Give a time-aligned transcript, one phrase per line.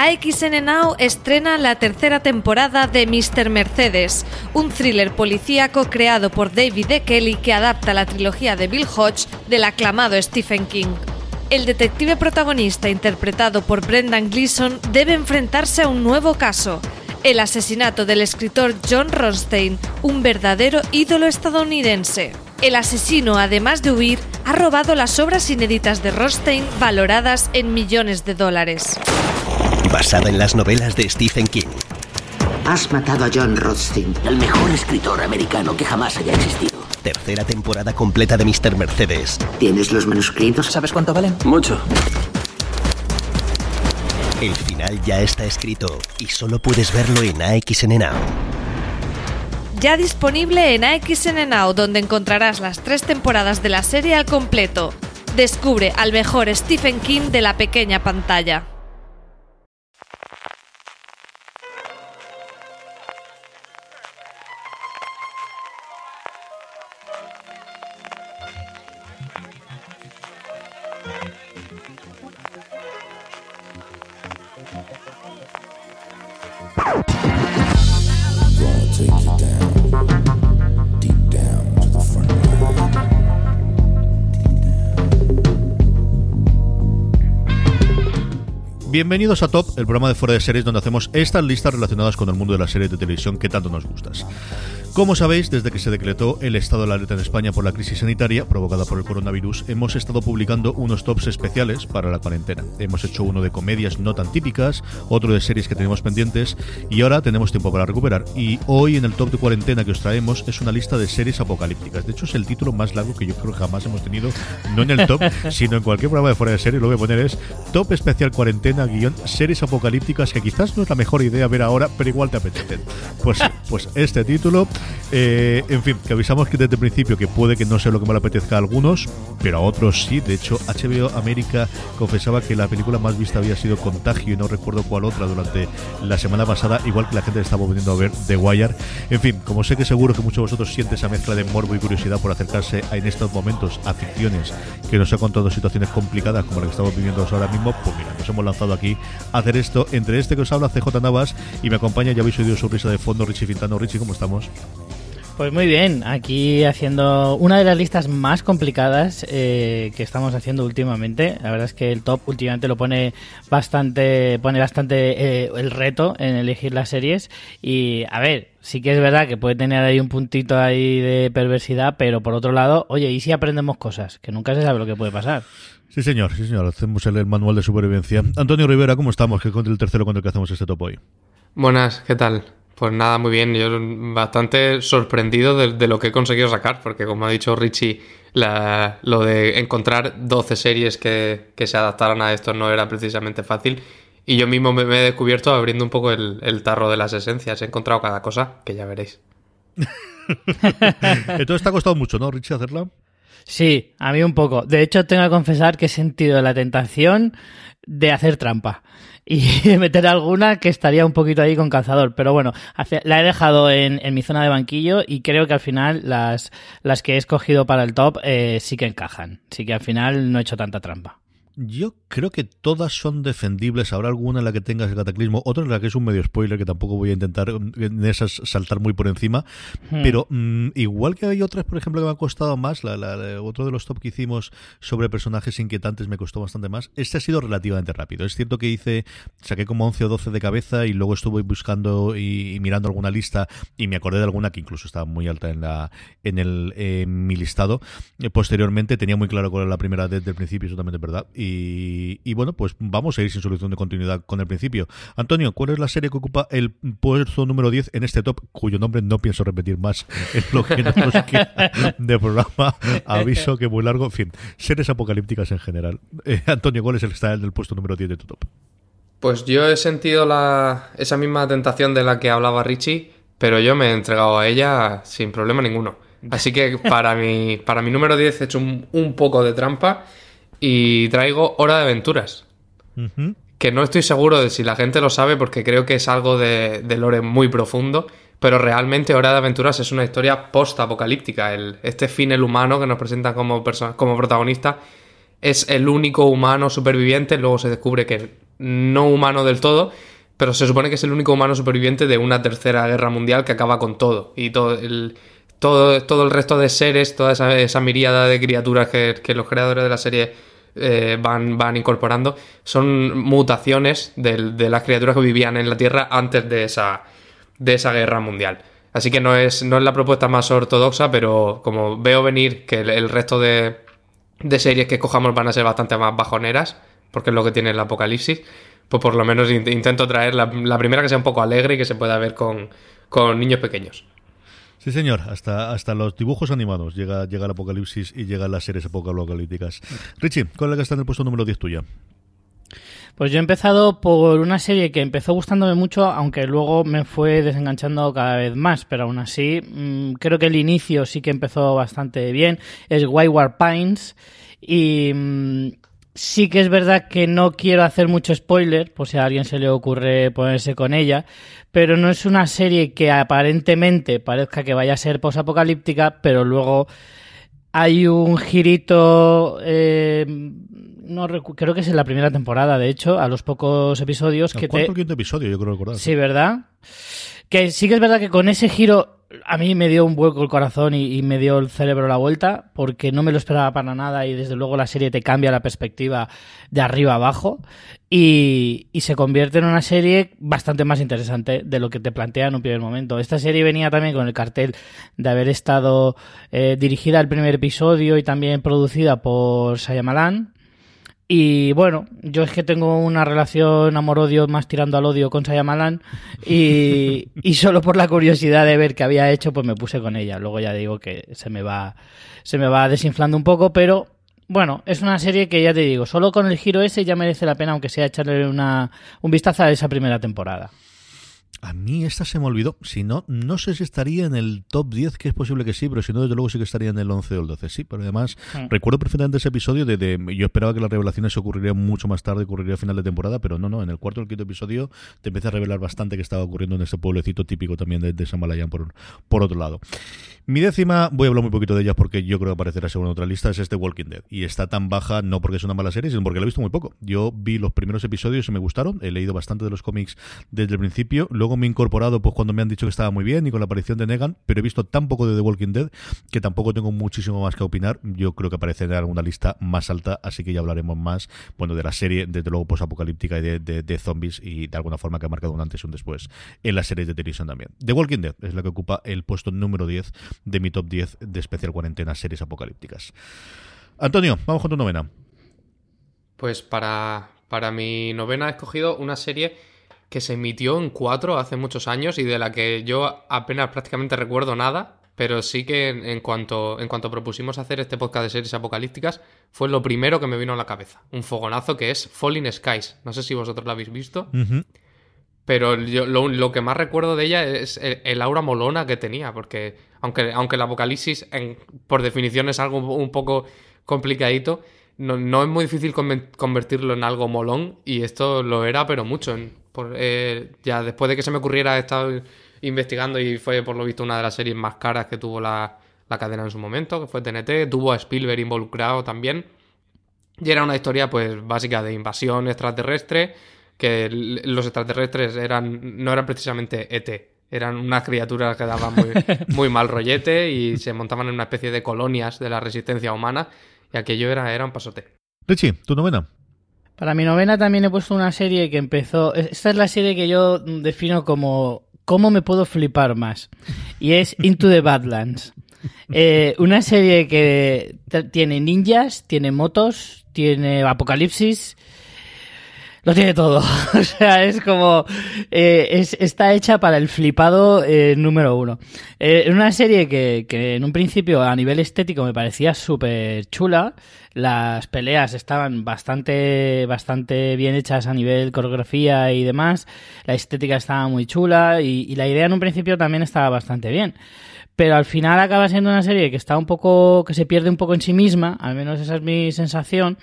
[0.00, 3.50] AXN estrena la tercera temporada de Mr.
[3.50, 7.02] Mercedes, un thriller policíaco creado por David E.
[7.02, 10.94] Kelly que adapta la trilogía de Bill Hodge del aclamado Stephen King.
[11.50, 16.80] El detective protagonista, interpretado por Brendan Gleeson, debe enfrentarse a un nuevo caso,
[17.22, 22.32] el asesinato del escritor John Ronstein, un verdadero ídolo estadounidense.
[22.62, 28.24] El asesino, además de huir, ha robado las obras inéditas de Ronstein valoradas en millones
[28.24, 28.98] de dólares.
[29.92, 31.66] Basada en las novelas de Stephen King.
[32.64, 36.78] Has matado a John Rothstein, el mejor escritor americano que jamás haya existido.
[37.02, 38.76] Tercera temporada completa de Mr.
[38.76, 39.38] Mercedes.
[39.58, 40.66] ¿Tienes los manuscritos?
[40.66, 41.34] ¿Sabes cuánto valen?
[41.44, 41.80] Mucho.
[44.40, 48.14] El final ya está escrito y solo puedes verlo en AXN Now.
[49.80, 54.94] Ya disponible en AXN Now, donde encontrarás las tres temporadas de la serie al completo.
[55.34, 58.64] Descubre al mejor Stephen King de la pequeña pantalla.
[89.00, 92.28] Bienvenidos a Top, el programa de fuera de series donde hacemos estas listas relacionadas con
[92.28, 94.26] el mundo de las series de televisión que tanto nos gustas.
[94.92, 98.00] Como sabéis, desde que se decretó el estado de alerta en España por la crisis
[98.00, 102.64] sanitaria provocada por el coronavirus, hemos estado publicando unos tops especiales para la cuarentena.
[102.80, 106.56] Hemos hecho uno de comedias no tan típicas, otro de series que tenemos pendientes
[106.90, 108.24] y ahora tenemos tiempo para recuperar.
[108.34, 111.40] Y hoy en el top de cuarentena que os traemos es una lista de series
[111.40, 112.04] apocalípticas.
[112.04, 114.30] De hecho, es el título más largo que yo creo que jamás hemos tenido,
[114.74, 116.80] no en el top, sino en cualquier programa de fuera de serie.
[116.80, 117.38] Lo voy a poner es
[117.72, 121.88] Top Especial Cuarentena guion series apocalípticas que quizás no es la mejor idea ver ahora,
[121.96, 122.80] pero igual te apetecen.
[123.22, 124.66] Pues, pues este título
[125.12, 128.00] eh, en fin, que avisamos que desde el principio que puede que no sea lo
[128.00, 129.08] que más le apetezca a algunos,
[129.42, 130.20] pero a otros sí.
[130.20, 131.68] De hecho, HBO América
[131.98, 135.68] confesaba que la película más vista había sido Contagio y no recuerdo cuál otra durante
[136.02, 138.74] la semana pasada, igual que la gente estaba volviendo a ver The Wire.
[139.10, 141.74] En fin, como sé que seguro que muchos de vosotros sienten esa mezcla de morbo
[141.74, 144.52] y curiosidad por acercarse en estos momentos a ficciones
[144.90, 148.14] que nos ha contado situaciones complicadas como la que estamos viviendo ahora mismo, pues mira,
[148.18, 148.96] nos hemos lanzado aquí
[149.32, 149.86] a hacer esto.
[149.92, 152.90] Entre este que os habla CJ Navas y me acompaña, ya habéis oído su risa
[152.90, 153.78] de fondo, Richie Fintano.
[153.78, 154.48] Richie, ¿cómo estamos?
[155.36, 160.64] Pues muy bien, aquí haciendo una de las listas más complicadas eh, que estamos haciendo
[160.66, 161.38] últimamente.
[161.42, 163.14] La verdad es que el top últimamente lo pone
[163.48, 167.30] bastante, pone bastante eh, el reto en elegir las series.
[167.62, 171.30] Y a ver, sí que es verdad que puede tener ahí un puntito ahí de
[171.32, 174.18] perversidad, pero por otro lado, oye, ¿y si aprendemos cosas?
[174.18, 175.42] Que nunca se sabe lo que puede pasar.
[175.88, 176.66] Sí, señor, sí, señor.
[176.66, 178.22] Hacemos el, manual de supervivencia.
[178.36, 179.40] Antonio Rivera, ¿cómo estamos?
[179.42, 180.98] ¿Qué contra el tercero con el que hacemos este top hoy?
[181.54, 182.44] Buenas, ¿qué tal?
[182.80, 183.52] Pues nada, muy bien.
[183.52, 183.68] Yo
[184.14, 188.00] bastante sorprendido de, lo que he conseguido sacar, porque como ha dicho Richie,
[188.32, 193.82] lo de encontrar 12 series que, se adaptaran a esto no era precisamente fácil.
[194.24, 197.60] Y yo mismo me, he descubierto abriendo un poco el, tarro de las esencias.
[197.60, 199.20] He encontrado cada cosa que ya veréis.
[201.28, 202.88] Entonces te ha costado mucho, ¿no, Richie, hacerla?
[203.44, 204.62] Sí, a mí un poco.
[204.62, 207.36] De hecho, tengo que confesar que he sentido la tentación
[207.84, 208.82] de hacer trampa
[209.30, 212.16] y meter alguna que estaría un poquito ahí con calzador.
[212.16, 212.52] Pero bueno,
[213.04, 216.50] la he dejado en, mi zona de banquillo y creo que al final las,
[216.82, 219.40] las que he escogido para el top eh, sí que encajan.
[219.50, 221.19] Sí que al final no he hecho tanta trampa.
[221.62, 223.92] Yo creo que todas son defendibles.
[223.92, 226.22] Habrá alguna en la que tengas el cataclismo, otra en la que es un medio
[226.24, 229.44] spoiler que tampoco voy a intentar mm, en esas saltar muy por encima.
[229.90, 230.02] Hmm.
[230.02, 233.14] Pero mm, igual que hay otras, por ejemplo, que me han costado más, la, la-
[233.16, 236.90] la- otro de los top que hicimos sobre personajes inquietantes me costó bastante más.
[236.96, 238.24] Este ha sido relativamente rápido.
[238.24, 239.04] Es cierto que hice,
[239.42, 243.10] saqué como 11 o 12 de cabeza y luego estuve buscando y, y mirando alguna
[243.10, 245.90] lista y me acordé de alguna que incluso estaba muy alta en la
[246.24, 247.80] en el en mi listado.
[248.18, 251.26] Eh, posteriormente tenía muy claro cuál era la primera desde el principio, es totalmente verdad.
[251.34, 251.49] Y,
[252.24, 254.88] y bueno, pues vamos a ir sin solución de continuidad con el principio.
[255.16, 258.78] Antonio, ¿cuál es la serie que ocupa el puesto número 10 en este top, cuyo
[258.78, 262.76] nombre no pienso repetir más en lo que nos queda de programa?
[263.06, 264.04] Aviso que muy largo.
[264.06, 266.00] En fin, series apocalípticas en general.
[266.24, 268.44] Eh, Antonio, ¿cuál es el que está en el puesto número 10 de tu top?
[269.20, 273.74] Pues yo he sentido la, esa misma tentación de la que hablaba Richie, pero yo
[273.74, 275.96] me he entregado a ella sin problema ninguno.
[276.30, 280.04] Así que para mi, para mi número 10 he hecho un, un poco de trampa
[280.60, 282.44] y traigo Hora de Aventuras.
[283.58, 286.36] Que no estoy seguro de si la gente lo sabe porque creo que es algo
[286.38, 288.06] de, de lore muy profundo,
[288.38, 291.54] pero realmente Hora de Aventuras es una historia post-apocalíptica.
[291.82, 293.64] Este fin el humano que nos presenta como,
[293.96, 294.78] como protagonista
[295.40, 299.90] es el único humano superviviente, luego se descubre que no humano del todo,
[300.36, 303.52] pero se supone que es el único humano superviviente de una tercera guerra mundial que
[303.52, 304.32] acaba con todo.
[304.36, 305.16] Y todo el,
[305.58, 309.48] todo, todo el resto de seres, toda esa, esa miríada de criaturas que, que los
[309.48, 315.56] creadores de la serie eh, van, van incorporando, son mutaciones de, las criaturas que vivían
[315.56, 317.02] en la Tierra antes de esa,
[317.58, 318.58] de esa guerra mundial.
[318.92, 322.80] Así que no es, no es la propuesta más ortodoxa, pero como veo venir que
[322.80, 323.76] el, resto de,
[324.58, 326.76] series que escojamos van a ser bastante más bajoneras,
[327.10, 328.42] porque es lo que tiene el apocalipsis,
[328.88, 331.74] pues por lo menos in- intento traer la, la primera que sea un poco alegre
[331.74, 332.70] y que se pueda ver con,
[333.08, 334.04] con niños pequeños.
[334.80, 338.86] Sí, señor, hasta, hasta los dibujos animados llega, llega el apocalipsis y llegan las series
[338.86, 339.82] apocalípticas.
[340.18, 341.84] Richie, ¿cuál es la que está en el puesto número 10 tuya?
[343.14, 347.42] Pues yo he empezado por una serie que empezó gustándome mucho, aunque luego me fue
[347.42, 351.74] desenganchando cada vez más, pero aún así mm, creo que el inicio sí que empezó
[351.74, 352.58] bastante bien.
[352.88, 354.16] Es Wayward Pines
[354.62, 355.68] y mm,
[356.14, 359.58] sí que es verdad que no quiero hacer mucho spoiler, por si a alguien se
[359.58, 361.24] le ocurre ponerse con ella,
[361.70, 366.86] pero no es una serie que aparentemente parezca que vaya a ser posapocalíptica, pero luego
[367.72, 373.28] hay un girito, eh, no creo que es en la primera temporada, de hecho, a
[373.28, 374.92] los pocos episodios El que cuarto te...
[374.92, 375.96] o quinto episodio, yo creo recordar.
[375.96, 376.66] Sí, ¿verdad?
[377.48, 380.42] Que sí que es verdad que con ese giro a mí me dio un vuelco
[380.42, 383.94] el corazón y, me dio el cerebro la vuelta, porque no me lo esperaba para
[383.94, 386.28] nada y desde luego la serie te cambia la perspectiva
[386.70, 387.60] de arriba abajo
[388.08, 392.48] y, y se convierte en una serie bastante más interesante de lo que te plantea
[392.48, 393.18] en un primer momento.
[393.18, 394.74] Esta serie venía también con el cartel
[395.16, 396.16] de haber estado
[396.50, 400.54] eh, dirigida el primer episodio y también producida por Sayamalan.
[401.32, 406.02] Y bueno, yo es que tengo una relación amor-odio más tirando al odio con Sayamalan
[406.44, 410.16] y, y solo por la curiosidad de ver qué había hecho, pues me puse con
[410.16, 410.40] ella.
[410.40, 411.94] Luego ya digo que se me va,
[412.42, 414.08] se me va desinflando un poco, pero
[414.48, 417.46] bueno, es una serie que ya te digo, solo con el giro ese ya merece
[417.46, 418.90] la pena, aunque sea echarle una,
[419.20, 420.70] un vistazo a esa primera temporada.
[421.62, 422.76] A mí esta se me olvidó.
[422.80, 425.88] Si no, no sé si estaría en el top 10, que es posible que sí,
[425.90, 427.68] pero si no, desde luego sí que estaría en el 11 o el 12.
[427.68, 428.38] Sí, pero además
[428.70, 432.44] recuerdo perfectamente ese episodio de, de- Yo esperaba que las revelaciones ocurrirían mucho más tarde,
[432.44, 433.82] ocurriría a final de temporada, pero no, no.
[433.82, 434.90] En el cuarto o el quinto episodio
[435.20, 438.24] te empieza a revelar bastante que estaba ocurriendo en ese pueblecito típico también de, de
[438.26, 438.94] Samalayan, por,
[439.28, 439.80] por otro lado.
[440.46, 443.06] Mi décima, voy a hablar muy poquito de ella porque yo creo que aparecerá según
[443.06, 444.22] otra lista, es este Walking Dead.
[444.30, 446.60] Y está tan baja no porque es una mala serie, sino porque la he visto
[446.62, 446.94] muy poco.
[447.00, 450.16] Yo vi los primeros episodios y me gustaron, he leído bastante de los cómics
[450.50, 453.24] desde el principio, luego me he incorporado pues cuando me han dicho que estaba muy
[453.24, 455.72] bien y con la aparición de Negan, pero he visto tan poco de The Walking
[455.72, 455.90] Dead
[456.30, 458.00] que tampoco tengo muchísimo más que opinar.
[458.02, 461.28] Yo creo que aparecerá en alguna lista más alta, así que ya hablaremos más,
[461.58, 464.98] bueno, de la serie, desde luego posapocalíptica y de, de, de zombies y de alguna
[464.98, 466.28] forma que ha marcado un antes y un después
[466.62, 467.70] en las series de televisión también.
[467.84, 470.12] The Walking Dead es la que ocupa el puesto número 10
[470.44, 473.12] de mi top 10 de especial cuarentena series apocalípticas.
[473.98, 475.08] Antonio, vamos con tu novena.
[476.36, 479.58] Pues para, para mi novena he escogido una serie
[480.10, 484.16] que se emitió en 4 hace muchos años y de la que yo apenas prácticamente
[484.16, 488.30] recuerdo nada, pero sí que en, en cuanto, en cuanto propusimos hacer este podcast de
[488.30, 491.02] series apocalípticas, fue lo primero que me vino a la cabeza.
[491.12, 492.98] Un fogonazo que es Falling Skies.
[493.04, 494.28] No sé si vosotros lo habéis visto,
[495.44, 498.96] pero yo, lo, lo que más recuerdo de ella es el, el aura molona que
[498.96, 503.44] tenía, porque aunque, aunque el apocalipsis en- por definición es algo un poco
[503.84, 504.60] complicadito,
[504.96, 505.92] no, no es muy difícil
[506.36, 509.34] convertirlo en algo molón y esto lo era, pero mucho.
[509.34, 512.20] En- por, eh, ya después de que se me ocurriera he estado
[512.62, 515.78] investigando y fue por lo visto una de las series más caras que tuvo la,
[516.08, 519.46] la cadena en su momento, que fue TNT, tuvo a Spielberg involucrado también.
[520.38, 523.34] Y era una historia, pues, básica de invasión extraterrestre,
[523.76, 529.12] que los extraterrestres eran no eran precisamente ET, eran unas criaturas que daban muy,
[529.48, 533.48] muy mal rollete y se montaban en una especie de colonias de la resistencia humana
[533.92, 535.08] y aquello era, era un pasote.
[535.46, 536.28] Richie, ¿tu novena?
[537.00, 539.34] Para mi novena también he puesto una serie que empezó...
[539.34, 543.48] Esta es la serie que yo defino como ¿cómo me puedo flipar más?
[544.00, 545.54] Y es Into the Badlands.
[546.12, 547.96] Eh, una serie que
[548.32, 551.76] tiene ninjas, tiene motos, tiene apocalipsis,
[553.04, 553.62] lo tiene todo.
[553.94, 555.06] o sea, es como.
[555.50, 558.78] Eh, es, está hecha para el flipado eh, número uno.
[559.50, 563.94] Una serie que, que, en un principio, a nivel estético, me parecía súper chula.
[564.32, 569.86] Las peleas estaban bastante, bastante bien hechas a nivel coreografía y demás.
[570.24, 573.90] La estética estaba muy chula y, y la idea en un principio también estaba bastante
[573.90, 574.14] bien
[574.80, 577.76] pero al final acaba siendo una serie que está un poco que se pierde un
[577.76, 580.16] poco en sí misma, al menos esa es mi sensación,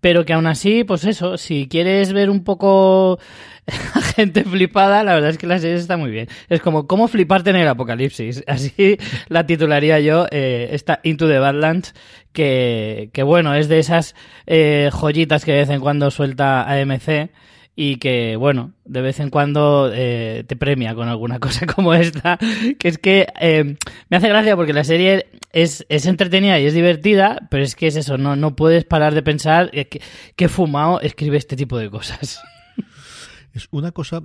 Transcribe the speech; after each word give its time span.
pero 0.00 0.24
que 0.24 0.32
aún 0.32 0.46
así, 0.46 0.84
pues 0.84 1.04
eso, 1.04 1.36
si 1.36 1.68
quieres 1.68 2.12
ver 2.12 2.30
un 2.30 2.44
poco 2.44 3.18
a 3.94 4.00
gente 4.00 4.44
flipada, 4.44 5.02
la 5.02 5.14
verdad 5.14 5.30
es 5.30 5.38
que 5.38 5.46
la 5.46 5.58
serie 5.58 5.76
está 5.76 5.96
muy 5.96 6.10
bien. 6.10 6.28
Es 6.48 6.60
como, 6.60 6.86
¿cómo 6.86 7.08
fliparte 7.08 7.50
en 7.50 7.56
el 7.56 7.68
apocalipsis? 7.68 8.44
Así 8.46 8.98
la 9.28 9.46
titularía 9.46 10.00
yo, 10.00 10.26
eh, 10.30 10.70
esta 10.72 11.00
Into 11.02 11.28
the 11.28 11.38
Badlands, 11.38 11.94
que, 12.32 13.10
que 13.12 13.22
bueno, 13.22 13.54
es 13.54 13.68
de 13.68 13.78
esas 13.78 14.14
eh, 14.46 14.90
joyitas 14.92 15.44
que 15.44 15.52
de 15.52 15.58
vez 15.58 15.70
en 15.70 15.80
cuando 15.80 16.10
suelta 16.10 16.62
AMC 16.62 17.30
y 17.80 17.98
que, 17.98 18.34
bueno, 18.34 18.72
de 18.86 19.02
vez 19.02 19.20
en 19.20 19.30
cuando 19.30 19.88
eh, 19.94 20.42
te 20.48 20.56
premia 20.56 20.96
con 20.96 21.06
alguna 21.06 21.38
cosa 21.38 21.64
como 21.64 21.94
esta, 21.94 22.36
que 22.76 22.88
es 22.88 22.98
que 22.98 23.28
eh, 23.40 23.76
me 24.08 24.16
hace 24.16 24.28
gracia 24.28 24.56
porque 24.56 24.72
la 24.72 24.82
serie 24.82 25.28
es, 25.52 25.86
es, 25.88 26.06
entretenida 26.06 26.58
y 26.58 26.66
es 26.66 26.74
divertida, 26.74 27.46
pero 27.52 27.62
es 27.62 27.76
que 27.76 27.86
es 27.86 27.94
eso, 27.94 28.18
no, 28.18 28.34
no 28.34 28.56
puedes 28.56 28.84
parar 28.84 29.14
de 29.14 29.22
pensar 29.22 29.70
que, 29.70 30.02
que 30.34 30.48
fumado 30.48 31.00
escribe 31.02 31.36
este 31.36 31.54
tipo 31.54 31.78
de 31.78 31.88
cosas. 31.88 32.42
Es 33.54 33.66
una 33.72 33.90
cosa 33.90 34.22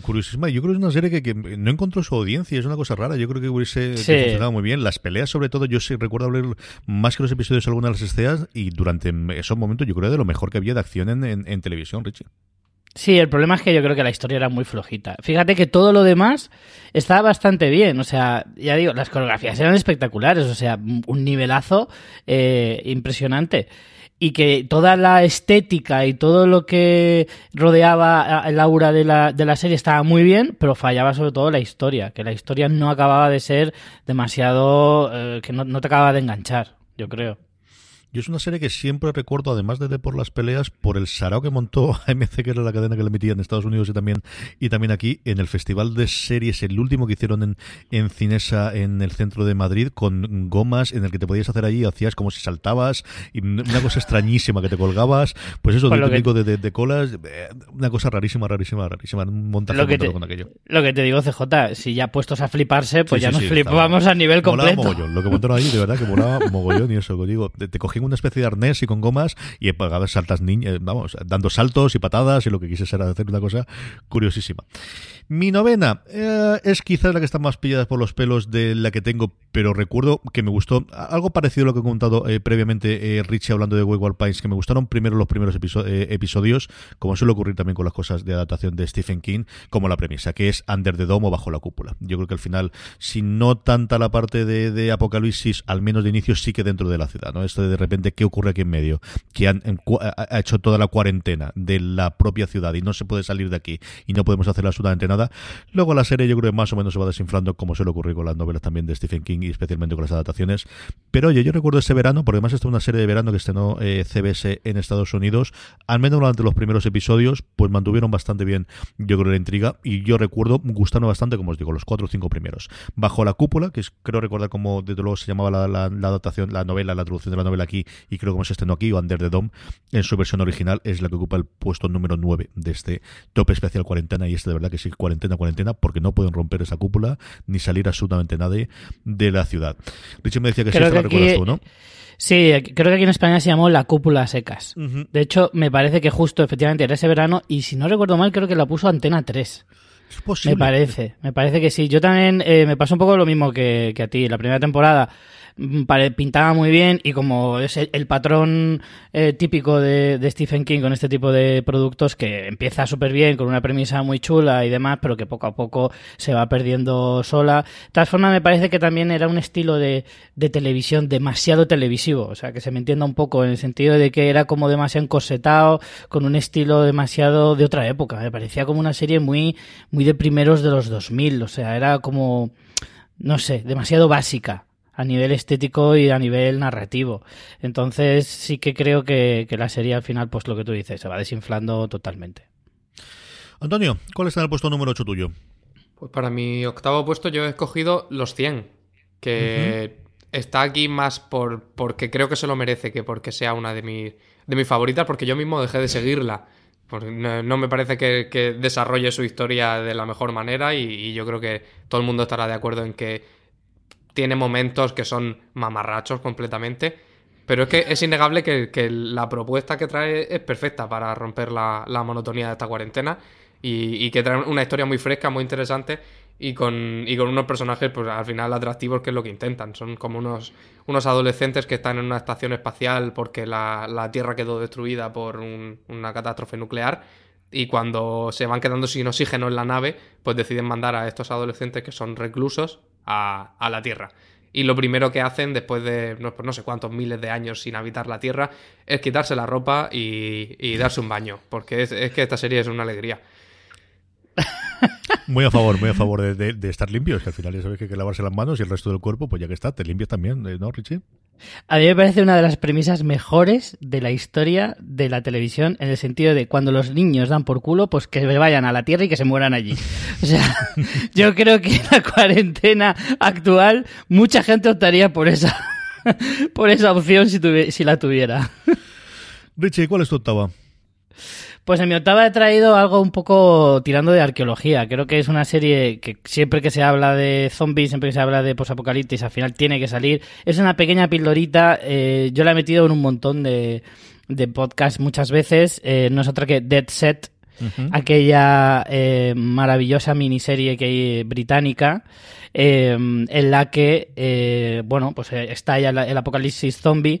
curiosísima. 0.00 0.48
Yo 0.48 0.60
creo 0.60 0.72
que 0.72 0.78
es 0.78 0.82
una 0.82 0.90
serie 0.90 1.10
que, 1.10 1.22
que, 1.22 1.34
no 1.34 1.70
encontró 1.70 2.02
su 2.02 2.16
audiencia. 2.16 2.58
Es 2.58 2.64
una 2.64 2.74
cosa 2.74 2.96
rara. 2.96 3.16
Yo 3.16 3.28
creo 3.28 3.40
que 3.40 3.48
hubiese 3.48 3.96
sí. 3.96 4.12
funcionado 4.12 4.50
muy 4.50 4.62
bien. 4.62 4.82
Las 4.82 4.98
peleas, 4.98 5.30
sobre 5.30 5.50
todo, 5.50 5.66
yo 5.66 5.78
sí 5.78 5.94
recuerdo 5.94 6.30
ver 6.32 6.44
más 6.86 7.16
que 7.16 7.22
los 7.22 7.30
episodios 7.30 7.68
algunas 7.68 7.90
de 7.90 7.92
las 7.92 8.10
escenas 8.10 8.48
y 8.54 8.70
durante 8.70 9.12
esos 9.38 9.56
momentos 9.56 9.86
yo 9.86 9.94
creo 9.94 10.10
de 10.10 10.16
lo 10.16 10.24
mejor 10.24 10.50
que 10.50 10.58
había 10.58 10.74
de 10.74 10.80
acción 10.80 11.10
en, 11.10 11.22
en, 11.22 11.44
en 11.46 11.60
televisión, 11.60 12.02
Richie. 12.02 12.26
Sí, 12.94 13.18
el 13.18 13.28
problema 13.28 13.54
es 13.54 13.62
que 13.62 13.72
yo 13.72 13.82
creo 13.82 13.96
que 13.96 14.02
la 14.02 14.10
historia 14.10 14.36
era 14.36 14.48
muy 14.50 14.64
flojita. 14.64 15.16
Fíjate 15.22 15.54
que 15.54 15.66
todo 15.66 15.92
lo 15.92 16.02
demás 16.02 16.50
estaba 16.92 17.22
bastante 17.22 17.70
bien. 17.70 17.98
O 17.98 18.04
sea, 18.04 18.44
ya 18.54 18.76
digo, 18.76 18.92
las 18.92 19.08
coreografías 19.08 19.58
eran 19.58 19.74
espectaculares. 19.74 20.46
O 20.46 20.54
sea, 20.54 20.78
un 21.06 21.24
nivelazo 21.24 21.88
eh, 22.26 22.82
impresionante. 22.84 23.68
Y 24.18 24.32
que 24.32 24.64
toda 24.68 24.96
la 24.96 25.24
estética 25.24 26.06
y 26.06 26.14
todo 26.14 26.46
lo 26.46 26.66
que 26.66 27.28
rodeaba 27.54 28.44
el 28.46 28.60
aura 28.60 28.92
de 28.92 29.04
la, 29.04 29.32
de 29.32 29.46
la 29.46 29.56
serie 29.56 29.74
estaba 29.74 30.02
muy 30.02 30.22
bien, 30.22 30.56
pero 30.60 30.74
fallaba 30.74 31.14
sobre 31.14 31.32
todo 31.32 31.50
la 31.50 31.58
historia. 31.58 32.10
Que 32.10 32.22
la 32.22 32.32
historia 32.32 32.68
no 32.68 32.90
acababa 32.90 33.30
de 33.30 33.40
ser 33.40 33.74
demasiado. 34.06 35.10
Eh, 35.12 35.40
que 35.40 35.52
no, 35.52 35.64
no 35.64 35.80
te 35.80 35.88
acababa 35.88 36.12
de 36.12 36.20
enganchar, 36.20 36.76
yo 36.98 37.08
creo. 37.08 37.38
Yo 38.14 38.20
es 38.20 38.28
una 38.28 38.38
serie 38.38 38.60
que 38.60 38.68
siempre 38.68 39.10
recuerdo, 39.12 39.52
además 39.52 39.78
de, 39.78 39.98
por 39.98 40.14
las 40.16 40.30
peleas, 40.30 40.68
por 40.68 40.98
el 40.98 41.06
sarao 41.06 41.40
que 41.40 41.48
montó 41.48 41.98
AMC, 42.06 42.42
que 42.42 42.50
era 42.50 42.62
la 42.62 42.72
cadena 42.72 42.94
que 42.94 43.02
le 43.02 43.08
emitía 43.08 43.32
en 43.32 43.40
Estados 43.40 43.64
Unidos 43.64 43.88
y 43.88 43.92
también, 43.94 44.22
y 44.60 44.68
también 44.68 44.90
aquí, 44.90 45.20
en 45.24 45.38
el 45.40 45.48
Festival 45.48 45.94
de 45.94 46.06
Series, 46.06 46.62
el 46.62 46.78
último 46.78 47.06
que 47.06 47.14
hicieron 47.14 47.42
en, 47.42 47.56
en 47.90 48.10
Cinesa, 48.10 48.74
en 48.76 49.00
el 49.00 49.12
centro 49.12 49.46
de 49.46 49.54
Madrid, 49.54 49.88
con 49.94 50.50
gomas 50.50 50.92
en 50.92 51.04
el 51.06 51.10
que 51.10 51.18
te 51.18 51.26
podías 51.26 51.48
hacer 51.48 51.64
allí, 51.64 51.84
hacías 51.84 52.14
como 52.14 52.30
si 52.30 52.40
saltabas, 52.40 53.02
y 53.32 53.44
una 53.46 53.80
cosa 53.80 53.98
extrañísima 53.98 54.60
que 54.60 54.68
te 54.68 54.76
colgabas, 54.76 55.34
pues 55.62 55.76
eso, 55.76 55.88
de, 55.88 55.98
típico 56.10 56.34
que... 56.34 56.44
de, 56.44 56.56
de, 56.58 56.72
colas, 56.72 57.16
una 57.72 57.88
cosa 57.88 58.10
rarísima, 58.10 58.46
rarísima, 58.46 58.88
rarísima, 58.90 59.22
un 59.22 59.50
montaje 59.50 59.78
lo 59.78 59.86
que 59.86 59.96
te, 59.96 60.12
con 60.12 60.22
aquello. 60.22 60.50
Lo 60.66 60.82
que 60.82 60.92
te 60.92 61.02
digo, 61.02 61.22
CJ, 61.22 61.74
si 61.74 61.94
ya 61.94 62.08
puestos 62.08 62.42
a 62.42 62.48
fliparse, 62.48 63.06
pues 63.06 63.20
Sí, 63.20 63.22
ya 63.22 63.28
sí, 63.30 63.34
nos 63.36 63.42
sí, 63.44 63.48
flipamos 63.48 64.00
estaba- 64.00 64.12
a 64.12 64.14
nivel 64.14 64.42
completo. 64.42 64.76
Molaba 64.76 64.96
mogollón. 64.96 65.14
Lo 65.14 65.22
que 65.22 65.28
montaron 65.30 65.56
ahí, 65.56 65.70
de 65.70 65.78
verdad, 65.78 65.98
que 65.98 66.04
molaba 66.04 66.40
mogollón 66.52 66.92
y 66.92 66.96
eso, 66.96 67.18
que 67.18 67.26
digo, 67.26 67.50
te, 67.56 67.68
te 67.68 67.78
una 68.06 68.14
especie 68.14 68.40
de 68.40 68.46
arnés 68.46 68.82
y 68.82 68.86
con 68.86 69.00
gomas 69.00 69.36
y 69.60 69.72
pagabas 69.72 70.12
saltas 70.12 70.40
niñas, 70.40 70.78
vamos, 70.80 71.16
dando 71.24 71.50
saltos 71.50 71.94
y 71.94 71.98
patadas 71.98 72.46
y 72.46 72.50
lo 72.50 72.60
que 72.60 72.68
quise 72.68 72.84
era 72.94 73.10
hacer 73.10 73.28
una 73.28 73.40
cosa 73.40 73.66
curiosísima. 74.08 74.64
Mi 75.28 75.50
novena 75.50 76.02
eh, 76.10 76.60
es 76.64 76.82
quizás 76.82 77.14
la 77.14 77.20
que 77.20 77.24
está 77.24 77.38
más 77.38 77.56
pillada 77.56 77.86
por 77.86 77.98
los 77.98 78.12
pelos 78.12 78.50
de 78.50 78.74
la 78.74 78.90
que 78.90 79.00
tengo, 79.00 79.32
pero 79.50 79.72
recuerdo 79.72 80.20
que 80.32 80.42
me 80.42 80.50
gustó 80.50 80.86
algo 80.92 81.30
parecido 81.30 81.64
a 81.64 81.66
lo 81.66 81.74
que 81.74 81.80
he 81.80 81.82
contado 81.82 82.28
eh, 82.28 82.40
previamente 82.40 83.16
eh, 83.18 83.22
Richie 83.22 83.52
hablando 83.52 83.76
de 83.76 83.82
Wayward 83.82 84.16
Pines, 84.16 84.42
que 84.42 84.48
me 84.48 84.54
gustaron 84.54 84.86
primero 84.86 85.16
los 85.16 85.26
primeros 85.28 85.54
episo- 85.54 85.86
eh, 85.86 86.08
episodios, 86.10 86.68
como 86.98 87.16
suele 87.16 87.32
ocurrir 87.32 87.54
también 87.54 87.74
con 87.74 87.84
las 87.84 87.94
cosas 87.94 88.24
de 88.24 88.34
adaptación 88.34 88.76
de 88.76 88.86
Stephen 88.86 89.20
King, 89.20 89.44
como 89.70 89.88
la 89.88 89.96
premisa, 89.96 90.32
que 90.32 90.48
es 90.48 90.64
Under 90.68 90.96
the 90.96 91.06
Dome 91.06 91.28
o 91.28 91.30
Bajo 91.30 91.50
la 91.50 91.60
Cúpula. 91.60 91.96
Yo 92.00 92.18
creo 92.18 92.26
que 92.26 92.34
al 92.34 92.40
final, 92.40 92.72
si 92.98 93.22
no 93.22 93.56
tanta 93.56 93.98
la 93.98 94.10
parte 94.10 94.44
de, 94.44 94.70
de 94.70 94.92
apocalipsis, 94.92 95.62
al 95.66 95.82
menos 95.82 96.04
de 96.04 96.10
inicio 96.10 96.34
sí 96.34 96.52
que 96.52 96.64
dentro 96.64 96.88
de 96.88 96.98
la 96.98 97.06
ciudad, 97.06 97.32
¿no? 97.32 97.44
Esto 97.44 97.62
de 97.62 97.68
de 97.72 97.76
repente, 97.92 98.12
¿qué 98.12 98.24
ocurre 98.24 98.50
aquí 98.50 98.62
en 98.62 98.70
medio? 98.70 99.00
Que 99.32 99.48
han, 99.48 99.62
ha, 100.00 100.38
hecho 100.38 100.58
toda 100.58 100.78
la 100.78 100.86
cuarentena 100.86 101.52
de 101.54 101.78
la 101.80 102.16
propia 102.16 102.46
ciudad 102.46 102.74
y 102.74 102.80
no 102.80 102.92
se 102.92 103.04
puede 103.04 103.22
salir 103.22 103.50
de 103.50 103.56
aquí 103.56 103.80
y 104.06 104.14
no 104.14 104.24
podemos 104.24 104.48
hacer 104.48 104.66
absolutamente 104.66 105.06
nada. 105.08 105.30
Luego 105.72 105.94
la 105.94 106.04
serie 106.04 106.26
yo 106.26 106.36
creo 106.36 106.50
que 106.50 106.56
más 106.56 106.72
o 106.72 106.76
menos 106.76 106.94
se 106.94 106.98
va 106.98 107.06
desinflando 107.06 107.54
como 107.54 107.74
suele 107.74 107.90
ocurrir 107.90 108.14
con 108.14 108.24
las 108.24 108.36
novelas 108.36 108.62
también 108.62 108.86
de 108.86 108.94
Stephen 108.94 109.22
King 109.22 109.40
y 109.42 109.50
especialmente 109.50 109.94
con 109.94 110.02
las 110.02 110.12
adaptaciones. 110.12 110.66
Pero 111.10 111.28
oye, 111.28 111.44
yo 111.44 111.52
recuerdo 111.52 111.78
ese 111.78 111.94
verano, 111.94 112.24
porque 112.24 112.36
además 112.36 112.54
esta 112.54 112.66
es 112.66 112.70
una 112.70 112.80
serie 112.80 113.00
de 113.00 113.06
verano 113.06 113.30
que 113.30 113.36
estrenó 113.36 113.76
eh, 113.80 114.04
CBS 114.04 114.60
en 114.64 114.76
Estados 114.76 115.12
Unidos, 115.14 115.52
al 115.86 116.00
menos 116.00 116.20
durante 116.20 116.42
los 116.42 116.54
primeros 116.54 116.86
episodios, 116.86 117.44
pues 117.56 117.70
mantuvieron 117.70 118.10
bastante 118.10 118.44
bien, 118.44 118.66
yo 118.98 119.18
creo, 119.18 119.30
la 119.30 119.36
intriga 119.36 119.76
y 119.84 120.02
yo 120.02 120.16
recuerdo 120.18 120.60
gustando 120.64 121.08
bastante, 121.08 121.36
como 121.36 121.50
os 121.50 121.58
digo, 121.58 121.72
los 121.72 121.84
cuatro 121.84 122.06
o 122.06 122.08
cinco 122.08 122.28
primeros. 122.28 122.70
Bajo 122.94 123.24
la 123.24 123.34
cúpula, 123.34 123.70
que 123.70 123.80
es, 123.80 123.92
creo 124.02 124.20
recordar 124.20 124.48
como 124.48 124.82
desde 124.82 125.02
luego 125.02 125.16
se 125.16 125.26
llamaba 125.26 125.50
la, 125.50 125.68
la, 125.68 125.88
la 125.90 126.08
adaptación, 126.08 126.52
la 126.52 126.64
novela, 126.64 126.94
la 126.94 127.04
traducción 127.04 127.32
de 127.32 127.36
la 127.36 127.44
novela 127.44 127.64
aquí 127.64 127.81
y 128.10 128.18
creo 128.18 128.36
que 128.36 128.44
se 128.44 128.52
estrenó 128.52 128.74
aquí, 128.74 128.92
o 128.92 128.98
Under 128.98 129.18
the 129.18 129.30
Dome, 129.30 129.50
en 129.92 130.02
su 130.02 130.16
versión 130.16 130.40
original, 130.40 130.80
es 130.84 131.02
la 131.02 131.08
que 131.08 131.16
ocupa 131.16 131.36
el 131.36 131.44
puesto 131.44 131.88
número 131.88 132.16
9 132.16 132.50
de 132.54 132.70
este 132.70 133.02
top 133.32 133.50
especial 133.50 133.84
cuarentena. 133.84 134.28
Y 134.28 134.34
este 134.34 134.50
de 134.50 134.54
verdad 134.54 134.70
que 134.70 134.78
sí, 134.78 134.90
cuarentena, 134.90 135.36
cuarentena, 135.36 135.74
porque 135.74 136.00
no 136.00 136.12
pueden 136.12 136.32
romper 136.32 136.62
esa 136.62 136.76
cúpula 136.76 137.18
ni 137.46 137.58
salir 137.58 137.88
absolutamente 137.88 138.38
nadie 138.38 138.68
de 139.04 139.30
la 139.30 139.44
ciudad. 139.44 139.76
Richie 140.22 140.40
me 140.40 140.48
decía 140.48 140.64
que 140.64 140.70
Creo 140.70 140.88
sí, 140.88 140.92
que 140.92 140.98
esta 140.98 141.08
la 141.08 141.08
recuerdas 141.08 141.34
tú, 141.36 141.46
¿no? 141.46 141.60
Sí, 142.18 142.52
creo 142.74 142.90
que 142.90 142.94
aquí 142.94 143.02
en 143.02 143.08
España 143.08 143.40
se 143.40 143.48
llamó 143.48 143.68
La 143.68 143.82
Cúpula 143.82 144.26
Secas. 144.28 144.74
De 144.76 145.20
hecho, 145.20 145.50
me 145.54 145.72
parece 145.72 146.00
que 146.00 146.10
justo, 146.10 146.44
efectivamente, 146.44 146.84
era 146.84 146.94
ese 146.94 147.08
verano 147.08 147.42
y 147.48 147.62
si 147.62 147.74
no 147.74 147.88
recuerdo 147.88 148.16
mal, 148.16 148.30
creo 148.30 148.46
que 148.46 148.54
la 148.54 148.64
puso 148.64 148.88
Antena 148.88 149.22
3. 149.22 149.66
Es 150.08 150.22
posible. 150.22 150.54
Me 150.54 150.58
parece, 150.58 151.14
me 151.22 151.32
parece 151.32 151.60
que 151.60 151.70
sí. 151.70 151.88
Yo 151.88 152.00
también 152.00 152.42
eh, 152.46 152.64
me 152.64 152.76
pasó 152.76 152.94
un 152.94 152.98
poco 152.98 153.16
lo 153.16 153.26
mismo 153.26 153.50
que, 153.52 153.92
que 153.96 154.04
a 154.04 154.08
ti. 154.08 154.28
La 154.28 154.38
primera 154.38 154.60
temporada 154.60 155.08
pintaba 156.16 156.54
muy 156.54 156.70
bien 156.70 157.00
y 157.02 157.12
como 157.12 157.58
es 157.58 157.76
el, 157.76 158.06
patrón 158.06 158.82
eh, 159.12 159.32
típico 159.32 159.80
de, 159.80 160.18
de 160.18 160.30
Stephen 160.30 160.64
King 160.64 160.80
con 160.80 160.92
este 160.92 161.08
tipo 161.08 161.32
de 161.32 161.62
productos 161.62 162.16
que 162.16 162.48
empieza 162.48 162.86
súper 162.86 163.12
bien 163.12 163.36
con 163.36 163.48
una 163.48 163.60
premisa 163.60 164.02
muy 164.02 164.20
chula 164.20 164.64
y 164.64 164.70
demás, 164.70 164.98
pero 165.00 165.16
que 165.16 165.26
poco 165.26 165.46
a 165.46 165.54
poco 165.54 165.92
se 166.16 166.34
va 166.34 166.48
perdiendo 166.48 167.22
sola. 167.22 167.62
De 167.62 167.92
todas 167.92 168.08
formas, 168.08 168.32
me 168.32 168.40
parece 168.40 168.70
que 168.70 168.78
también 168.78 169.10
era 169.10 169.28
un 169.28 169.38
estilo 169.38 169.76
de, 169.76 170.04
de 170.36 170.50
televisión 170.50 171.08
demasiado 171.08 171.66
televisivo. 171.66 172.26
O 172.26 172.34
sea, 172.34 172.52
que 172.52 172.60
se 172.60 172.70
me 172.70 172.78
entienda 172.78 173.04
un 173.04 173.14
poco 173.14 173.44
en 173.44 173.50
el 173.50 173.58
sentido 173.58 173.98
de 173.98 174.10
que 174.10 174.30
era 174.30 174.44
como 174.44 174.68
demasiado 174.68 175.04
encorsetado, 175.04 175.80
con 176.08 176.24
un 176.24 176.36
estilo 176.36 176.82
demasiado 176.82 177.56
de 177.56 177.64
otra 177.64 177.86
época. 177.88 178.16
Me 178.16 178.30
parecía 178.30 178.64
como 178.64 178.80
una 178.80 178.92
serie 178.92 179.20
muy, 179.20 179.56
muy 179.90 180.04
de 180.04 180.14
primeros 180.14 180.62
de 180.62 180.70
los 180.70 180.88
2000. 180.88 181.42
O 181.42 181.48
sea, 181.48 181.76
era 181.76 181.98
como, 182.00 182.50
no 183.18 183.38
sé, 183.38 183.62
demasiado 183.64 184.08
básica 184.08 184.66
a 184.92 185.04
nivel 185.04 185.32
estético 185.32 185.96
y 185.96 186.10
a 186.10 186.18
nivel 186.18 186.58
narrativo. 186.58 187.22
Entonces 187.60 188.26
sí 188.26 188.58
que 188.58 188.74
creo 188.74 189.04
que, 189.04 189.46
que 189.48 189.56
la 189.56 189.68
serie 189.68 189.94
al 189.94 190.02
final, 190.02 190.28
pues 190.28 190.46
lo 190.46 190.56
que 190.56 190.64
tú 190.64 190.72
dices, 190.72 191.00
se 191.00 191.08
va 191.08 191.18
desinflando 191.18 191.88
totalmente. 191.88 192.46
Antonio, 193.60 193.96
¿cuál 194.14 194.28
está 194.28 194.40
en 194.40 194.44
el 194.44 194.50
puesto 194.50 194.68
número 194.70 194.90
8 194.90 195.04
tuyo? 195.04 195.30
Pues 195.94 196.10
para 196.10 196.30
mi 196.30 196.66
octavo 196.66 197.04
puesto 197.04 197.28
yo 197.28 197.44
he 197.44 197.48
escogido 197.48 198.08
los 198.10 198.34
100, 198.34 198.66
que 199.20 199.98
está 200.32 200.62
aquí 200.62 200.88
más 200.88 201.20
por 201.20 201.62
porque 201.76 202.10
creo 202.10 202.28
que 202.28 202.34
se 202.34 202.48
lo 202.48 202.56
merece 202.56 202.90
que 202.90 203.04
porque 203.04 203.30
sea 203.30 203.54
una 203.54 203.72
de, 203.72 203.82
mis 203.82 204.14
de 204.46 204.56
mis 204.56 204.66
favoritas, 204.66 205.06
porque 205.06 205.26
yo 205.26 205.36
mismo 205.36 205.62
dejé 205.62 205.78
de 205.78 205.86
seguirla. 205.86 206.46
Porque 206.88 207.10
no, 207.10 207.56
me 207.56 207.68
parece 207.68 207.96
que, 207.96 208.56
desarrolle 208.58 209.12
su 209.12 209.22
historia 209.22 209.80
de 209.80 209.94
la 209.94 210.04
mejor 210.04 210.32
manera 210.32 210.74
y, 210.74 211.14
yo 211.14 211.24
creo 211.24 211.40
que 211.40 211.62
todo 211.88 212.00
el 212.00 212.06
mundo 212.06 212.24
estará 212.24 212.46
de 212.46 212.52
acuerdo 212.52 212.84
en 212.84 212.92
que 212.92 213.24
tiene 214.14 214.36
momentos 214.36 214.92
que 214.92 215.04
son 215.04 215.38
mamarrachos 215.54 216.20
completamente. 216.20 216.98
Pero 217.46 217.64
es 217.64 217.68
que 217.68 217.84
es 217.88 218.02
innegable 218.02 218.42
que, 218.42 218.88
la 218.90 219.28
propuesta 219.28 219.76
que 219.76 219.88
trae 219.88 220.32
es 220.34 220.40
perfecta 220.40 220.88
para 220.88 221.14
romper 221.14 221.50
la, 221.50 221.84
monotonía 222.04 222.46
de 222.46 222.52
esta 222.52 222.66
cuarentena 222.66 223.18
y, 223.60 224.06
y, 224.06 224.10
que 224.10 224.22
trae 224.22 224.42
una 224.42 224.62
historia 224.62 224.86
muy 224.86 224.98
fresca, 224.98 225.28
muy 225.28 225.42
interesante 225.42 225.98
y 226.38 226.54
con, 226.54 227.04
y 227.06 227.16
con 227.16 227.28
unos 227.28 227.44
personajes, 227.44 227.90
pues 227.90 228.08
al 228.08 228.24
final 228.24 228.52
atractivos, 228.52 229.00
que 229.00 229.10
es 229.10 229.14
lo 229.14 229.22
que 229.22 229.28
intentan. 229.28 229.74
Son 229.74 229.96
como 229.96 230.18
unos, 230.18 230.52
unos 230.86 231.06
adolescentes 231.06 231.66
que 231.66 231.76
están 231.76 231.98
en 231.98 232.06
una 232.06 232.16
estación 232.16 232.52
espacial 232.52 233.12
porque 233.12 233.46
la, 233.46 233.86
la 233.88 234.10
Tierra 234.10 234.34
quedó 234.34 234.58
destruida 234.60 235.12
por 235.12 235.38
una 235.38 236.12
catástrofe 236.12 236.56
nuclear. 236.56 237.02
Y 237.50 237.66
cuando 237.66 238.30
se 238.32 238.46
van 238.46 238.60
quedando 238.60 238.86
sin 238.86 239.06
oxígeno 239.06 239.48
en 239.48 239.56
la 239.56 239.64
nave, 239.64 239.96
pues 240.22 240.36
deciden 240.36 240.64
mandar 240.64 240.94
a 240.94 241.06
estos 241.06 241.30
adolescentes 241.30 241.82
que 241.82 241.92
son 241.92 242.16
reclusos 242.16 242.80
a, 243.06 243.68
la 243.70 243.82
Tierra. 243.82 244.10
Y 244.52 244.64
lo 244.64 244.76
primero 244.76 245.10
que 245.10 245.20
hacen 245.20 245.54
después 245.54 245.82
de 245.82 246.16
no, 246.18 246.34
pues 246.34 246.44
no, 246.44 246.52
sé 246.52 246.62
cuántos 246.62 246.90
miles 246.90 247.20
de 247.20 247.30
años 247.30 247.62
sin 247.62 247.74
habitar 247.74 248.06
la 248.06 248.20
Tierra 248.20 248.50
es 248.86 249.00
quitarse 249.00 249.34
la 249.34 249.46
ropa 249.46 249.88
y, 249.90 250.56
y 250.58 250.76
darse 250.76 251.00
un 251.00 251.08
baño. 251.08 251.40
Porque 251.48 251.82
es, 251.82 251.92
es 251.92 252.12
que 252.12 252.22
esta 252.22 252.36
serie 252.36 252.60
es 252.60 252.66
una 252.66 252.82
alegría. 252.82 253.20
Muy 255.26 255.44
a 255.44 255.50
favor, 255.50 255.78
muy 255.80 255.90
a 255.90 255.94
favor 255.94 256.36
de, 256.36 256.68
estar 256.68 256.90
limpios, 256.90 257.22
que 257.22 257.28
al 257.28 257.32
final 257.32 257.54
ya 257.54 257.62
sabes 257.62 257.78
que 257.78 257.84
hay 257.84 257.90
que 257.90 257.96
lavarse 257.96 258.22
las 258.22 258.32
manos 258.32 258.58
y 258.58 258.62
el 258.62 258.68
resto 258.68 258.90
del 258.90 259.00
cuerpo, 259.00 259.28
pues 259.28 259.40
ya 259.40 259.48
que 259.48 259.54
está, 259.54 259.72
te 259.72 259.84
limpias 259.84 260.08
también, 260.08 260.42
¿no, 260.42 260.72
Richie? 260.72 261.00
A 261.68 261.78
mí 261.78 261.86
me 261.86 261.96
parece 261.96 262.22
una 262.22 262.36
de 262.36 262.42
las 262.42 262.56
premisas 262.56 263.02
mejores 263.02 263.76
de 263.80 264.00
la 264.00 264.10
historia 264.10 264.76
de 264.80 265.08
la 265.08 265.22
televisión, 265.22 265.76
en 265.80 265.88
el 265.88 265.96
sentido 265.96 266.34
de 266.34 266.46
cuando 266.48 266.72
los 266.72 266.92
niños 266.92 267.28
dan 267.28 267.44
por 267.44 267.62
culo, 267.62 267.88
pues 267.88 268.06
que 268.06 268.24
vayan 268.26 268.64
a 268.64 268.72
la 268.72 268.84
Tierra 268.84 269.04
y 269.04 269.08
que 269.08 269.16
se 269.16 269.24
mueran 269.24 269.54
allí. 269.54 269.74
O 270.22 270.26
sea, 270.26 270.56
yo 271.14 271.34
creo 271.34 271.60
que 271.60 271.76
en 271.76 271.82
la 271.90 272.02
cuarentena 272.02 272.96
actual 273.18 273.86
mucha 274.08 274.42
gente 274.42 274.68
optaría 274.68 275.12
por 275.12 275.28
esa, 275.28 275.56
por 276.54 276.70
esa 276.70 276.92
opción 276.92 277.28
si, 277.28 277.40
si 277.70 277.84
la 277.84 277.98
tuviera. 277.98 278.50
Richie, 279.56 279.88
¿cuál 279.88 280.02
es 280.02 280.08
tu 280.08 280.16
octava? 280.16 280.50
Pues 281.64 281.78
en 281.78 281.88
mi 281.88 281.94
octava 281.94 282.26
he 282.26 282.30
traído 282.32 282.74
algo 282.74 283.00
un 283.00 283.12
poco 283.12 283.82
tirando 283.84 284.10
de 284.10 284.20
arqueología. 284.20 284.88
Creo 284.88 285.06
que 285.06 285.20
es 285.20 285.28
una 285.28 285.44
serie 285.44 286.00
que 286.00 286.16
siempre 286.24 286.60
que 286.60 286.72
se 286.72 286.82
habla 286.82 287.14
de 287.14 287.50
zombies, 287.52 287.90
siempre 287.90 288.08
que 288.08 288.14
se 288.14 288.20
habla 288.20 288.42
de 288.42 288.56
posapocalipsis, 288.56 289.22
al 289.22 289.30
final 289.30 289.52
tiene 289.52 289.78
que 289.78 289.86
salir. 289.86 290.22
Es 290.44 290.58
una 290.58 290.74
pequeña 290.74 291.08
pildorita. 291.08 291.78
Eh, 291.80 292.30
yo 292.32 292.42
la 292.42 292.50
he 292.50 292.54
metido 292.56 292.84
en 292.84 292.90
un 292.90 293.00
montón 293.00 293.44
de, 293.44 293.84
de 294.26 294.48
podcasts 294.48 294.98
muchas 294.98 295.30
veces. 295.30 295.80
Eh, 295.84 296.08
no 296.10 296.22
es 296.22 296.28
otra 296.28 296.46
que 296.46 296.60
Dead 296.60 296.86
Set, 296.88 297.30
aquella 297.92 298.84
eh, 298.88 299.34
maravillosa 299.36 300.14
miniserie 300.14 300.76
que 300.76 300.84
hay 300.86 301.22
británica. 301.22 302.02
en 302.54 303.50
la 303.52 303.70
que, 303.70 304.82
bueno, 304.84 305.12
pues 305.14 305.32
estalla 305.32 305.90
el 305.90 306.16
apocalipsis 306.16 306.78
zombie 306.78 307.20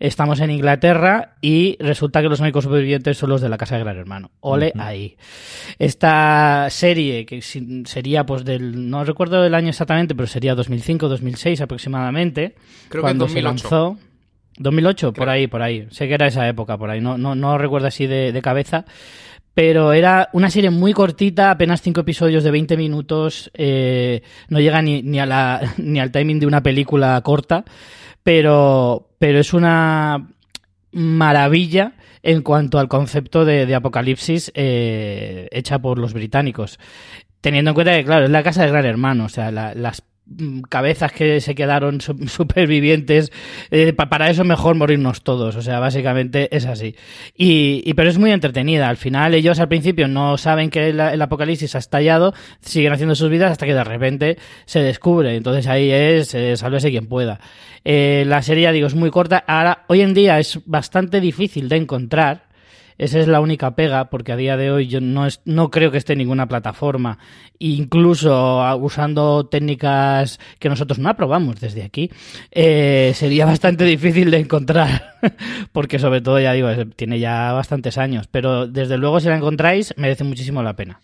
estamos 0.00 0.40
en 0.40 0.50
Inglaterra 0.50 1.36
y 1.40 1.76
resulta 1.80 2.20
que 2.20 2.28
los 2.28 2.40
únicos 2.40 2.64
supervivientes 2.64 3.16
son 3.16 3.30
los 3.30 3.40
de 3.40 3.48
la 3.48 3.56
casa 3.56 3.76
de 3.76 3.84
Gran 3.84 3.96
Hermano. 3.96 4.30
Ole 4.40 4.72
ahí. 4.78 5.16
Esta 5.78 6.68
serie, 6.70 7.24
que 7.26 7.40
sería 7.42 8.26
pues 8.26 8.44
del, 8.44 8.90
no 8.90 9.04
recuerdo 9.04 9.44
el 9.44 9.54
año 9.54 9.68
exactamente, 9.68 10.14
pero 10.14 10.26
sería 10.26 10.54
2005, 10.54 11.08
2006 11.08 11.60
aproximadamente, 11.60 12.54
Creo 12.88 13.02
cuando 13.02 13.26
que 13.26 13.32
se 13.32 13.42
lanzó. 13.42 13.96
2008, 14.56 15.12
por 15.12 15.28
ahí, 15.28 15.46
por 15.48 15.62
ahí. 15.62 15.86
Sé 15.90 16.06
que 16.06 16.14
era 16.14 16.28
esa 16.28 16.48
época, 16.48 16.78
por 16.78 16.90
ahí. 16.90 17.00
No, 17.00 17.18
no, 17.18 17.34
no 17.34 17.58
recuerdo 17.58 17.88
así 17.88 18.06
de, 18.06 18.40
cabeza. 18.40 18.84
Pero 19.52 19.92
era 19.92 20.30
una 20.32 20.50
serie 20.50 20.70
muy 20.70 20.92
cortita, 20.92 21.50
apenas 21.50 21.80
cinco 21.80 22.00
episodios 22.00 22.44
de 22.44 22.50
20 22.50 22.76
minutos. 22.76 23.50
Eh, 23.54 24.22
no 24.48 24.60
llega 24.60 24.80
ni, 24.82 25.02
ni, 25.02 25.18
a 25.18 25.26
la, 25.26 25.60
ni 25.78 25.98
al 25.98 26.12
timing 26.12 26.40
de 26.40 26.46
una 26.46 26.62
película 26.62 27.20
corta 27.22 27.64
pero, 28.24 29.10
pero 29.24 29.38
es 29.38 29.54
una 29.54 30.28
maravilla 30.92 31.92
en 32.22 32.42
cuanto 32.42 32.78
al 32.78 32.88
concepto 32.88 33.46
de, 33.46 33.74
apocalipsis 33.74 34.52
eh, 34.54 35.48
hecha 35.50 35.78
por 35.78 35.98
los 35.98 36.12
británicos. 36.12 36.78
Teniendo 37.40 37.70
en 37.70 37.74
cuenta 37.74 37.94
que, 37.94 38.04
claro, 38.04 38.26
es 38.26 38.30
la 38.30 38.42
casa 38.42 38.64
del 38.64 38.72
gran 38.72 38.84
hermano, 38.84 39.24
o 39.24 39.28
sea, 39.30 39.50
las 39.50 40.02
cabezas 40.68 41.12
que 41.12 41.40
se 41.40 41.54
quedaron 41.54 42.00
supervivientes 42.26 43.30
eh, 43.70 43.92
para 43.92 44.30
eso 44.30 44.42
mejor 44.44 44.74
morirnos 44.74 45.22
todos 45.22 45.54
o 45.56 45.62
sea 45.62 45.80
básicamente 45.80 46.54
es 46.56 46.66
así. 46.66 46.96
Y, 47.36 47.92
pero 47.94 48.08
es 48.08 48.18
muy 48.18 48.32
entretenida 48.32 48.88
al 48.88 48.96
final 48.96 49.34
ellos 49.34 49.60
al 49.60 49.68
principio 49.68 50.08
no 50.08 50.38
saben 50.38 50.70
que 50.70 50.88
el, 50.88 51.22
apocalipsis 51.22 51.74
ha 51.74 51.78
estallado 51.78 52.34
siguen 52.60 52.92
haciendo 52.92 53.14
sus 53.14 53.30
vidas 53.30 53.52
hasta 53.52 53.66
que 53.66 53.74
de 53.74 53.84
repente 53.84 54.38
se 54.64 54.80
descubre 54.80 55.36
entonces 55.36 55.66
ahí 55.66 55.90
es 55.90 56.34
eh, 56.34 56.56
sálvese 56.56 56.90
quien 56.90 57.06
pueda. 57.06 57.40
Eh, 57.84 58.24
la 58.26 58.40
serie 58.40 58.72
digo 58.72 58.86
es 58.86 58.94
muy 58.94 59.10
corta 59.10 59.44
ahora 59.46 59.84
hoy 59.88 60.00
en 60.00 60.14
día 60.14 60.38
es 60.38 60.60
bastante 60.64 61.20
difícil 61.20 61.68
de 61.68 61.76
encontrar 61.76 62.53
esa 62.98 63.18
es 63.20 63.26
la 63.26 63.40
única 63.40 63.74
pega, 63.74 64.10
porque 64.10 64.32
a 64.32 64.36
día 64.36 64.56
de 64.56 64.70
hoy 64.70 64.86
yo 64.86 65.00
no, 65.00 65.26
es, 65.26 65.40
no 65.44 65.70
creo 65.70 65.90
que 65.90 65.98
esté 65.98 66.12
en 66.12 66.20
ninguna 66.20 66.46
plataforma. 66.46 67.18
Incluso 67.58 68.62
ah, 68.62 68.76
usando 68.76 69.46
técnicas 69.46 70.38
que 70.58 70.68
nosotros 70.68 70.98
no 70.98 71.08
aprobamos 71.08 71.60
desde 71.60 71.82
aquí, 71.82 72.10
eh, 72.50 73.12
sería 73.14 73.46
bastante 73.54 73.84
difícil 73.84 74.30
de 74.30 74.38
encontrar. 74.38 75.14
porque 75.72 75.98
sobre 75.98 76.20
todo, 76.20 76.38
ya 76.38 76.52
digo, 76.52 76.68
tiene 76.96 77.18
ya 77.18 77.52
bastantes 77.52 77.98
años. 77.98 78.28
Pero 78.30 78.66
desde 78.66 78.98
luego, 78.98 79.20
si 79.20 79.28
la 79.28 79.36
encontráis, 79.36 79.94
merece 79.96 80.24
muchísimo 80.24 80.62
la 80.62 80.76
pena. 80.76 81.00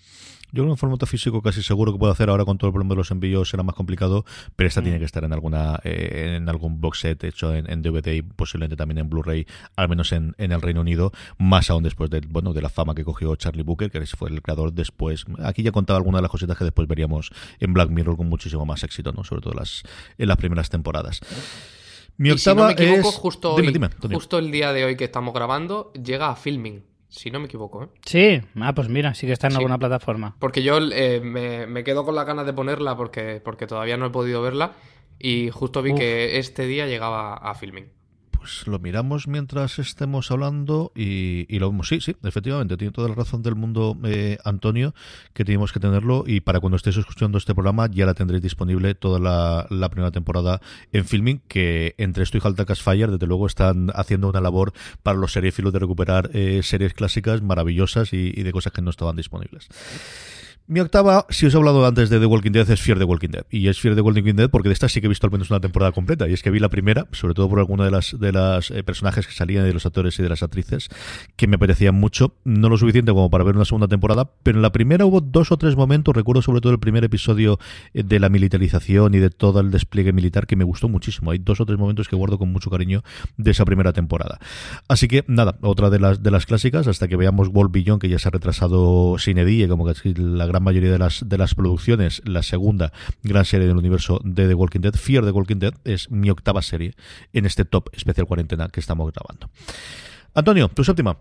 Yo 0.52 0.64
en 0.64 0.76
formato 0.76 1.06
físico 1.06 1.42
casi 1.42 1.62
seguro 1.62 1.92
que 1.92 1.98
puedo 1.98 2.12
hacer 2.12 2.28
ahora 2.28 2.44
con 2.44 2.58
todo 2.58 2.68
el 2.68 2.72
problema 2.72 2.94
de 2.94 2.98
los 2.98 3.10
envíos 3.10 3.48
será 3.48 3.62
más 3.62 3.74
complicado, 3.74 4.24
pero 4.56 4.68
esta 4.68 4.82
tiene 4.82 4.96
mm. 4.96 5.00
que 5.00 5.04
estar 5.04 5.24
en 5.24 5.32
alguna 5.32 5.80
eh, 5.84 6.36
en 6.36 6.48
algún 6.48 6.80
box 6.80 7.00
set 7.00 7.24
hecho 7.24 7.54
en, 7.54 7.82
DVD 7.82 8.14
y 8.14 8.22
posiblemente 8.22 8.76
también 8.76 8.98
en 8.98 9.08
Blu-ray, 9.08 9.46
al 9.76 9.88
menos 9.88 10.12
en, 10.12 10.34
el 10.38 10.60
Reino 10.60 10.80
Unido, 10.80 11.12
más 11.38 11.70
aún 11.70 11.82
después 11.82 12.10
de, 12.10 12.20
bueno, 12.20 12.52
de 12.52 12.62
la 12.62 12.68
fama 12.68 12.94
que 12.94 13.04
cogió 13.04 13.34
Charlie 13.36 13.62
Booker, 13.62 13.90
que 13.90 14.04
fue 14.06 14.28
el 14.28 14.42
creador 14.42 14.72
después. 14.72 15.24
Aquí 15.42 15.62
ya 15.62 15.72
contaba 15.72 15.98
algunas 15.98 16.18
de 16.18 16.22
las 16.22 16.30
cositas 16.30 16.58
que 16.58 16.64
después 16.64 16.88
veríamos 16.88 17.30
en 17.58 17.72
Black 17.72 17.90
Mirror 17.90 18.16
con 18.16 18.28
muchísimo 18.28 18.66
más 18.66 18.82
éxito, 18.82 19.12
¿no? 19.12 19.24
Sobre 19.24 19.42
todo 19.42 19.54
las, 19.54 19.82
en 20.18 20.28
las 20.28 20.36
primeras 20.36 20.68
temporadas. 20.68 21.20
Mi 22.16 22.30
octava 22.30 22.72
es... 22.72 23.02
justo, 23.16 23.56
justo 24.12 24.38
el 24.38 24.50
día 24.50 24.72
de 24.72 24.84
hoy 24.84 24.96
que 24.96 25.04
estamos 25.04 25.32
grabando, 25.32 25.92
llega 25.94 26.30
a 26.30 26.36
filming 26.36 26.89
si 27.10 27.30
no 27.30 27.40
me 27.40 27.46
equivoco. 27.46 27.84
¿eh? 27.84 27.88
Sí, 28.06 28.40
ah, 28.60 28.74
pues 28.74 28.88
mira, 28.88 29.14
sí 29.14 29.26
que 29.26 29.32
está 29.32 29.48
en 29.48 29.56
alguna 29.56 29.78
plataforma. 29.78 30.36
Porque 30.38 30.62
yo 30.62 30.78
eh, 30.78 31.20
me, 31.20 31.84
quedo 31.84 32.04
con 32.04 32.14
la 32.14 32.24
ganas 32.24 32.46
de 32.46 32.52
ponerla 32.52 32.96
porque, 32.96 33.42
porque 33.44 33.66
todavía 33.66 33.96
no 33.96 34.06
he 34.06 34.10
podido 34.10 34.40
verla 34.40 34.72
y 35.18 35.50
justo 35.50 35.82
vi 35.82 35.94
que 35.94 36.38
este 36.38 36.66
día 36.66 36.86
llegaba 36.86 37.34
a 37.34 37.54
filming 37.54 37.90
pues 38.40 38.66
lo 38.66 38.78
miramos 38.78 39.28
mientras 39.28 39.78
estemos 39.78 40.30
hablando 40.30 40.92
y, 40.94 41.58
lo 41.58 41.70
vemos. 41.70 41.88
Sí, 41.88 42.00
sí, 42.00 42.16
efectivamente, 42.22 42.78
tiene 42.78 42.90
toda 42.90 43.10
la 43.10 43.14
razón 43.14 43.42
del 43.42 43.54
mundo 43.54 43.98
eh, 44.02 44.38
Antonio, 44.46 44.94
que 45.34 45.44
tenemos 45.44 45.72
que 45.72 45.80
tenerlo 45.80 46.24
y 46.26 46.40
para 46.40 46.58
cuando 46.58 46.76
estéis 46.76 46.96
escuchando 46.96 47.36
este 47.36 47.52
programa 47.54 47.86
ya 47.90 48.06
la 48.06 48.14
tendréis 48.14 48.42
disponible 48.42 48.94
toda 48.94 49.18
la, 49.18 49.88
primera 49.90 50.10
temporada 50.10 50.62
en 50.90 51.04
filming, 51.04 51.42
que 51.48 51.94
entre 51.98 52.22
esto 52.22 52.38
y 52.38 52.40
Haltakas 52.42 52.80
Fire, 52.80 53.10
desde 53.10 53.26
luego, 53.26 53.46
están 53.46 53.92
haciendo 53.94 54.30
una 54.30 54.40
labor 54.40 54.72
para 55.02 55.18
los 55.18 55.32
seriefilos 55.32 55.74
de 55.74 55.78
recuperar 55.78 56.30
eh, 56.32 56.62
series 56.62 56.94
clásicas 56.94 57.42
maravillosas 57.42 58.14
y, 58.14 58.32
de 58.32 58.52
cosas 58.52 58.72
que 58.72 58.80
no 58.80 58.88
estaban 58.88 59.16
disponibles. 59.16 59.68
Mi 60.70 60.78
octava, 60.78 61.26
si 61.30 61.46
os 61.46 61.54
he 61.54 61.56
hablado 61.56 61.84
antes 61.84 62.10
de 62.10 62.20
The 62.20 62.26
Walking 62.26 62.52
Dead, 62.52 62.70
es 62.70 62.80
Fear 62.80 62.96
the 62.96 63.04
Walking 63.04 63.30
Dead. 63.30 63.44
Y 63.50 63.66
es 63.66 63.80
Fear 63.80 63.96
the 63.96 64.02
Walking 64.02 64.36
Dead 64.36 64.48
porque 64.48 64.68
de 64.68 64.72
esta 64.74 64.88
sí 64.88 65.00
que 65.00 65.06
he 65.06 65.08
visto 65.08 65.26
al 65.26 65.32
menos 65.32 65.50
una 65.50 65.58
temporada 65.58 65.90
completa. 65.90 66.28
Y 66.28 66.32
es 66.32 66.44
que 66.44 66.50
vi 66.50 66.60
la 66.60 66.68
primera, 66.68 67.08
sobre 67.10 67.34
todo 67.34 67.48
por 67.48 67.58
alguno 67.58 67.82
de 67.82 67.90
las, 67.90 68.16
de 68.16 68.30
las 68.30 68.70
eh, 68.70 68.84
personajes 68.84 69.26
que 69.26 69.32
salían, 69.32 69.64
de 69.64 69.72
los 69.72 69.84
actores 69.84 70.16
y 70.20 70.22
de 70.22 70.28
las 70.28 70.44
actrices, 70.44 70.88
que 71.34 71.48
me 71.48 71.58
parecían 71.58 71.96
mucho. 71.96 72.36
No 72.44 72.68
lo 72.68 72.78
suficiente 72.78 73.10
como 73.10 73.28
para 73.30 73.42
ver 73.42 73.56
una 73.56 73.64
segunda 73.64 73.88
temporada, 73.88 74.30
pero 74.44 74.58
en 74.58 74.62
la 74.62 74.70
primera 74.70 75.04
hubo 75.06 75.20
dos 75.20 75.50
o 75.50 75.56
tres 75.56 75.74
momentos, 75.74 76.14
recuerdo 76.14 76.40
sobre 76.40 76.60
todo 76.60 76.72
el 76.72 76.78
primer 76.78 77.02
episodio 77.02 77.58
eh, 77.92 78.04
de 78.04 78.20
la 78.20 78.28
militarización 78.28 79.12
y 79.16 79.18
de 79.18 79.30
todo 79.30 79.58
el 79.58 79.72
despliegue 79.72 80.12
militar 80.12 80.46
que 80.46 80.54
me 80.54 80.62
gustó 80.62 80.88
muchísimo. 80.88 81.32
Hay 81.32 81.38
dos 81.38 81.60
o 81.60 81.66
tres 81.66 81.80
momentos 81.80 82.06
que 82.06 82.14
guardo 82.14 82.38
con 82.38 82.52
mucho 82.52 82.70
cariño 82.70 83.02
de 83.36 83.50
esa 83.50 83.64
primera 83.64 83.92
temporada. 83.92 84.38
Así 84.86 85.08
que 85.08 85.24
nada, 85.26 85.58
otra 85.62 85.90
de 85.90 85.98
las, 85.98 86.22
de 86.22 86.30
las 86.30 86.46
clásicas, 86.46 86.86
hasta 86.86 87.08
que 87.08 87.16
veamos 87.16 87.48
World 87.48 87.72
Beyond, 87.72 88.00
que 88.00 88.08
ya 88.08 88.20
se 88.20 88.28
ha 88.28 88.30
retrasado 88.30 89.18
sin 89.18 89.36
edie, 89.38 89.66
como 89.66 89.84
que 89.84 90.14
la 90.14 90.46
gran 90.46 90.59
mayoría 90.60 90.92
de 90.92 90.98
las, 90.98 91.28
de 91.28 91.38
las 91.38 91.54
producciones, 91.54 92.22
la 92.24 92.42
segunda 92.42 92.92
gran 93.22 93.44
serie 93.44 93.66
del 93.66 93.76
universo 93.76 94.20
de 94.24 94.46
The 94.46 94.54
Walking 94.54 94.80
Dead, 94.80 94.94
Fear 94.94 95.24
the 95.24 95.30
Walking 95.30 95.58
Dead, 95.58 95.74
es 95.84 96.10
mi 96.10 96.30
octava 96.30 96.62
serie 96.62 96.94
en 97.32 97.46
este 97.46 97.64
top 97.64 97.88
especial 97.92 98.26
cuarentena 98.26 98.68
que 98.68 98.80
estamos 98.80 99.12
grabando. 99.12 99.50
Antonio, 100.34 100.68
tu 100.68 100.84
séptima. 100.84 101.16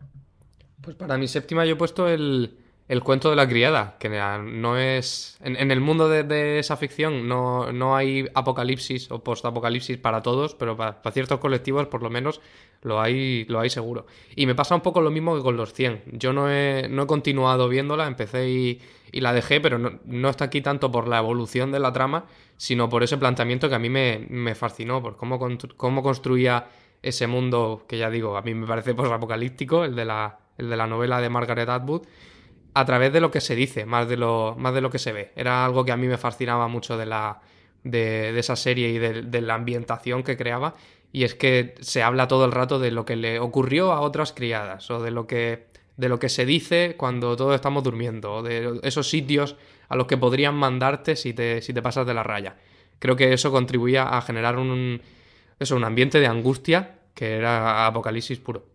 Pues 0.82 0.96
para 0.96 1.18
mi 1.18 1.28
séptima 1.28 1.66
yo 1.66 1.74
he 1.74 1.76
puesto 1.76 2.08
el, 2.08 2.58
el 2.90 3.04
cuento 3.04 3.30
de 3.30 3.36
la 3.36 3.48
criada, 3.48 3.98
que 4.00 4.10
no 4.10 4.76
es... 4.76 5.38
En, 5.42 5.70
el 5.70 5.80
mundo 5.80 6.10
de, 6.10 6.58
esa 6.58 6.76
ficción 6.76 7.28
no, 7.28 7.72
no, 7.72 7.96
hay 7.96 8.28
apocalipsis 8.34 9.12
o 9.12 9.24
post-apocalipsis 9.24 9.98
para 10.00 10.24
todos, 10.24 10.56
pero 10.56 10.76
para, 10.76 11.00
ciertos 11.12 11.38
colectivos 11.38 11.86
por 11.86 12.02
lo 12.02 12.10
menos 12.10 12.42
lo 12.82 13.00
hay, 13.00 13.46
lo 13.46 13.60
hay 13.60 13.70
seguro. 13.70 14.08
Y 14.36 14.48
me 14.48 14.56
pasa 14.56 14.74
un 14.74 14.82
poco 14.82 15.02
lo 15.02 15.12
mismo 15.12 15.36
que 15.36 15.44
con 15.44 15.56
los 15.56 15.72
100. 15.72 16.04
Yo 16.14 16.34
no 16.34 16.52
he, 16.52 16.88
no 16.90 17.04
he 17.04 17.08
continuado 17.08 17.70
viéndola, 17.70 18.08
empecé 18.08 18.50
y, 18.50 18.82
y 19.12 19.22
la 19.22 19.34
dejé, 19.34 19.62
pero 19.62 19.78
no, 19.78 20.30
está 20.30 20.46
aquí 20.46 20.62
tanto 20.62 20.92
por 20.92 21.08
la 21.08 21.20
evolución 21.20 21.72
de 21.72 21.80
la 21.80 21.92
trama, 21.94 22.26
sino 22.58 22.90
por 22.90 23.04
ese 23.04 23.18
planteamiento 23.18 23.70
que 23.70 23.76
a 23.76 23.80
mí 23.80 23.90
me, 23.90 24.56
fascinó, 24.56 25.02
por 25.02 25.18
cómo, 25.18 25.40
cómo 25.78 26.04
construía 26.04 26.68
ese 27.02 27.28
mundo 27.28 27.86
que 27.88 27.98
ya 27.98 28.10
digo, 28.10 28.38
a 28.38 28.42
mí 28.42 28.54
me 28.54 28.68
parece 28.68 28.94
post-apocalíptico, 28.94 29.86
el, 29.86 29.96
de 29.96 30.06
la, 30.06 30.40
el 30.58 30.70
de 30.70 30.78
la 30.78 30.88
novela 30.88 31.22
de 31.22 31.30
Margaret 31.30 31.70
Atwood, 31.70 32.04
a 32.74 32.86
través 32.86 33.12
de 33.14 33.22
lo 33.22 33.32
que 33.32 33.42
se 33.42 33.56
dice, 33.56 33.86
más 33.86 34.08
de 34.08 34.18
lo, 34.18 34.56
más 34.58 34.74
de 34.74 34.82
lo 34.82 34.90
que 34.90 35.00
se 35.00 35.12
ve. 35.12 35.32
Era 35.36 35.66
algo 35.66 35.86
que 35.86 35.92
a 35.92 35.98
mí 35.98 36.08
me 36.08 36.18
fascinaba 36.18 36.68
mucho 36.68 36.98
de, 36.98 37.06
la, 37.06 37.42
de, 37.84 38.38
esa 38.38 38.56
serie 38.56 38.90
y 38.90 38.98
de 39.00 39.42
la 39.42 39.56
ambientación 39.56 40.24
que 40.24 40.38
creaba, 40.38 40.76
y 41.12 41.24
es 41.24 41.34
que 41.34 41.76
se 41.80 42.04
habla 42.04 42.28
todo 42.28 42.46
el 42.46 42.52
rato 42.52 42.80
de 42.80 42.92
lo 42.92 43.06
que 43.06 43.16
le 43.16 43.40
ocurrió 43.40 43.92
a 43.92 44.02
otras 44.02 44.34
criadas, 44.34 44.90
o 44.92 45.02
de 45.02 45.12
lo 45.12 45.26
que 45.26 45.69
de 46.00 46.08
lo 46.08 46.18
que 46.18 46.30
se 46.30 46.46
dice 46.46 46.96
cuando 46.96 47.36
todos 47.36 47.54
estamos 47.54 47.84
durmiendo, 47.84 48.42
de 48.42 48.80
esos 48.84 49.10
sitios 49.10 49.58
a 49.90 49.98
los 49.98 50.08
que 50.08 50.16
podrían 50.16 50.56
mandarte 50.56 51.18
si 51.18 51.34
te, 51.34 51.62
si 51.62 51.74
te 51.74 51.82
pasas 51.82 52.08
de 52.08 52.14
la 52.14 52.24
raya. 52.24 52.56
Creo 53.00 53.18
que 53.18 53.34
eso 53.34 53.52
contribuía 53.52 54.04
a 54.04 54.22
generar 54.22 54.58
un, 54.58 55.02
eso, 55.60 55.76
un 55.76 55.84
ambiente 55.84 56.22
de 56.22 56.28
angustia 56.28 57.00
que 57.14 57.36
era 57.36 57.86
apocalipsis 57.86 58.40
puro. 58.40 58.66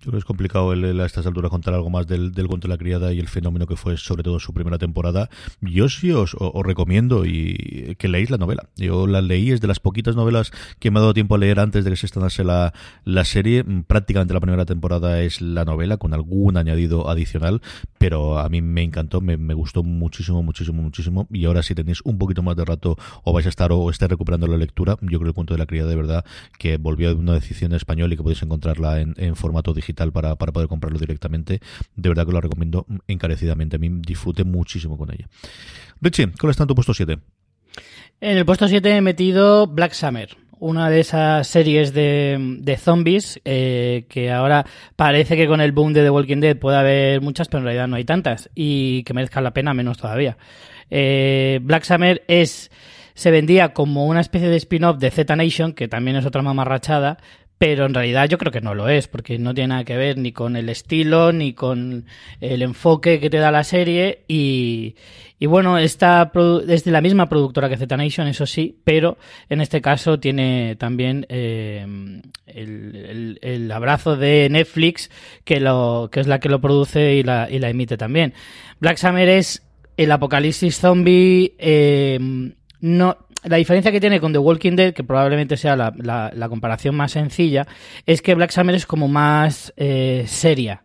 Yo 0.00 0.02
creo 0.02 0.12
que 0.12 0.18
es 0.18 0.24
complicado 0.24 0.70
a 0.70 1.06
estas 1.06 1.26
alturas 1.26 1.50
contar 1.50 1.74
algo 1.74 1.90
más 1.90 2.06
del, 2.06 2.30
del 2.30 2.46
cuento 2.46 2.68
de 2.68 2.74
la 2.74 2.78
criada 2.78 3.12
y 3.12 3.18
el 3.18 3.26
fenómeno 3.26 3.66
que 3.66 3.74
fue 3.74 3.96
sobre 3.96 4.22
todo 4.22 4.38
su 4.38 4.54
primera 4.54 4.78
temporada. 4.78 5.28
Yo 5.60 5.88
sí 5.88 6.12
os, 6.12 6.36
recomiendo 6.62 7.26
y 7.26 7.96
que 7.98 8.06
leáis 8.06 8.30
la 8.30 8.36
novela. 8.36 8.68
Yo 8.76 9.08
la 9.08 9.22
leí, 9.22 9.50
es 9.50 9.60
de 9.60 9.66
las 9.66 9.80
poquitas 9.80 10.14
novelas 10.14 10.52
que 10.78 10.92
me 10.92 10.98
ha 10.98 11.00
dado 11.00 11.14
tiempo 11.14 11.34
a 11.34 11.38
leer 11.38 11.58
antes 11.58 11.84
de 11.84 11.90
que 11.90 11.96
se 11.96 12.06
estrenase 12.06 12.44
la, 12.44 12.72
la 13.04 13.24
serie. 13.24 13.64
Prácticamente 13.88 14.32
la 14.34 14.40
primera 14.40 14.66
temporada 14.66 15.20
es 15.20 15.40
la 15.40 15.64
novela 15.64 15.96
con 15.96 16.14
algún 16.14 16.56
añadido 16.56 17.10
adicional, 17.10 17.60
pero 17.98 18.38
a 18.38 18.48
mí 18.48 18.62
me 18.62 18.84
encantó, 18.84 19.20
me, 19.20 19.36
gustó 19.54 19.82
muchísimo, 19.82 20.44
muchísimo, 20.44 20.80
muchísimo. 20.80 21.26
Y 21.32 21.44
ahora 21.46 21.64
si 21.64 21.74
tenéis 21.74 22.02
un 22.02 22.18
poquito 22.18 22.44
más 22.44 22.54
de 22.54 22.64
rato 22.64 22.96
o 23.24 23.32
vais 23.32 23.46
a 23.46 23.48
estar 23.48 23.72
o 23.72 23.90
estéis 23.90 24.10
recuperando 24.10 24.46
la 24.46 24.58
lectura, 24.58 24.96
yo 25.00 25.18
creo 25.18 25.20
que 25.22 25.28
el 25.28 25.34
cuento 25.34 25.54
de 25.54 25.58
la 25.58 25.66
criada 25.66 25.90
de 25.90 25.96
verdad 25.96 26.24
que 26.56 26.76
volvió 26.76 27.10
a 27.10 27.14
una 27.14 27.32
decisión 27.32 27.72
en 27.72 27.76
español 27.76 28.12
y 28.12 28.16
que 28.16 28.22
podéis 28.22 28.44
encontrarla 28.44 29.00
en, 29.00 29.14
en 29.16 29.34
formato 29.34 29.74
digital 29.74 29.87
para, 29.94 30.36
poder 30.36 30.68
comprarlo 30.68 30.98
directamente. 30.98 31.60
De 31.96 32.08
verdad 32.08 32.26
que 32.26 32.32
lo 32.32 32.40
recomiendo 32.40 32.86
encarecidamente. 33.06 33.76
A 33.76 33.78
mí 33.78 33.90
disfruté 34.00 34.44
muchísimo 34.44 34.96
con 34.96 35.12
ella. 35.12 35.28
Richie, 36.00 36.32
¿cuál 36.38 36.50
está 36.50 36.64
en 36.64 36.68
tu 36.68 36.74
puesto 36.74 36.94
7? 36.94 37.18
En 38.20 38.38
el 38.38 38.44
puesto 38.44 38.68
7 38.68 38.96
he 38.96 39.00
metido 39.00 39.66
Black 39.66 39.92
Summer 39.92 40.36
una 40.60 40.90
de 40.90 41.00
esas 41.00 41.46
series 41.46 41.92
de, 41.92 42.56
de 42.60 42.76
zombies 42.76 43.40
eh, 43.44 44.06
que 44.08 44.30
ahora 44.30 44.66
parece 44.96 45.36
que 45.36 45.46
con 45.46 45.60
el 45.60 45.72
boom 45.72 45.92
de 45.92 46.02
The 46.02 46.10
Walking 46.10 46.40
Dead 46.40 46.56
puede 46.56 46.78
haber 46.78 47.20
muchas, 47.20 47.48
pero 47.48 47.60
en 47.60 47.64
realidad 47.64 47.88
no 47.88 47.96
hay 47.96 48.04
tantas 48.04 48.50
y 48.54 49.02
que 49.04 49.14
merezcan 49.14 49.44
la 49.44 49.52
pena 49.52 49.74
menos 49.74 49.98
todavía. 49.98 50.36
Eh, 50.90 51.60
Black 51.62 51.84
Summer 51.84 52.24
es 52.28 52.70
se 53.14 53.30
vendía 53.32 53.72
como 53.72 54.06
una 54.06 54.20
especie 54.20 54.48
de 54.48 54.56
spin-off 54.56 54.98
de 54.98 55.10
Z 55.10 55.34
Nation, 55.34 55.72
que 55.72 55.88
también 55.88 56.16
es 56.16 56.24
otra 56.24 56.42
mamarrachada, 56.42 57.18
pero 57.58 57.86
en 57.86 57.94
realidad 57.94 58.28
yo 58.28 58.38
creo 58.38 58.52
que 58.52 58.60
no 58.60 58.74
lo 58.74 58.88
es, 58.88 59.08
porque 59.08 59.38
no 59.38 59.52
tiene 59.52 59.68
nada 59.68 59.84
que 59.84 59.96
ver 59.96 60.16
ni 60.16 60.32
con 60.32 60.56
el 60.56 60.68
estilo, 60.68 61.32
ni 61.32 61.52
con 61.52 62.06
el 62.40 62.62
enfoque 62.62 63.18
que 63.18 63.30
te 63.30 63.38
da 63.38 63.50
la 63.50 63.64
serie, 63.64 64.22
y, 64.28 64.94
y 65.40 65.46
bueno, 65.46 65.76
esta 65.76 66.30
es 66.68 66.84
de 66.84 66.90
la 66.92 67.00
misma 67.00 67.28
productora 67.28 67.68
que 67.68 67.76
Z 67.76 67.96
Nation, 67.96 68.28
eso 68.28 68.46
sí, 68.46 68.78
pero 68.84 69.18
en 69.48 69.60
este 69.60 69.80
caso 69.80 70.20
tiene 70.20 70.76
también 70.76 71.26
eh, 71.28 71.84
el, 72.46 73.38
el, 73.42 73.72
abrazo 73.72 74.16
de 74.16 74.48
Netflix, 74.50 75.10
que, 75.44 75.58
lo, 75.58 76.08
que 76.12 76.20
es 76.20 76.28
la 76.28 76.38
que 76.38 76.48
lo 76.48 76.60
produce 76.60 77.14
y 77.16 77.24
la, 77.24 77.48
y 77.50 77.58
la 77.58 77.70
emite 77.70 77.96
también. 77.96 78.34
Black 78.78 78.98
Summer 78.98 79.28
es 79.28 79.62
el 79.96 80.12
apocalipsis 80.12 80.78
zombie, 80.78 81.54
eh, 81.58 82.18
no 82.80 83.18
la 83.44 83.56
diferencia 83.56 83.92
que 83.92 84.00
tiene 84.00 84.20
con 84.20 84.32
The 84.32 84.38
Walking 84.38 84.76
Dead, 84.76 84.92
que 84.92 85.04
probablemente 85.04 85.56
sea 85.56 85.76
la, 85.76 85.92
la, 85.96 86.48
comparación 86.48 86.94
más 86.96 87.12
sencilla, 87.12 87.66
es 88.06 88.22
que 88.22 88.34
Black 88.34 88.50
Summer 88.50 88.74
es 88.74 88.86
como 88.86 89.08
más 89.08 89.72
eh, 89.76 90.24
seria. 90.26 90.82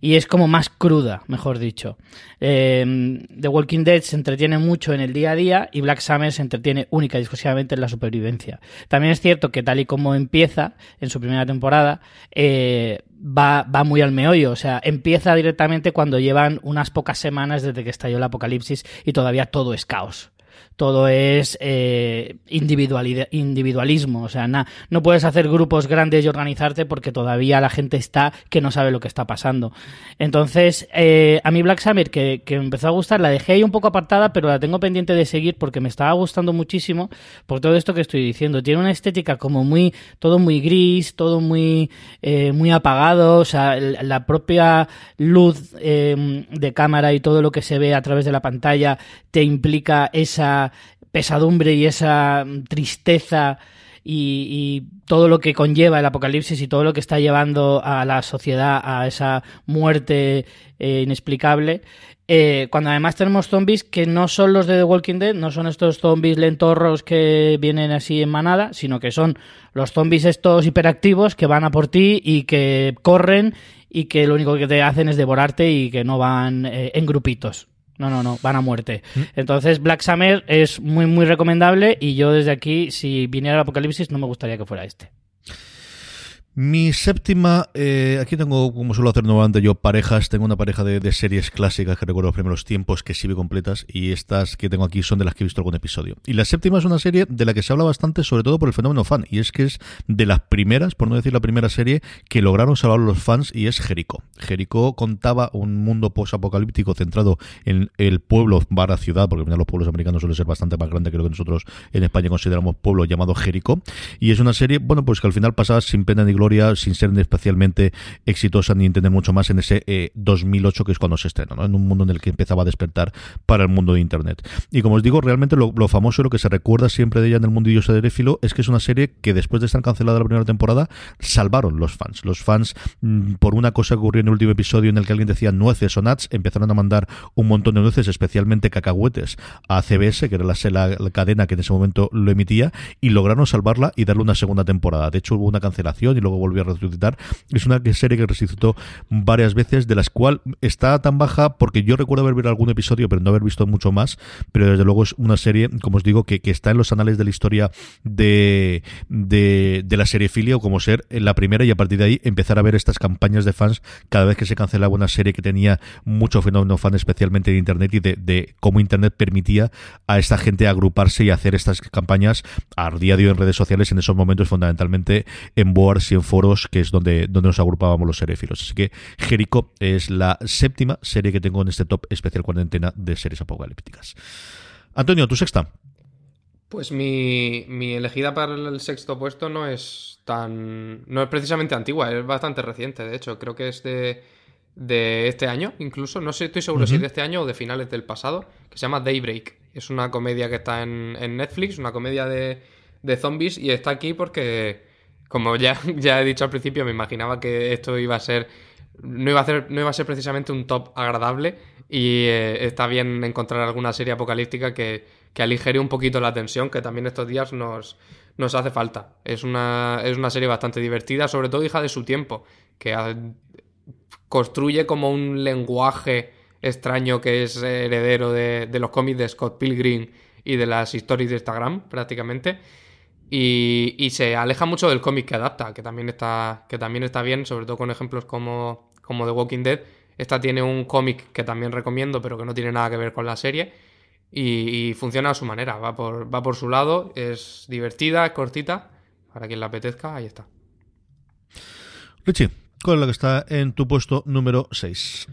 Y 0.00 0.14
es 0.14 0.26
como 0.26 0.46
más 0.46 0.70
cruda, 0.70 1.22
mejor 1.26 1.58
dicho. 1.58 1.98
Em, 2.38 3.26
The 3.26 3.48
Walking 3.48 3.82
Dead 3.82 4.00
se 4.02 4.14
entretiene 4.14 4.56
mucho 4.56 4.94
en 4.94 5.00
el 5.00 5.12
día 5.12 5.32
a 5.32 5.34
día 5.34 5.68
y 5.72 5.80
Black 5.80 5.98
Summer 5.98 6.32
se 6.32 6.42
entretiene 6.42 6.86
única 6.90 7.18
y 7.18 7.22
exclusivamente 7.22 7.74
en 7.74 7.80
la 7.80 7.88
supervivencia. 7.88 8.60
También 8.86 9.12
es 9.12 9.20
cierto 9.20 9.50
que 9.50 9.64
tal 9.64 9.80
y 9.80 9.84
como 9.84 10.14
empieza 10.14 10.74
en 11.00 11.10
su 11.10 11.20
primera 11.20 11.44
temporada, 11.44 12.00
eh, 12.30 13.00
va, 13.20 13.64
va 13.64 13.82
muy 13.82 14.00
al 14.00 14.12
meollo. 14.12 14.52
O 14.52 14.56
sea, 14.56 14.80
empieza 14.82 15.34
directamente 15.34 15.90
cuando 15.90 16.20
llevan 16.20 16.60
unas 16.62 16.90
pocas 16.90 17.18
semanas 17.18 17.62
desde 17.62 17.82
que 17.82 17.90
estalló 17.90 18.18
el 18.18 18.22
apocalipsis 18.22 18.86
y 19.04 19.12
todavía 19.12 19.46
todo 19.46 19.74
es 19.74 19.84
caos 19.84 20.30
todo 20.78 21.08
es 21.08 21.58
eh, 21.60 22.36
individualismo. 22.48 24.22
O 24.22 24.28
sea, 24.28 24.46
no 24.46 25.02
puedes 25.02 25.24
hacer 25.24 25.48
grupos 25.48 25.88
grandes 25.88 26.24
y 26.24 26.28
organizarte 26.28 26.86
porque 26.86 27.10
todavía 27.10 27.60
la 27.60 27.68
gente 27.68 27.96
está 27.96 28.32
que 28.48 28.60
no 28.60 28.70
sabe 28.70 28.92
lo 28.92 29.00
que 29.00 29.08
está 29.08 29.26
pasando. 29.26 29.72
Entonces, 30.20 30.88
eh, 30.94 31.40
a 31.42 31.50
mí 31.50 31.62
Black 31.62 31.80
Summer, 31.80 32.10
que, 32.10 32.42
que, 32.46 32.54
empezó 32.54 32.86
a 32.86 32.90
gustar, 32.90 33.20
la 33.20 33.28
dejé 33.28 33.54
ahí 33.54 33.64
un 33.64 33.72
poco 33.72 33.88
apartada, 33.88 34.32
pero 34.32 34.46
la 34.46 34.60
tengo 34.60 34.78
pendiente 34.78 35.14
de 35.14 35.26
seguir 35.26 35.56
porque 35.58 35.80
me 35.80 35.88
estaba 35.88 36.12
gustando 36.12 36.52
muchísimo 36.52 37.10
por 37.46 37.58
todo 37.58 37.74
esto 37.74 37.92
que 37.92 38.00
estoy 38.00 38.24
diciendo. 38.24 38.62
Tiene 38.62 38.80
una 38.80 38.92
estética 38.92 39.36
como 39.36 39.64
muy, 39.64 39.92
todo 40.20 40.38
muy 40.38 40.60
gris, 40.60 41.16
todo 41.16 41.40
muy, 41.40 41.90
eh, 42.22 42.52
muy 42.52 42.70
apagado. 42.70 43.38
O 43.38 43.44
sea, 43.44 43.80
la 43.80 44.26
propia 44.26 44.88
luz 45.16 45.72
de 45.72 46.72
cámara 46.72 47.12
y 47.12 47.18
todo 47.18 47.42
lo 47.42 47.50
que 47.50 47.62
se 47.62 47.80
ve 47.80 47.96
a 47.96 48.02
través 48.02 48.24
de 48.24 48.30
la 48.30 48.42
pantalla 48.42 48.96
te 49.32 49.42
implica 49.42 50.08
esa 50.12 50.67
pesadumbre 51.10 51.74
y 51.74 51.86
esa 51.86 52.44
tristeza 52.68 53.58
y, 54.04 54.84
todo 55.06 55.28
lo 55.28 55.38
que 55.38 55.54
conlleva 55.54 55.98
el 55.98 56.06
apocalipsis 56.06 56.60
y 56.60 56.68
todo 56.68 56.84
lo 56.84 56.92
que 56.92 57.00
está 57.00 57.18
llevando 57.18 57.80
a 57.82 58.04
la 58.04 58.22
sociedad 58.22 58.80
a 58.82 59.06
esa 59.06 59.42
muerte 59.66 60.44
eh, 60.78 61.02
inexplicable. 61.02 61.82
Eh, 62.30 62.68
cuando 62.70 62.90
además 62.90 63.16
tenemos 63.16 63.48
zombies 63.48 63.84
que 63.84 64.04
no 64.06 64.28
son 64.28 64.52
los 64.52 64.66
de 64.66 64.76
The 64.76 64.84
Walking 64.84 65.18
Dead, 65.18 65.34
no 65.34 65.50
son 65.50 65.66
estos 65.66 65.98
zombies 65.98 66.36
lentorros 66.36 67.02
que 67.02 67.56
vienen 67.58 67.90
así 67.90 68.20
en 68.20 68.28
manada, 68.28 68.74
sino 68.74 69.00
que 69.00 69.12
son 69.12 69.38
los 69.72 69.92
zombies 69.92 70.26
estos 70.26 70.66
hiperactivos 70.66 71.34
que 71.34 71.46
van 71.46 71.64
a 71.64 71.70
por 71.70 71.88
ti 71.88 72.20
y 72.22 72.42
que 72.42 72.94
corren 73.00 73.54
y 73.88 74.04
que 74.04 74.26
lo 74.26 74.34
único 74.34 74.56
que 74.56 74.68
te 74.68 74.82
hacen 74.82 75.08
es 75.08 75.16
devorarte 75.16 75.70
y 75.70 75.90
que 75.90 76.04
no 76.04 76.18
van 76.18 76.66
eh, 76.66 76.92
en 76.94 77.06
grupitos. 77.06 77.68
No, 77.98 78.10
no, 78.10 78.22
no, 78.22 78.38
van 78.42 78.56
a 78.56 78.60
muerte. 78.60 79.02
Mm. 79.14 79.20
Entonces, 79.36 79.82
Black 79.82 80.00
Summer 80.02 80.44
es 80.46 80.80
muy, 80.80 81.06
muy 81.06 81.26
recomendable 81.26 81.98
y 82.00 82.14
yo 82.14 82.32
desde 82.32 82.52
aquí, 82.52 82.90
si 82.90 83.26
viniera 83.26 83.56
el 83.56 83.62
apocalipsis, 83.62 84.10
no 84.10 84.18
me 84.18 84.26
gustaría 84.26 84.56
que 84.56 84.64
fuera 84.64 84.84
este. 84.84 85.10
Mi 86.60 86.92
séptima, 86.92 87.68
eh, 87.72 88.18
aquí 88.20 88.36
tengo, 88.36 88.74
como 88.74 88.92
suelo 88.92 89.10
hacer 89.10 89.22
nuevamente 89.22 89.62
yo, 89.62 89.76
parejas. 89.76 90.28
Tengo 90.28 90.44
una 90.44 90.56
pareja 90.56 90.82
de, 90.82 91.12
series 91.12 91.52
clásicas 91.52 91.96
que 91.96 92.04
recuerdo 92.04 92.30
los 92.30 92.34
primeros 92.34 92.64
tiempos 92.64 93.04
que 93.04 93.14
sí 93.14 93.28
vi 93.28 93.34
completas 93.36 93.86
y 93.86 94.10
estas 94.10 94.56
que 94.56 94.68
tengo 94.68 94.82
aquí 94.82 95.04
son 95.04 95.20
de 95.20 95.24
las 95.24 95.36
que 95.36 95.44
he 95.44 95.46
visto 95.46 95.60
algún 95.60 95.76
episodio. 95.76 96.16
Y 96.26 96.32
la 96.32 96.44
séptima 96.44 96.78
es 96.78 96.84
una 96.84 96.98
serie 96.98 97.26
de 97.28 97.44
la 97.44 97.54
que 97.54 97.62
se 97.62 97.72
habla 97.72 97.84
bastante, 97.84 98.24
sobre 98.24 98.42
todo 98.42 98.58
por 98.58 98.68
el 98.68 98.72
fenómeno 98.72 99.04
fan, 99.04 99.24
y 99.30 99.38
es 99.38 99.52
que 99.52 99.62
es 99.62 99.78
de 100.08 100.26
las 100.26 100.40
primeras, 100.40 100.96
por 100.96 101.06
no 101.06 101.14
decir 101.14 101.32
la 101.32 101.38
primera 101.38 101.68
serie, 101.68 102.02
que 102.28 102.42
lograron 102.42 102.76
salvar 102.76 102.98
los 102.98 103.22
fans 103.22 103.52
y 103.54 103.68
es 103.68 103.78
Jericho. 103.78 104.24
Jericho 104.36 104.94
contaba 104.94 105.50
un 105.52 105.76
mundo 105.84 106.10
post-apocalíptico 106.10 106.92
centrado 106.94 107.38
en 107.66 107.92
el 107.98 108.18
pueblo 108.18 108.60
barra 108.68 108.96
ciudad, 108.96 109.28
porque 109.28 109.42
al 109.42 109.46
final 109.46 109.58
los 109.58 109.66
pueblos 109.68 109.86
americanos 109.86 110.22
suelen 110.22 110.34
ser 110.34 110.46
bastante 110.46 110.76
más 110.76 110.90
grandes 110.90 111.12
que 111.12 111.18
lo 111.18 111.22
que 111.22 111.30
nosotros 111.30 111.62
en 111.92 112.02
España 112.02 112.28
consideramos 112.28 112.74
pueblo 112.74 113.04
llamado 113.04 113.36
Jericho. 113.36 113.80
Y 114.18 114.32
es 114.32 114.40
una 114.40 114.52
serie, 114.52 114.78
bueno, 114.78 115.04
pues 115.04 115.20
que 115.20 115.28
al 115.28 115.32
final 115.32 115.54
pasaba 115.54 115.80
sin 115.80 116.04
pena 116.04 116.24
ni 116.24 116.32
gloria 116.32 116.47
sin 116.76 116.94
ser 116.94 117.10
especialmente 117.18 117.92
exitosa 118.26 118.74
ni 118.74 118.86
entender 118.86 119.10
mucho 119.10 119.32
más 119.32 119.50
en 119.50 119.58
ese 119.58 120.12
2008 120.14 120.82
eh, 120.82 120.86
que 120.86 120.92
es 120.92 120.98
cuando 120.98 121.16
se 121.16 121.28
estrenó, 121.28 121.64
en 121.64 121.74
un 121.74 121.86
mundo 121.86 122.04
en 122.04 122.10
el 122.10 122.20
que 122.20 122.30
empezaba 122.30 122.62
a 122.62 122.64
despertar 122.64 123.12
para 123.46 123.64
el 123.64 123.68
mundo 123.68 123.94
de 123.94 124.00
Internet. 124.00 124.46
Y 124.70 124.82
como 124.82 124.96
os 124.96 125.02
digo, 125.02 125.20
realmente 125.20 125.56
lo, 125.56 125.88
famoso, 125.88 126.22
lo 126.22 126.30
que 126.30 126.38
se 126.38 126.48
recuerda 126.48 126.88
siempre 126.88 127.20
de 127.20 127.28
ella 127.28 127.36
en 127.36 127.44
el 127.44 127.50
mundo 127.50 127.70
seréfilo 127.82 128.38
es 128.42 128.54
que 128.54 128.62
es 128.62 128.68
una 128.68 128.80
serie 128.80 129.12
que 129.20 129.34
después 129.34 129.60
de 129.60 129.66
estar 129.66 129.82
cancelada 129.82 130.18
la 130.18 130.24
primera 130.24 130.44
temporada, 130.44 130.88
salvaron 131.20 131.78
los 131.78 131.92
fans. 131.92 132.24
Los 132.24 132.42
fans, 132.42 132.74
mm, 133.00 133.34
por 133.34 133.54
una 133.54 133.72
cosa 133.72 133.94
que 133.94 134.00
ocurrió 134.00 134.20
en 134.20 134.28
el 134.28 134.32
último 134.32 134.52
episodio 134.52 134.90
en 134.90 134.98
el 134.98 135.06
que 135.06 135.12
alguien 135.12 135.28
decía 135.28 135.52
nueces 135.52 135.96
o 135.96 136.02
nuts, 136.02 136.28
empezaron 136.30 136.70
a 136.70 136.74
mandar 136.74 137.08
un 137.34 137.48
montón 137.48 137.74
de 137.74 137.82
nueces, 137.82 138.08
especialmente 138.08 138.70
cacahuetes, 138.70 139.36
a 139.68 139.82
CBS, 139.82 140.28
que 140.28 140.34
era 140.34 140.44
la 140.44 141.10
cadena 141.10 141.46
que 141.46 141.54
en 141.54 141.60
ese 141.60 141.72
momento 141.72 142.08
lo 142.12 142.30
emitía, 142.30 142.72
y 143.00 143.10
lograron 143.10 143.46
salvarla 143.46 143.92
y 143.96 144.04
darle 144.04 144.22
una 144.22 144.34
segunda 144.34 144.64
temporada. 144.64 145.10
De 145.10 145.18
hecho, 145.18 145.36
hubo 145.36 145.46
una 145.46 145.60
cancelación 145.60 146.16
y 146.16 146.20
luego 146.20 146.37
volvió 146.38 146.62
a 146.62 146.64
resucitar. 146.64 147.18
Es 147.50 147.66
una 147.66 147.80
serie 147.92 148.18
que 148.18 148.26
resucitó 148.26 148.76
varias 149.08 149.54
veces, 149.54 149.86
de 149.86 149.94
las 149.94 150.10
cual 150.10 150.40
está 150.60 151.00
tan 151.00 151.18
baja 151.18 151.56
porque 151.56 151.82
yo 151.82 151.96
recuerdo 151.96 152.24
haber 152.24 152.34
visto 152.34 152.48
algún 152.48 152.70
episodio, 152.70 153.08
pero 153.08 153.20
no 153.20 153.30
haber 153.30 153.42
visto 153.42 153.66
mucho 153.66 153.92
más. 153.92 154.18
Pero 154.52 154.70
desde 154.70 154.84
luego 154.84 155.02
es 155.02 155.14
una 155.18 155.36
serie, 155.36 155.68
como 155.80 155.98
os 155.98 156.02
digo, 156.02 156.24
que, 156.24 156.40
está 156.48 156.70
en 156.70 156.78
los 156.78 156.92
anales 156.92 157.18
de 157.18 157.24
la 157.24 157.30
historia 157.30 157.70
de, 158.04 158.82
de, 159.08 159.84
la 159.90 160.06
serie 160.06 160.28
Filio, 160.28 160.60
como 160.60 160.80
ser 160.80 161.04
la 161.10 161.34
primera 161.34 161.64
y 161.64 161.70
a 161.70 161.76
partir 161.76 161.98
de 161.98 162.04
ahí 162.04 162.20
empezar 162.24 162.58
a 162.58 162.62
ver 162.62 162.74
estas 162.74 162.98
campañas 162.98 163.44
de 163.44 163.52
fans 163.52 163.82
cada 164.08 164.24
vez 164.24 164.36
que 164.36 164.46
se 164.46 164.54
cancelaba 164.54 164.94
una 164.94 165.08
serie 165.08 165.32
que 165.32 165.42
tenía 165.42 165.78
mucho 166.04 166.40
fenómeno 166.40 166.78
fan, 166.78 166.94
especialmente 166.94 167.50
en 167.50 167.58
Internet, 167.58 167.92
y 167.94 168.00
de, 168.00 168.16
de 168.16 168.54
cómo 168.60 168.80
Internet 168.80 169.14
permitía 169.16 169.70
a 170.06 170.18
esta 170.18 170.38
gente 170.38 170.68
agruparse 170.68 171.24
y 171.24 171.30
hacer 171.30 171.54
estas 171.54 171.80
campañas 171.80 172.42
a 172.76 172.90
diario 172.90 173.30
en 173.30 173.36
redes 173.36 173.56
sociales 173.56 173.92
en 173.92 173.98
esos 173.98 174.16
momentos, 174.16 174.48
fundamentalmente 174.48 175.26
en 175.56 175.74
boards 175.74 176.12
y 176.12 176.14
en 176.14 176.22
foros, 176.28 176.68
que 176.70 176.80
es 176.80 176.90
donde, 176.90 177.26
donde 177.26 177.48
nos 177.48 177.58
agrupábamos 177.58 178.06
los 178.06 178.18
seréfilos. 178.18 178.62
Así 178.62 178.74
que 178.74 178.92
Jericho 179.18 179.72
es 179.80 180.10
la 180.10 180.38
séptima 180.44 180.98
serie 181.02 181.32
que 181.32 181.40
tengo 181.40 181.62
en 181.62 181.68
este 181.68 181.84
top 181.84 182.06
especial 182.10 182.44
cuarentena 182.44 182.92
de 182.94 183.16
series 183.16 183.40
apocalípticas. 183.40 184.14
Antonio, 184.94 185.26
tu 185.26 185.36
sexta. 185.36 185.72
Pues 186.68 186.92
mi, 186.92 187.64
mi, 187.68 187.94
elegida 187.94 188.34
para 188.34 188.54
el 188.54 188.80
sexto 188.80 189.18
puesto 189.18 189.48
no 189.48 189.66
es 189.66 190.20
tan. 190.24 191.02
no 191.06 191.22
es 191.22 191.28
precisamente 191.28 191.74
antigua, 191.74 192.12
es 192.12 192.26
bastante 192.26 192.60
reciente, 192.60 193.08
de 193.08 193.16
hecho. 193.16 193.38
Creo 193.38 193.54
que 193.54 193.68
es 193.68 193.82
de, 193.82 194.22
de 194.74 195.28
este 195.28 195.46
año, 195.46 195.72
incluso. 195.78 196.20
No 196.20 196.32
sé, 196.34 196.46
estoy 196.46 196.60
seguro 196.60 196.86
si 196.86 196.96
es 196.96 197.00
de 197.00 197.06
este 197.06 197.22
año 197.22 197.42
o 197.42 197.46
de 197.46 197.54
finales 197.54 197.88
del 197.88 198.04
pasado. 198.04 198.44
Que 198.68 198.76
se 198.76 198.82
llama 198.82 199.00
Daybreak. 199.00 199.56
Es 199.72 199.88
una 199.88 200.10
comedia 200.10 200.50
que 200.50 200.56
está 200.56 200.82
en, 200.82 201.16
en 201.18 201.38
Netflix, 201.38 201.78
una 201.78 201.92
comedia 201.92 202.26
de, 202.26 202.62
de 203.02 203.16
zombies. 203.16 203.56
Y 203.56 203.70
está 203.70 203.90
aquí 203.90 204.12
porque 204.12 204.87
como 205.28 205.56
ya, 205.56 205.78
ya 205.96 206.20
he 206.20 206.24
dicho 206.24 206.44
al 206.44 206.50
principio, 206.50 206.84
me 206.84 206.90
imaginaba 206.90 207.38
que 207.38 207.72
esto 207.72 207.98
iba 207.98 208.16
a 208.16 208.20
ser. 208.20 208.48
No 209.00 209.30
iba 209.30 209.40
a, 209.40 209.44
ser, 209.44 209.70
no 209.70 209.80
iba 209.80 209.90
a 209.90 209.92
ser 209.92 210.06
precisamente 210.06 210.50
un 210.50 210.66
top 210.66 210.90
agradable. 210.96 211.56
Y 211.88 212.24
eh, 212.26 212.66
está 212.66 212.86
bien 212.86 213.22
encontrar 213.22 213.62
alguna 213.62 213.92
serie 213.92 214.12
apocalíptica 214.12 214.74
que, 214.74 215.06
que 215.32 215.42
aligere 215.42 215.78
un 215.78 215.88
poquito 215.88 216.20
la 216.20 216.32
tensión, 216.32 216.68
que 216.68 216.82
también 216.82 217.06
estos 217.06 217.28
días 217.28 217.52
nos, 217.52 217.96
nos 218.36 218.54
hace 218.54 218.70
falta. 218.70 219.14
Es 219.24 219.44
una, 219.44 220.00
es 220.04 220.16
una 220.16 220.30
serie 220.30 220.48
bastante 220.48 220.80
divertida, 220.80 221.28
sobre 221.28 221.48
todo 221.48 221.64
hija 221.64 221.80
de 221.80 221.88
su 221.88 222.04
tiempo, 222.04 222.44
que 222.78 222.94
construye 224.28 224.84
como 224.84 225.10
un 225.10 225.44
lenguaje 225.44 226.32
extraño 226.60 227.20
que 227.20 227.44
es 227.44 227.62
heredero 227.62 228.32
de, 228.32 228.66
de 228.66 228.78
los 228.80 228.90
cómics 228.90 229.18
de 229.18 229.28
Scott 229.28 229.58
Pilgrim 229.58 230.10
y 230.44 230.56
de 230.56 230.66
las 230.66 230.94
historias 230.94 231.30
de 231.30 231.36
Instagram, 231.36 231.88
prácticamente. 231.88 232.58
Y, 233.30 234.08
se 234.10 234.36
aleja 234.36 234.64
mucho 234.64 234.88
del 234.88 235.00
cómic 235.00 235.26
que 235.26 235.34
adapta, 235.34 235.74
que 235.74 235.82
también 235.82 236.08
está, 236.08 236.64
que 236.68 236.78
también 236.78 237.02
está 237.04 237.22
bien, 237.22 237.44
sobre 237.44 237.66
todo 237.66 237.76
con 237.76 237.90
ejemplos 237.90 238.24
como, 238.24 238.90
como 239.02 239.26
The 239.26 239.32
Walking 239.32 239.62
Dead. 239.62 239.80
Esta 240.16 240.40
tiene 240.40 240.62
un 240.62 240.84
cómic 240.84 241.30
que 241.32 241.44
también 241.44 241.72
recomiendo, 241.72 242.22
pero 242.22 242.38
que 242.38 242.44
no 242.44 242.54
tiene 242.54 242.72
nada 242.72 242.90
que 242.90 242.96
ver 242.96 243.12
con 243.12 243.26
la 243.26 243.36
serie. 243.36 243.72
Y, 244.32 244.94
funciona 244.94 245.30
a 245.30 245.34
su 245.34 245.44
manera, 245.44 245.76
va 245.76 245.94
por, 245.94 246.32
va 246.32 246.42
por 246.42 246.56
su 246.56 246.68
lado, 246.68 247.12
es 247.16 247.66
divertida, 247.68 248.24
es 248.26 248.32
cortita. 248.32 248.90
Para 249.32 249.46
quien 249.46 249.60
la 249.60 249.66
apetezca, 249.66 250.14
ahí 250.14 250.24
está. 250.24 250.46
Richie, 252.24 252.50
¿cuál 252.82 252.96
es 252.96 253.00
la 253.00 253.06
que 253.06 253.12
está 253.12 253.46
en 253.48 253.72
tu 253.72 253.86
puesto 253.86 254.22
número 254.26 254.68
6? 254.72 255.28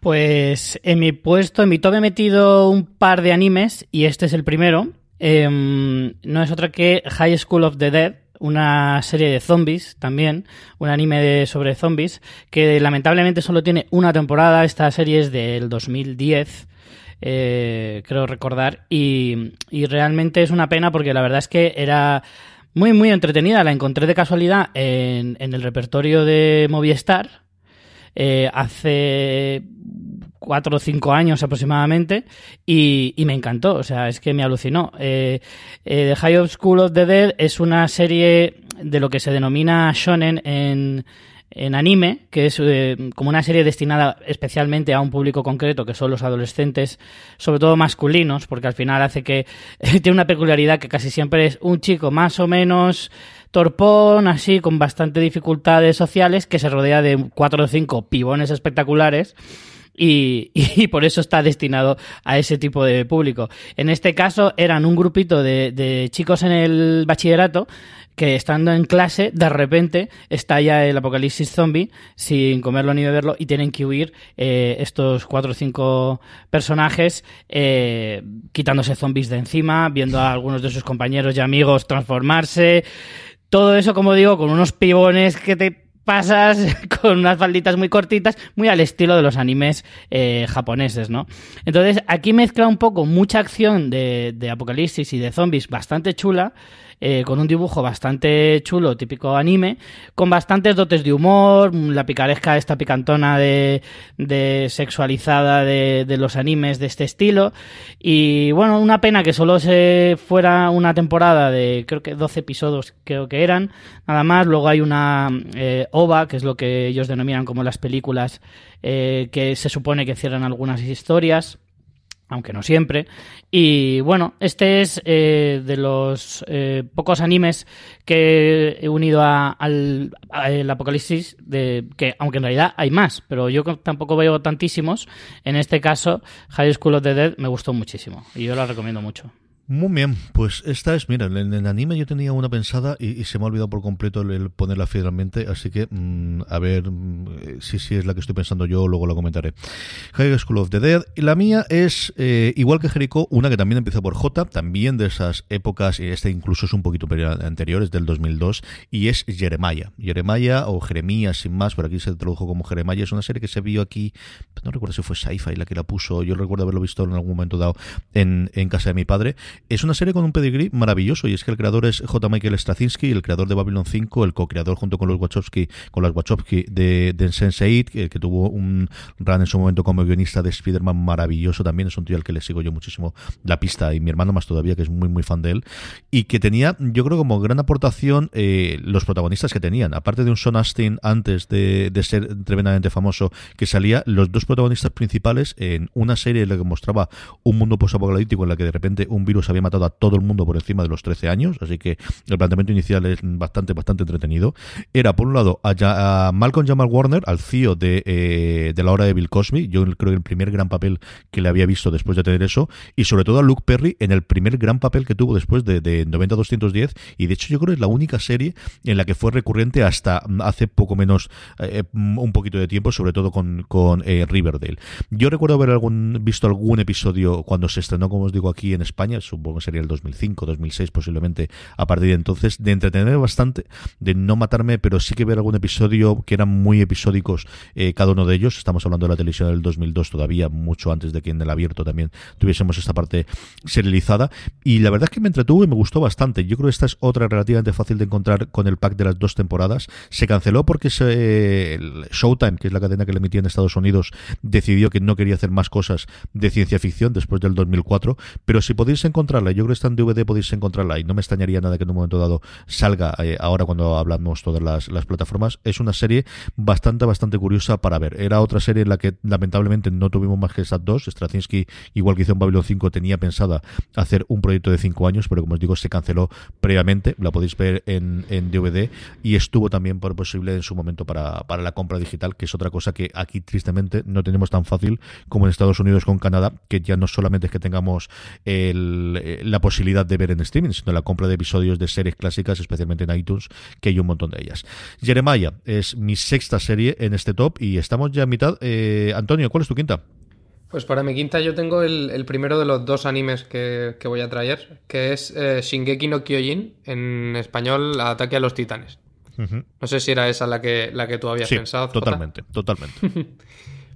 Pues 0.00 0.80
en 0.82 0.98
mi 0.98 1.12
puesto, 1.12 1.62
en 1.62 1.68
mi 1.68 1.78
top 1.78 1.94
he 1.94 2.00
metido 2.00 2.68
un 2.68 2.86
par 2.86 3.22
de 3.22 3.32
animes 3.32 3.86
y 3.92 4.06
este 4.06 4.26
es 4.26 4.32
el 4.32 4.42
primero. 4.44 4.88
Em, 5.24 6.14
no 6.24 6.42
es 6.42 6.50
otra 6.50 6.72
que 6.72 7.00
High 7.06 7.38
School 7.38 7.62
of 7.62 7.76
the 7.76 7.92
Dead, 7.92 8.14
una 8.40 9.00
serie 9.02 9.30
de 9.30 9.38
zombies 9.38 9.94
también, 10.00 10.46
un 10.78 10.88
anime 10.88 11.46
sobre 11.46 11.76
zombies, 11.76 12.20
que 12.50 12.80
lamentablemente 12.80 13.40
solo 13.40 13.62
tiene 13.62 13.86
una 13.90 14.12
temporada, 14.12 14.64
esta 14.64 14.90
serie 14.90 15.20
es 15.20 15.30
del 15.30 15.68
2010. 15.68 16.66
Eh, 17.20 18.02
creo 18.04 18.26
recordar 18.26 18.84
y, 18.88 19.52
realmente 19.70 20.42
es 20.42 20.50
una 20.50 20.68
pena 20.68 20.90
porque 20.90 21.14
la 21.14 21.22
verdad 21.22 21.38
es 21.38 21.46
que 21.46 21.72
era 21.76 22.24
muy 22.74 22.92
muy 22.92 23.10
entretenida 23.10 23.62
la 23.62 23.70
encontré 23.70 24.08
de 24.08 24.16
casualidad 24.16 24.70
en, 24.74 25.36
en 25.38 25.54
el 25.54 25.62
repertorio 25.62 26.24
de 26.24 26.66
Movistar 26.68 27.42
eh, 28.16 28.50
hace 28.52 29.62
cuatro 30.42 30.76
o 30.76 30.80
cinco 30.80 31.12
años 31.12 31.42
aproximadamente 31.42 32.24
y, 32.66 33.14
me 33.24 33.32
encantó, 33.32 33.76
o 33.76 33.82
sea, 33.82 34.08
es 34.08 34.18
que 34.20 34.34
me 34.34 34.42
alucinó. 34.42 34.92
Eh, 34.98 35.40
eh, 35.84 36.12
The 36.12 36.16
High 36.16 36.48
School 36.48 36.80
of 36.80 36.92
the 36.92 37.06
Dead 37.06 37.34
es 37.38 37.60
una 37.60 37.86
serie 37.86 38.56
de 38.82 39.00
lo 39.00 39.08
que 39.08 39.20
se 39.20 39.30
denomina 39.30 39.92
shonen 39.94 40.42
en, 40.44 41.04
en 41.54 41.74
anime, 41.74 42.20
que 42.30 42.46
es 42.46 42.60
como 43.14 43.30
una 43.30 43.42
serie 43.42 43.62
destinada 43.62 44.16
especialmente 44.26 44.94
a 44.94 45.00
un 45.00 45.10
público 45.10 45.42
concreto, 45.42 45.84
que 45.84 45.94
son 45.94 46.10
los 46.10 46.22
adolescentes, 46.22 46.98
sobre 47.36 47.60
todo 47.60 47.76
masculinos, 47.76 48.46
porque 48.48 48.66
al 48.66 48.74
final 48.74 49.02
hace 49.02 49.22
que 49.22 49.46
tiene 50.02 50.12
una 50.12 50.26
peculiaridad 50.26 50.80
que 50.80 50.88
casi 50.88 51.10
siempre 51.10 51.46
es 51.46 51.58
un 51.60 51.80
chico 51.80 52.10
más 52.10 52.40
o 52.40 52.48
menos 52.48 53.12
torpón, 53.52 54.28
así, 54.28 54.60
con 54.60 54.78
bastante 54.78 55.20
dificultades 55.20 55.96
sociales, 55.96 56.46
que 56.46 56.58
se 56.58 56.70
rodea 56.70 57.02
de 57.02 57.28
cuatro 57.34 57.64
o 57.64 57.68
cinco 57.68 58.08
pibones 58.08 58.50
espectaculares. 58.50 59.36
Y, 60.74 60.88
por 60.88 61.04
eso 61.04 61.20
está 61.20 61.42
destinado 61.42 61.96
a 62.24 62.38
ese 62.38 62.58
tipo 62.58 62.84
de 62.84 63.04
público. 63.04 63.48
En 63.76 63.88
este 63.88 64.14
caso 64.14 64.52
eran 64.56 64.84
un 64.84 64.96
grupito 64.96 65.42
de, 65.42 65.70
de 65.72 66.08
chicos 66.10 66.42
en 66.42 66.52
el 66.52 67.04
bachillerato 67.06 67.66
que 68.16 68.34
estando 68.34 68.72
en 68.72 68.84
clase, 68.84 69.30
de 69.32 69.48
repente 69.48 70.10
estalla 70.28 70.86
el 70.86 70.96
apocalipsis 70.96 71.50
zombie 71.50 71.90
sin 72.14 72.60
comerlo 72.60 72.92
ni 72.94 73.04
beberlo 73.04 73.36
y 73.38 73.46
tienen 73.46 73.72
que 73.72 73.86
huir 73.86 74.12
eh, 74.36 74.76
estos 74.80 75.26
cuatro 75.26 75.52
o 75.52 75.54
cinco 75.54 76.20
personajes 76.50 77.24
eh, 77.48 78.22
quitándose 78.52 78.96
zombies 78.96 79.28
de 79.28 79.38
encima, 79.38 79.88
viendo 79.88 80.18
a 80.18 80.32
algunos 80.32 80.62
de 80.62 80.70
sus 80.70 80.84
compañeros 80.84 81.36
y 81.36 81.40
amigos 81.40 81.86
transformarse, 81.86 82.84
todo 83.48 83.76
eso, 83.76 83.92
como 83.92 84.14
digo, 84.14 84.38
con 84.38 84.50
unos 84.50 84.72
pibones 84.72 85.36
que 85.36 85.56
te 85.56 85.81
pasas 86.04 86.58
con 87.00 87.18
unas 87.18 87.38
falditas 87.38 87.76
muy 87.76 87.88
cortitas, 87.88 88.36
muy 88.56 88.68
al 88.68 88.80
estilo 88.80 89.16
de 89.16 89.22
los 89.22 89.36
animes 89.36 89.84
eh, 90.10 90.46
japoneses, 90.48 91.10
¿no? 91.10 91.26
Entonces, 91.64 92.02
aquí 92.06 92.32
mezcla 92.32 92.68
un 92.68 92.76
poco 92.76 93.04
mucha 93.04 93.38
acción 93.38 93.90
de, 93.90 94.32
de 94.34 94.50
apocalipsis 94.50 95.12
y 95.12 95.18
de 95.18 95.32
zombies 95.32 95.68
bastante 95.68 96.14
chula, 96.14 96.54
eh, 97.04 97.24
con 97.24 97.40
un 97.40 97.48
dibujo 97.48 97.82
bastante 97.82 98.62
chulo, 98.62 98.96
típico 98.96 99.36
anime, 99.36 99.76
con 100.14 100.30
bastantes 100.30 100.76
dotes 100.76 101.02
de 101.02 101.12
humor, 101.12 101.74
la 101.74 102.06
picaresca 102.06 102.56
esta 102.56 102.78
picantona 102.78 103.38
de, 103.38 103.82
de 104.18 104.68
sexualizada 104.70 105.64
de, 105.64 106.04
de, 106.06 106.16
los 106.16 106.36
animes 106.36 106.78
de 106.78 106.86
este 106.86 107.02
estilo. 107.02 107.52
Y 107.98 108.52
bueno, 108.52 108.78
una 108.78 109.00
pena 109.00 109.24
que 109.24 109.32
solo 109.32 109.58
se 109.58 110.16
fuera 110.16 110.70
una 110.70 110.94
temporada 110.94 111.50
de 111.50 111.84
creo 111.88 112.04
que 112.04 112.14
12 112.14 112.38
episodios 112.38 112.94
creo 113.02 113.28
que 113.28 113.42
eran, 113.42 113.72
nada 114.06 114.22
más. 114.22 114.46
Luego 114.46 114.68
hay 114.68 114.80
una 114.80 115.28
eh, 115.56 115.88
OVA, 115.90 116.28
que 116.28 116.36
es 116.36 116.44
lo 116.44 116.54
que 116.54 116.86
ellos 116.86 117.08
denominan 117.08 117.44
como 117.44 117.64
las 117.64 117.78
películas 117.78 118.40
eh, 118.84 119.28
que 119.32 119.56
se 119.56 119.68
supone 119.68 120.06
que 120.06 120.14
cierran 120.14 120.44
algunas 120.44 120.80
historias. 120.80 121.58
Aunque 122.32 122.52
no 122.52 122.62
siempre. 122.62 123.06
Y 123.50 124.00
bueno, 124.00 124.34
este 124.40 124.80
es 124.80 125.00
eh, 125.04 125.62
de 125.64 125.76
los 125.76 126.44
eh, 126.48 126.82
pocos 126.94 127.20
animes 127.20 127.66
que 128.04 128.78
he 128.80 128.88
unido 128.88 129.22
al, 129.22 130.10
apocalipsis, 130.70 131.36
de, 131.38 131.84
que 131.96 132.14
aunque 132.18 132.38
en 132.38 132.44
realidad 132.44 132.74
hay 132.76 132.90
más, 132.90 133.22
pero 133.28 133.50
yo 133.50 133.62
tampoco 133.76 134.16
veo 134.16 134.40
tantísimos. 134.40 135.08
En 135.44 135.56
este 135.56 135.80
caso, 135.80 136.22
High 136.50 136.72
School 136.74 136.94
of 136.94 137.02
the 137.02 137.14
Dead 137.14 137.36
me 137.36 137.48
gustó 137.48 137.72
muchísimo 137.72 138.24
y 138.34 138.44
yo 138.44 138.56
la 138.56 138.66
recomiendo 138.66 139.02
mucho. 139.02 139.30
Muy 139.72 139.90
bien, 139.90 140.18
pues 140.34 140.62
esta 140.66 140.94
es, 140.94 141.08
mira, 141.08 141.24
en 141.24 141.54
el 141.54 141.66
anime 141.66 141.96
yo 141.96 142.04
tenía 142.04 142.34
una 142.34 142.50
pensada 142.50 142.94
y, 142.98 143.24
se 143.24 143.38
me 143.38 143.44
ha 143.44 143.46
olvidado 143.46 143.70
por 143.70 143.80
completo 143.80 144.20
el, 144.20 144.50
ponerla 144.50 144.86
finalmente, 144.86 145.46
así 145.48 145.70
que 145.70 145.88
mm, 145.90 146.42
a 146.46 146.58
ver 146.58 146.90
mm, 146.90 147.60
si, 147.60 147.78
si 147.78 147.94
es 147.94 148.04
la 148.04 148.12
que 148.12 148.20
estoy 148.20 148.34
pensando 148.34 148.66
yo, 148.66 148.86
luego 148.86 149.06
la 149.06 149.14
comentaré. 149.14 149.54
High 150.12 150.38
School 150.38 150.58
of 150.58 150.68
the 150.68 150.78
Dead, 150.78 151.02
y 151.16 151.22
la 151.22 151.36
mía 151.36 151.64
es, 151.70 152.12
eh, 152.18 152.52
igual 152.54 152.80
que 152.80 152.90
Jericho, 152.90 153.26
una 153.30 153.48
que 153.48 153.56
también 153.56 153.78
empieza 153.78 154.02
por 154.02 154.12
J, 154.12 154.44
también 154.44 154.98
de 154.98 155.06
esas 155.06 155.46
épocas, 155.48 156.00
y 156.00 156.08
esta 156.08 156.28
incluso 156.28 156.66
es 156.66 156.74
un 156.74 156.82
poquito 156.82 157.08
anterior, 157.40 157.82
es 157.82 157.90
del 157.90 158.04
2002, 158.04 158.62
y 158.90 159.08
es 159.08 159.24
Jeremiah. 159.26 159.92
Jeremiah 159.98 160.66
o 160.66 160.80
Jeremías, 160.80 161.38
sin 161.38 161.56
más, 161.56 161.76
pero 161.76 161.88
aquí 161.88 161.98
se 161.98 162.14
tradujo 162.14 162.46
como 162.46 162.62
Jeremiah, 162.64 163.04
es 163.04 163.12
una 163.12 163.22
serie 163.22 163.40
que 163.40 163.48
se 163.48 163.62
vio 163.62 163.80
aquí, 163.80 164.12
no 164.64 164.70
recuerdo 164.70 164.92
si 164.92 165.00
fue 165.00 165.16
Sci-Fi 165.16 165.56
la 165.56 165.64
que 165.64 165.74
la 165.74 165.82
puso, 165.82 166.22
yo 166.22 166.34
recuerdo 166.34 166.64
haberlo 166.64 166.82
visto 166.82 167.04
en 167.04 167.14
algún 167.14 167.30
momento 167.30 167.56
dado 167.56 167.74
en, 168.12 168.50
en 168.52 168.68
casa 168.68 168.90
de 168.90 168.94
mi 168.94 169.06
padre 169.06 169.34
es 169.68 169.84
una 169.84 169.94
serie 169.94 170.12
con 170.12 170.24
un 170.24 170.32
pedigree 170.32 170.70
maravilloso 170.72 171.28
y 171.28 171.34
es 171.34 171.44
que 171.44 171.50
el 171.50 171.56
creador 171.56 171.86
es 171.86 172.02
J. 172.04 172.28
Michael 172.28 172.58
Straczynski, 172.58 173.10
el 173.10 173.22
creador 173.22 173.48
de 173.48 173.54
Babylon 173.54 173.84
5, 173.84 174.24
el 174.24 174.34
co-creador 174.34 174.76
junto 174.76 174.98
con 174.98 175.08
los 175.08 175.20
Wachowski, 175.20 175.68
con 175.90 176.02
los 176.02 176.14
Wachowski 176.14 176.64
de, 176.70 177.12
de 177.16 177.26
Sense8, 177.26 177.84
que, 177.84 178.08
que, 178.08 178.18
tuvo 178.18 178.48
un 178.48 178.88
run 179.18 179.40
en 179.40 179.46
su 179.46 179.58
momento 179.58 179.84
como 179.84 180.04
guionista 180.04 180.42
de 180.42 180.50
Spider-Man 180.50 181.04
maravilloso 181.04 181.64
también, 181.64 181.88
es 181.88 181.96
un 181.96 182.04
tío 182.04 182.16
al 182.16 182.24
que 182.24 182.32
le 182.32 182.40
sigo 182.40 182.62
yo 182.62 182.72
muchísimo 182.72 183.14
la 183.44 183.58
pista 183.58 183.94
y 183.94 184.00
mi 184.00 184.10
hermano 184.10 184.32
más 184.32 184.46
todavía, 184.46 184.76
que 184.76 184.82
es 184.82 184.90
muy 184.90 185.08
muy 185.08 185.22
fan 185.22 185.42
de 185.42 185.52
él, 185.52 185.64
y 186.10 186.24
que 186.24 186.40
tenía, 186.40 186.76
yo 186.78 187.04
creo 187.04 187.18
como 187.18 187.40
gran 187.40 187.58
aportación 187.58 188.30
eh, 188.32 188.78
los 188.82 189.04
protagonistas 189.04 189.52
que 189.52 189.60
tenían, 189.60 189.94
aparte 189.94 190.24
de 190.24 190.30
un 190.30 190.36
Son 190.36 190.56
Astin 190.56 190.98
antes 191.02 191.48
de, 191.48 191.90
de 191.90 192.02
ser 192.02 192.44
tremendamente 192.44 192.90
famoso, 192.90 193.32
que 193.56 193.66
salía 193.66 194.02
los 194.06 194.30
dos 194.30 194.44
protagonistas 194.44 194.90
principales 194.90 195.54
en 195.58 195.90
una 195.94 196.16
serie 196.16 196.42
en 196.42 196.48
la 196.48 196.56
que 196.56 196.64
mostraba 196.64 197.08
un 197.42 197.58
mundo 197.58 197.78
post-apocalíptico 197.78 198.42
en 198.42 198.48
la 198.48 198.56
que 198.56 198.64
de 198.64 198.72
repente 198.72 199.06
un 199.08 199.24
virus 199.24 199.41
había 199.50 199.62
matado 199.62 199.84
a 199.84 199.90
todo 199.90 200.16
el 200.16 200.22
mundo 200.22 200.44
por 200.46 200.56
encima 200.56 200.82
de 200.82 200.88
los 200.88 201.02
13 201.02 201.28
años, 201.28 201.56
así 201.60 201.78
que 201.78 201.98
el 202.28 202.38
planteamiento 202.38 202.72
inicial 202.72 203.06
es 203.06 203.20
bastante, 203.22 203.72
bastante 203.72 204.02
entretenido. 204.02 204.54
Era, 204.92 205.14
por 205.14 205.26
un 205.26 205.34
lado, 205.34 205.60
a, 205.62 206.30
Malcolm 206.32 206.66
Jamal 206.66 206.88
Warner, 206.90 207.22
al 207.26 207.38
CEO 207.38 207.74
de, 207.74 208.02
eh, 208.06 208.72
de 208.74 208.82
la 208.82 208.92
hora 208.92 209.04
de 209.04 209.14
Bill 209.14 209.28
Cosby, 209.28 209.68
yo 209.68 209.84
creo 209.84 210.10
que 210.10 210.16
el 210.16 210.22
primer 210.22 210.50
gran 210.50 210.68
papel 210.68 211.00
que 211.30 211.40
le 211.40 211.48
había 211.48 211.66
visto 211.66 211.90
después 211.90 212.16
de 212.16 212.22
tener 212.22 212.42
eso, 212.42 212.68
y 212.96 213.04
sobre 213.04 213.24
todo 213.24 213.38
a 213.38 213.42
Luke 213.42 213.62
Perry 213.64 213.96
en 214.00 214.12
el 214.12 214.22
primer 214.22 214.58
gran 214.58 214.78
papel 214.78 215.06
que 215.06 215.14
tuvo 215.14 215.34
después 215.34 215.64
de, 215.64 215.80
de 215.80 216.06
90-210, 216.06 216.92
y 217.18 217.26
de 217.26 217.34
hecho 217.34 217.48
yo 217.48 217.58
creo 217.58 217.68
que 217.68 217.74
es 217.74 217.80
la 217.80 217.86
única 217.86 218.18
serie 218.18 218.54
en 218.84 218.96
la 218.96 219.04
que 219.04 219.14
fue 219.14 219.30
recurrente 219.30 219.82
hasta 219.82 220.22
hace 220.40 220.66
poco 220.68 220.96
menos, 220.96 221.30
eh, 221.58 221.84
un 221.92 222.32
poquito 222.32 222.58
de 222.58 222.68
tiempo, 222.68 222.92
sobre 222.92 223.12
todo 223.12 223.30
con, 223.30 223.64
con 223.68 224.02
eh, 224.06 224.26
Riverdale. 224.28 224.78
Yo 225.10 225.30
recuerdo 225.30 225.56
haber 225.56 225.70
algún, 225.70 226.18
visto 226.22 226.46
algún 226.46 226.80
episodio 226.80 227.42
cuando 227.42 227.68
se 227.68 227.80
estrenó, 227.80 228.08
como 228.08 228.24
os 228.24 228.32
digo, 228.32 228.48
aquí 228.48 228.74
en 228.74 228.82
España, 228.82 229.20
supongo 229.32 229.58
que 229.58 229.64
sería 229.64 229.80
el 229.80 229.88
2005, 229.88 230.46
2006 230.46 230.90
posiblemente, 230.90 231.48
a 231.76 231.86
partir 231.86 232.08
de 232.08 232.14
entonces, 232.14 232.62
de 232.62 232.72
entretener 232.72 233.16
bastante, 233.18 233.66
de 233.98 234.14
no 234.14 234.36
matarme, 234.36 234.78
pero 234.78 235.00
sí 235.00 235.14
que 235.14 235.24
ver 235.24 235.38
algún 235.38 235.54
episodio 235.54 236.22
que 236.26 236.34
eran 236.34 236.48
muy 236.48 236.80
episódicos 236.80 237.46
eh, 237.74 237.94
cada 237.94 238.12
uno 238.12 238.26
de 238.26 238.34
ellos. 238.34 238.58
Estamos 238.58 238.84
hablando 238.84 239.06
de 239.06 239.12
la 239.12 239.16
televisión 239.16 239.48
del 239.48 239.62
2002 239.62 240.10
todavía, 240.10 240.48
mucho 240.48 240.92
antes 240.92 241.12
de 241.12 241.22
que 241.22 241.30
en 241.30 241.40
el 241.40 241.48
abierto 241.48 241.84
también 241.84 242.10
tuviésemos 242.38 242.78
esta 242.78 242.92
parte 242.92 243.26
serializada. 243.64 244.30
Y 244.64 244.80
la 244.80 244.90
verdad 244.90 245.08
es 245.10 245.14
que 245.14 245.20
me 245.20 245.28
entretuvo 245.28 245.64
y 245.64 245.66
me 245.66 245.74
gustó 245.74 246.00
bastante. 246.00 246.44
Yo 246.44 246.56
creo 246.56 246.66
que 246.66 246.72
esta 246.72 246.86
es 246.86 246.96
otra 247.00 247.26
relativamente 247.28 247.72
fácil 247.72 247.98
de 247.98 248.04
encontrar 248.04 248.48
con 248.48 248.66
el 248.66 248.76
pack 248.76 248.96
de 248.96 249.04
las 249.04 249.18
dos 249.18 249.34
temporadas. 249.34 249.88
Se 250.10 250.26
canceló 250.26 250.66
porque 250.66 250.90
se, 250.90 251.78
Showtime, 252.10 252.58
que 252.58 252.68
es 252.68 252.72
la 252.72 252.80
cadena 252.80 253.06
que 253.06 253.12
le 253.12 253.18
emitía 253.18 253.40
en 253.40 253.46
Estados 253.46 253.76
Unidos, 253.76 254.10
decidió 254.42 254.90
que 254.90 255.00
no 255.00 255.16
quería 255.16 255.34
hacer 255.34 255.50
más 255.50 255.70
cosas 255.70 256.06
de 256.34 256.50
ciencia 256.50 256.78
ficción 256.78 257.12
después 257.12 257.40
del 257.40 257.54
2004. 257.54 258.16
Pero 258.44 258.60
si 258.60 258.74
podéis 258.74 259.04
encontrarla, 259.22 259.52
yo 259.52 259.64
creo 259.64 259.68
que 259.68 259.72
está 259.74 259.88
en 259.88 259.96
DVD, 259.96 260.24
podéis 260.26 260.52
encontrarla 260.52 260.98
y 260.98 261.04
no 261.04 261.14
me 261.14 261.20
extrañaría 261.20 261.60
nada 261.60 261.78
que 261.78 261.84
en 261.84 261.90
un 261.90 261.96
momento 261.96 262.18
dado 262.18 262.42
salga 262.66 263.14
eh, 263.18 263.36
ahora 263.38 263.64
cuando 263.64 263.96
hablamos 263.96 264.42
todas 264.42 264.62
las, 264.62 265.06
plataformas. 265.06 265.58
Es 265.64 265.80
una 265.80 265.92
serie 265.92 266.24
bastante, 266.56 267.04
bastante 267.04 267.38
curiosa 267.38 267.78
para 267.80 267.98
ver. 267.98 268.20
Era 268.20 268.40
otra 268.40 268.60
serie 268.60 268.82
en 268.82 268.88
la 268.88 268.98
que 268.98 269.14
lamentablemente 269.22 269.90
no 269.90 270.10
tuvimos 270.10 270.38
más 270.38 270.52
que 270.52 270.62
esas 270.62 270.84
dos. 270.84 271.04
Straczynski, 271.04 271.66
igual 271.94 272.16
que 272.16 272.22
hizo 272.22 272.32
en 272.32 272.38
Babylon 272.38 272.64
5, 272.64 272.90
tenía 272.90 273.18
pensada 273.18 273.62
hacer 273.94 274.24
un 274.28 274.40
proyecto 274.40 274.70
de 274.70 274.78
cinco 274.78 275.06
años, 275.06 275.28
pero 275.28 275.42
como 275.42 275.54
os 275.54 275.60
digo, 275.60 275.76
se 275.76 275.88
canceló 275.88 276.28
previamente. 276.60 277.14
La 277.18 277.30
podéis 277.30 277.56
ver 277.56 277.82
en, 277.86 278.24
en 278.28 278.50
DVD 278.50 278.90
y 279.22 279.36
estuvo 279.36 279.70
también 279.70 280.00
por 280.00 280.16
posible 280.16 280.54
en 280.54 280.62
su 280.62 280.74
momento 280.74 281.04
para, 281.04 281.40
para 281.44 281.62
la 281.62 281.72
compra 281.72 281.98
digital, 281.98 282.36
que 282.36 282.46
es 282.46 282.54
otra 282.54 282.70
cosa 282.70 282.92
que 282.92 283.10
aquí 283.14 283.40
tristemente 283.40 284.02
no 284.06 284.22
tenemos 284.22 284.50
tan 284.50 284.64
fácil 284.64 285.00
como 285.28 285.46
en 285.46 285.50
Estados 285.50 285.80
Unidos 285.80 286.04
con 286.04 286.18
Canadá, 286.18 286.52
que 286.68 286.80
ya 286.80 286.96
no 286.96 287.06
solamente 287.06 287.46
es 287.46 287.52
que 287.52 287.58
tengamos 287.58 288.08
el, 288.44 289.11
eh, 289.16 289.40
la 289.44 289.60
posibilidad 289.60 290.04
de 290.04 290.16
ver 290.16 290.30
en 290.30 290.40
streaming, 290.40 290.70
sino 290.70 290.92
la 290.92 291.02
compra 291.02 291.28
de 291.28 291.34
episodios 291.34 291.78
de 291.78 291.88
series 291.88 292.16
clásicas, 292.16 292.60
especialmente 292.60 293.04
en 293.04 293.16
iTunes, 293.16 293.48
que 293.80 293.90
hay 293.90 293.98
un 293.98 294.06
montón 294.06 294.30
de 294.30 294.42
ellas. 294.42 294.64
Jeremiah 295.00 295.54
es 295.64 295.96
mi 295.96 296.16
sexta 296.16 296.58
serie 296.58 296.96
en 296.98 297.14
este 297.14 297.34
top 297.34 297.60
y 297.60 297.78
estamos 297.78 298.10
ya 298.12 298.24
a 298.24 298.26
mitad. 298.26 298.56
Eh, 298.60 299.12
Antonio, 299.14 299.50
¿cuál 299.50 299.62
es 299.62 299.68
tu 299.68 299.74
quinta? 299.74 300.02
Pues 300.72 300.86
para 300.86 301.02
mi 301.02 301.14
quinta 301.14 301.38
yo 301.40 301.54
tengo 301.54 301.82
el, 301.82 302.24
primero 302.24 302.58
de 302.58 302.64
los 302.64 302.86
dos 302.86 303.04
animes 303.04 303.44
que, 303.44 303.94
voy 304.04 304.20
a 304.22 304.30
traer, 304.30 304.80
que 304.86 305.12
es 305.12 305.30
eh, 305.36 305.60
Shingeki 305.62 306.08
no 306.08 306.24
Kyojin, 306.24 306.76
en 306.86 307.36
español 307.36 308.00
Ataque 308.00 308.36
a 308.36 308.40
los 308.40 308.54
Titanes. 308.54 308.98
No 309.36 309.86
sé 309.86 310.00
si 310.00 310.12
era 310.12 310.28
esa 310.28 310.46
la 310.46 310.60
que, 310.60 310.90
la 310.92 311.06
que 311.06 311.18
tú 311.18 311.28
habías 311.28 311.48
pensado. 311.48 311.88
Totalmente, 311.88 312.42
totalmente. 312.52 312.96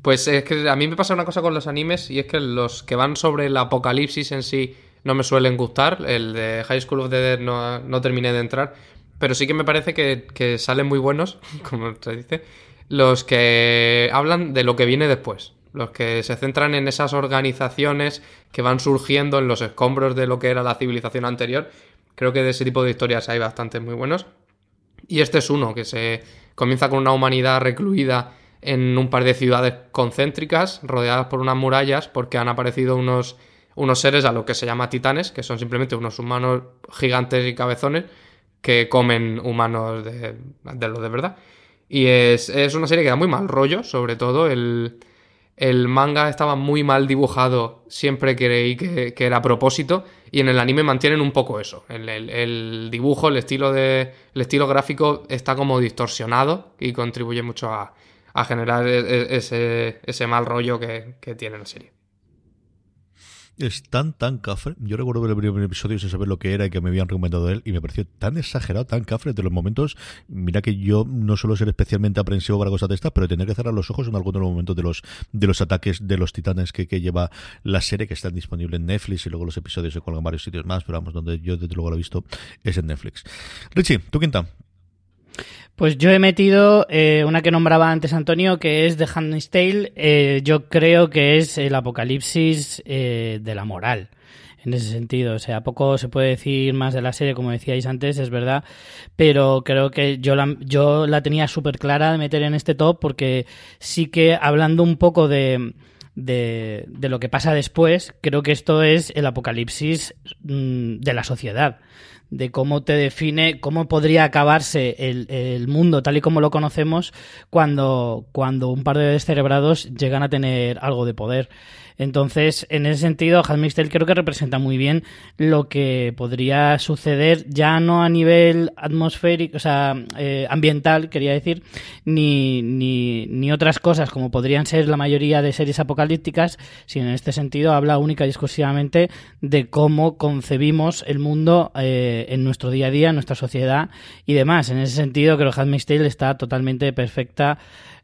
pues 0.02 0.28
es 0.28 0.44
que 0.44 0.68
a 0.68 0.76
mí 0.76 0.86
me 0.88 0.96
pasa 0.96 1.14
una 1.14 1.24
cosa 1.24 1.40
con 1.40 1.54
los 1.54 1.66
animes 1.66 2.10
y 2.10 2.18
es 2.18 2.26
que 2.26 2.40
los 2.40 2.82
que 2.82 2.94
van 2.94 3.16
sobre 3.16 3.46
el 3.46 3.56
apocalipsis 3.56 4.32
en 4.32 4.42
sí 4.42 4.76
no 5.06 5.14
me 5.14 5.22
suelen 5.22 5.56
gustar. 5.56 6.04
El 6.06 6.32
de 6.32 6.64
High 6.66 6.80
School 6.80 7.00
of 7.00 7.10
the 7.10 7.16
Dead 7.16 7.38
no, 7.38 7.78
no 7.78 8.00
terminé 8.00 8.32
de 8.32 8.40
entrar. 8.40 8.74
Pero 9.18 9.34
sí 9.34 9.46
que 9.46 9.54
me 9.54 9.64
parece 9.64 9.94
que, 9.94 10.58
salen 10.58 10.86
muy 10.86 10.98
buenos, 10.98 11.38
como 11.70 11.94
se 11.98 12.16
dice, 12.16 12.42
los 12.88 13.24
que 13.24 14.10
hablan 14.12 14.52
de 14.52 14.64
lo 14.64 14.74
que 14.76 14.84
viene 14.84 15.06
después. 15.06 15.52
Los 15.72 15.90
que 15.90 16.22
se 16.22 16.36
centran 16.36 16.74
en 16.74 16.88
esas 16.88 17.12
organizaciones 17.12 18.22
que 18.50 18.62
van 18.62 18.80
surgiendo 18.80 19.38
en 19.38 19.46
los 19.46 19.60
escombros 19.60 20.16
de 20.16 20.26
lo 20.26 20.38
que 20.38 20.48
era 20.48 20.62
la 20.62 20.74
civilización 20.74 21.24
anterior. 21.24 21.70
Creo 22.14 22.32
que 22.32 22.42
de 22.42 22.50
ese 22.50 22.64
tipo 22.64 22.82
de 22.82 22.90
historias 22.90 23.28
hay 23.28 23.38
bastantes 23.38 23.80
muy 23.80 23.94
buenos. 23.94 24.26
Y 25.06 25.20
este 25.20 25.38
es 25.38 25.50
uno 25.50 25.74
que 25.74 25.84
se 25.84 26.24
comienza 26.54 26.88
con 26.88 26.98
una 26.98 27.12
humanidad 27.12 27.60
recluida 27.60 28.32
en 28.62 28.98
un 28.98 29.08
par 29.08 29.22
de 29.22 29.34
ciudades 29.34 29.74
concéntricas, 29.92 30.80
rodeadas 30.82 31.26
por 31.26 31.40
unas 31.40 31.56
murallas, 31.56 32.08
porque 32.08 32.38
han 32.38 32.48
aparecido 32.48 32.96
unos 32.96 33.36
unos 33.76 34.00
seres 34.00 34.24
a 34.24 34.32
lo 34.32 34.44
que 34.44 34.54
se 34.54 34.66
llama 34.66 34.90
titanes, 34.90 35.30
que 35.30 35.42
son 35.42 35.58
simplemente 35.58 35.94
unos 35.94 36.18
humanos 36.18 36.62
gigantes 36.90 37.46
y 37.46 37.54
cabezones 37.54 38.04
que 38.60 38.88
comen 38.88 39.38
humanos 39.38 40.04
de, 40.04 40.34
lo 40.64 41.00
de 41.00 41.08
verdad. 41.08 41.36
Y 41.88 42.06
es, 42.06 42.50
una 42.74 42.88
serie 42.88 43.04
que 43.04 43.10
da 43.10 43.16
muy 43.16 43.28
mal 43.28 43.46
rollo, 43.48 43.84
sobre 43.84 44.16
todo. 44.16 44.48
El, 44.48 44.98
manga 45.88 46.28
estaba 46.28 46.56
muy 46.56 46.82
mal 46.82 47.06
dibujado, 47.06 47.84
siempre 47.88 48.34
creí 48.34 48.76
que, 48.76 49.14
era 49.16 49.36
a 49.36 49.42
propósito, 49.42 50.04
y 50.30 50.40
en 50.40 50.48
el 50.48 50.58
anime 50.58 50.82
mantienen 50.82 51.20
un 51.20 51.32
poco 51.32 51.60
eso. 51.60 51.84
El, 51.88 52.88
dibujo, 52.90 53.28
el 53.28 53.36
estilo, 53.36 53.72
de, 53.72 54.12
el 54.34 54.40
estilo 54.40 54.66
gráfico 54.66 55.24
está 55.28 55.54
como 55.54 55.78
distorsionado 55.80 56.72
y 56.80 56.92
contribuye 56.92 57.42
mucho 57.42 57.70
a, 57.70 57.94
generar 58.46 58.86
e, 58.86 58.98
e, 58.98 59.36
ese, 59.36 60.00
ese, 60.04 60.26
mal 60.26 60.44
rollo 60.44 60.78
que, 60.80 61.14
que 61.20 61.34
tiene 61.34 61.56
la 61.56 61.64
serie 61.66 61.95
es 63.58 63.82
tan, 63.82 64.12
tan 64.12 64.38
cafre. 64.38 64.74
Yo 64.80 64.96
recuerdo 64.96 65.20
ver 65.20 65.30
el 65.30 65.36
primer 65.36 65.62
episodio 65.62 65.98
sin 65.98 66.10
saber 66.10 66.28
lo 66.28 66.38
que 66.38 66.52
era 66.52 66.66
y 66.66 66.70
que 66.70 66.80
me 66.80 66.90
habían 66.90 67.08
recomendado 67.08 67.48
él 67.48 67.62
y 67.64 67.72
me 67.72 67.80
pareció 67.80 68.06
tan 68.06 68.36
exagerado, 68.36 68.86
tan 68.86 69.04
cafre 69.04 69.32
de 69.32 69.42
los 69.42 69.52
momentos. 69.52 69.96
Mira 70.28 70.62
que 70.62 70.76
yo 70.76 71.04
no 71.08 71.36
suelo 71.36 71.56
ser 71.56 71.68
especialmente 71.68 72.20
aprensivo 72.20 72.58
para 72.58 72.70
cosas 72.70 72.88
de 72.88 72.94
estas, 72.94 73.12
pero 73.12 73.28
tener 73.28 73.46
que 73.46 73.54
cerrar 73.54 73.74
los 73.74 73.90
ojos 73.90 74.08
en 74.08 74.16
algunos 74.16 74.34
de 74.34 74.40
los 74.40 74.50
momentos 74.50 74.76
de 74.76 74.82
los, 74.82 75.02
de 75.32 75.46
los 75.46 75.60
ataques 75.60 76.06
de 76.06 76.16
los 76.16 76.32
titanes 76.32 76.72
que, 76.72 76.86
que 76.86 77.00
lleva 77.00 77.30
la 77.62 77.80
serie 77.80 78.06
que 78.06 78.14
está 78.14 78.30
disponible 78.30 78.76
en 78.76 78.86
Netflix 78.86 79.26
y 79.26 79.30
luego 79.30 79.44
los 79.44 79.56
episodios 79.56 79.94
se 79.94 80.00
cuelgan 80.00 80.20
en 80.20 80.24
varios 80.24 80.42
sitios 80.44 80.64
más, 80.66 80.84
pero 80.84 80.98
vamos, 80.98 81.14
donde 81.14 81.40
yo 81.40 81.56
desde 81.56 81.74
luego 81.74 81.90
lo 81.90 81.96
he 81.96 81.98
visto 81.98 82.24
es 82.64 82.76
en 82.76 82.86
Netflix. 82.86 83.24
Richie, 83.74 83.98
¿tú 83.98 84.20
quinta? 84.20 84.46
Pues 85.76 85.98
yo 85.98 86.10
he 86.10 86.18
metido 86.18 86.86
eh, 86.88 87.24
una 87.26 87.42
que 87.42 87.50
nombraba 87.50 87.90
antes 87.90 88.14
Antonio, 88.14 88.58
que 88.58 88.86
es 88.86 88.96
The 88.96 89.06
Handmaid's 89.14 89.50
Tale. 89.50 89.92
Eh, 89.94 90.40
yo 90.42 90.70
creo 90.70 91.10
que 91.10 91.36
es 91.36 91.58
el 91.58 91.74
apocalipsis 91.74 92.82
eh, 92.86 93.40
de 93.42 93.54
la 93.54 93.66
moral, 93.66 94.08
en 94.64 94.72
ese 94.72 94.88
sentido. 94.88 95.34
O 95.34 95.38
sea, 95.38 95.62
poco 95.62 95.98
se 95.98 96.08
puede 96.08 96.28
decir 96.28 96.72
más 96.72 96.94
de 96.94 97.02
la 97.02 97.12
serie, 97.12 97.34
como 97.34 97.50
decíais 97.50 97.84
antes, 97.84 98.16
es 98.16 98.30
verdad. 98.30 98.64
Pero 99.16 99.64
creo 99.66 99.90
que 99.90 100.16
yo 100.16 100.34
la, 100.34 100.56
yo 100.60 101.06
la 101.06 101.22
tenía 101.22 101.46
súper 101.46 101.78
clara 101.78 102.10
de 102.10 102.16
meter 102.16 102.42
en 102.42 102.54
este 102.54 102.74
top, 102.74 102.98
porque 102.98 103.44
sí 103.78 104.06
que 104.06 104.34
hablando 104.40 104.82
un 104.82 104.96
poco 104.96 105.28
de 105.28 105.74
de, 106.14 106.86
de, 106.88 107.10
lo 107.10 107.20
que 107.20 107.28
pasa 107.28 107.52
después, 107.52 108.14
creo 108.22 108.42
que 108.42 108.50
esto 108.50 108.82
es 108.82 109.12
el 109.14 109.26
apocalipsis 109.26 110.14
mm, 110.44 111.00
de 111.00 111.12
la 111.12 111.24
sociedad 111.24 111.78
de 112.30 112.50
cómo 112.50 112.82
te 112.82 112.94
define, 112.94 113.60
cómo 113.60 113.88
podría 113.88 114.24
acabarse 114.24 114.96
el, 114.98 115.26
el, 115.30 115.68
mundo 115.68 116.02
tal 116.02 116.16
y 116.16 116.20
como 116.20 116.40
lo 116.40 116.50
conocemos 116.50 117.12
cuando, 117.50 118.26
cuando 118.32 118.68
un 118.68 118.82
par 118.82 118.98
de 118.98 119.04
descerebrados 119.04 119.94
llegan 119.94 120.22
a 120.22 120.28
tener 120.28 120.78
algo 120.80 121.04
de 121.06 121.14
poder. 121.14 121.48
Entonces, 121.98 122.66
en 122.68 122.86
ese 122.86 123.00
sentido, 123.00 123.42
Handmaid's 123.46 123.74
creo 123.74 124.06
que 124.06 124.14
representa 124.14 124.58
muy 124.58 124.76
bien 124.76 125.04
lo 125.38 125.68
que 125.68 126.12
podría 126.16 126.78
suceder 126.78 127.46
ya 127.48 127.80
no 127.80 128.02
a 128.02 128.08
nivel 128.08 128.72
atmosférico, 128.76 129.56
o 129.56 129.60
sea, 129.60 129.94
eh, 130.18 130.46
ambiental, 130.50 131.08
quería 131.08 131.32
decir, 131.32 131.62
ni, 132.04 132.62
ni, 132.62 133.26
ni, 133.26 133.52
otras 133.52 133.78
cosas 133.78 134.10
como 134.10 134.30
podrían 134.30 134.66
ser 134.66 134.88
la 134.88 134.96
mayoría 134.96 135.42
de 135.42 135.52
series 135.52 135.78
apocalípticas, 135.78 136.58
sino 136.86 137.08
en 137.08 137.14
este 137.14 137.32
sentido 137.32 137.72
habla 137.72 137.98
única 137.98 138.26
y 138.26 138.28
exclusivamente 138.28 139.10
de 139.40 139.68
cómo 139.68 140.16
concebimos 140.18 141.04
el 141.06 141.18
mundo 141.18 141.72
eh, 141.76 142.26
en 142.28 142.44
nuestro 142.44 142.70
día 142.70 142.88
a 142.88 142.90
día, 142.90 143.08
en 143.10 143.16
nuestra 143.16 143.36
sociedad 143.36 143.90
y 144.26 144.34
demás. 144.34 144.68
En 144.70 144.78
ese 144.78 144.96
sentido, 144.96 145.36
creo 145.38 145.52
que 145.52 145.60
Handmaid's 145.60 145.86
Tale 145.86 146.06
está 146.06 146.36
totalmente 146.36 146.92
perfecta, 146.92 147.58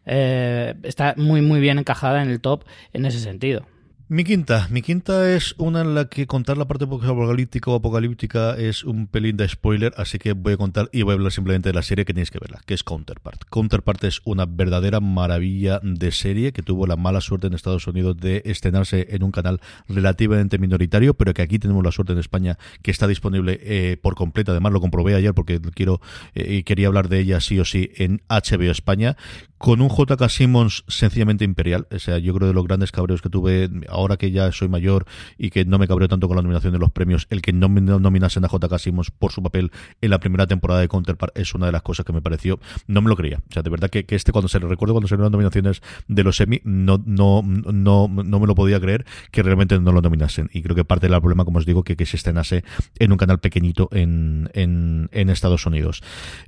eh, 0.06 0.74
está 0.82 1.14
muy, 1.16 1.42
muy 1.42 1.60
bien 1.60 1.78
encajada 1.78 2.22
en 2.22 2.30
el 2.30 2.40
top 2.40 2.64
en 2.92 3.06
ese 3.06 3.20
sentido. 3.20 3.66
Mi 4.12 4.24
quinta, 4.24 4.68
mi 4.70 4.82
quinta 4.82 5.34
es 5.34 5.54
una 5.56 5.80
en 5.80 5.94
la 5.94 6.04
que 6.04 6.26
contar 6.26 6.58
la 6.58 6.66
parte 6.66 6.84
apocalíptica 6.84 7.70
o 7.70 7.76
apocalíptica 7.76 8.54
es 8.58 8.84
un 8.84 9.06
pelín 9.06 9.38
de 9.38 9.48
spoiler, 9.48 9.94
así 9.96 10.18
que 10.18 10.34
voy 10.34 10.52
a 10.52 10.56
contar 10.58 10.90
y 10.92 11.00
voy 11.00 11.12
a 11.12 11.14
hablar 11.14 11.32
simplemente 11.32 11.70
de 11.70 11.72
la 11.72 11.80
serie 11.80 12.04
que 12.04 12.12
tenéis 12.12 12.30
que 12.30 12.38
verla, 12.38 12.60
que 12.66 12.74
es 12.74 12.84
Counterpart. 12.84 13.44
Counterpart 13.48 14.04
es 14.04 14.20
una 14.26 14.44
verdadera 14.44 15.00
maravilla 15.00 15.80
de 15.82 16.12
serie 16.12 16.52
que 16.52 16.60
tuvo 16.60 16.86
la 16.86 16.96
mala 16.96 17.22
suerte 17.22 17.46
en 17.46 17.54
Estados 17.54 17.86
Unidos 17.86 18.18
de 18.18 18.42
estrenarse 18.44 19.06
en 19.12 19.22
un 19.22 19.30
canal 19.30 19.62
relativamente 19.88 20.58
minoritario, 20.58 21.14
pero 21.14 21.32
que 21.32 21.40
aquí 21.40 21.58
tenemos 21.58 21.82
la 21.82 21.90
suerte 21.90 22.12
en 22.12 22.18
España 22.18 22.58
que 22.82 22.90
está 22.90 23.06
disponible 23.06 23.60
eh, 23.62 23.96
por 23.96 24.14
completo. 24.14 24.50
Además 24.52 24.74
lo 24.74 24.82
comprobé 24.82 25.14
ayer 25.14 25.32
porque 25.32 25.58
quiero 25.74 26.02
eh, 26.34 26.64
quería 26.64 26.88
hablar 26.88 27.08
de 27.08 27.20
ella 27.20 27.40
sí 27.40 27.58
o 27.58 27.64
sí 27.64 27.90
en 27.96 28.20
HBO 28.28 28.70
España 28.70 29.16
con 29.62 29.80
un 29.80 29.90
JK 29.90 30.28
Simmons 30.28 30.82
sencillamente 30.88 31.44
imperial. 31.44 31.86
O 31.94 31.98
sea, 32.00 32.18
yo 32.18 32.34
creo 32.34 32.48
de 32.48 32.52
los 32.52 32.64
grandes 32.64 32.90
cabreos 32.90 33.22
que 33.22 33.30
tuve 33.30 33.70
que 34.16 34.30
ya 34.30 34.50
soy 34.52 34.68
mayor 34.68 35.06
y 35.38 35.50
que 35.50 35.64
no 35.64 35.78
me 35.78 35.88
cabreo 35.88 36.08
tanto 36.08 36.28
con 36.28 36.36
la 36.36 36.42
nominación 36.42 36.72
de 36.72 36.78
los 36.78 36.90
premios, 36.90 37.26
el 37.30 37.42
que 37.42 37.52
no 37.52 37.68
nominasen 37.68 38.44
a 38.44 38.48
JK 38.48 38.78
Simmons 38.78 39.10
por 39.10 39.32
su 39.32 39.42
papel 39.42 39.70
en 40.00 40.10
la 40.10 40.20
primera 40.20 40.46
temporada 40.46 40.80
de 40.80 40.88
Counterpart 40.88 41.36
es 41.38 41.54
una 41.54 41.66
de 41.66 41.72
las 41.72 41.82
cosas 41.82 42.04
que 42.04 42.12
me 42.12 42.20
pareció, 42.20 42.60
no 42.86 43.00
me 43.00 43.08
lo 43.08 43.16
creía. 43.16 43.38
O 43.48 43.52
sea, 43.52 43.62
de 43.62 43.70
verdad 43.70 43.90
que, 43.90 44.04
este 44.08 44.32
cuando 44.32 44.48
se 44.48 44.60
le 44.60 44.66
recuerdo 44.66 44.94
cuando 44.94 45.08
se 45.08 45.16
le 45.16 45.22
las 45.22 45.30
nominaciones 45.30 45.82
de 46.08 46.24
los 46.24 46.40
Emmy, 46.40 46.60
no, 46.64 47.02
no, 47.04 47.42
no, 47.42 48.08
no 48.08 48.40
me 48.40 48.46
lo 48.46 48.54
podía 48.54 48.80
creer 48.80 49.06
que 49.30 49.42
realmente 49.42 49.78
no 49.78 49.92
lo 49.92 50.02
nominasen. 50.02 50.50
Y 50.52 50.62
creo 50.62 50.76
que 50.76 50.84
parte 50.84 51.08
del 51.08 51.18
problema, 51.20 51.44
como 51.44 51.58
os 51.58 51.66
digo, 51.66 51.84
que, 51.84 51.96
que 51.96 52.06
se 52.06 52.16
estrenase 52.16 52.64
en 52.98 53.12
un 53.12 53.18
canal 53.18 53.40
pequeñito 53.40 53.88
en, 53.92 54.50
en, 54.54 55.08
en 55.12 55.30
Estados 55.30 55.66
Unidos. 55.66 56.02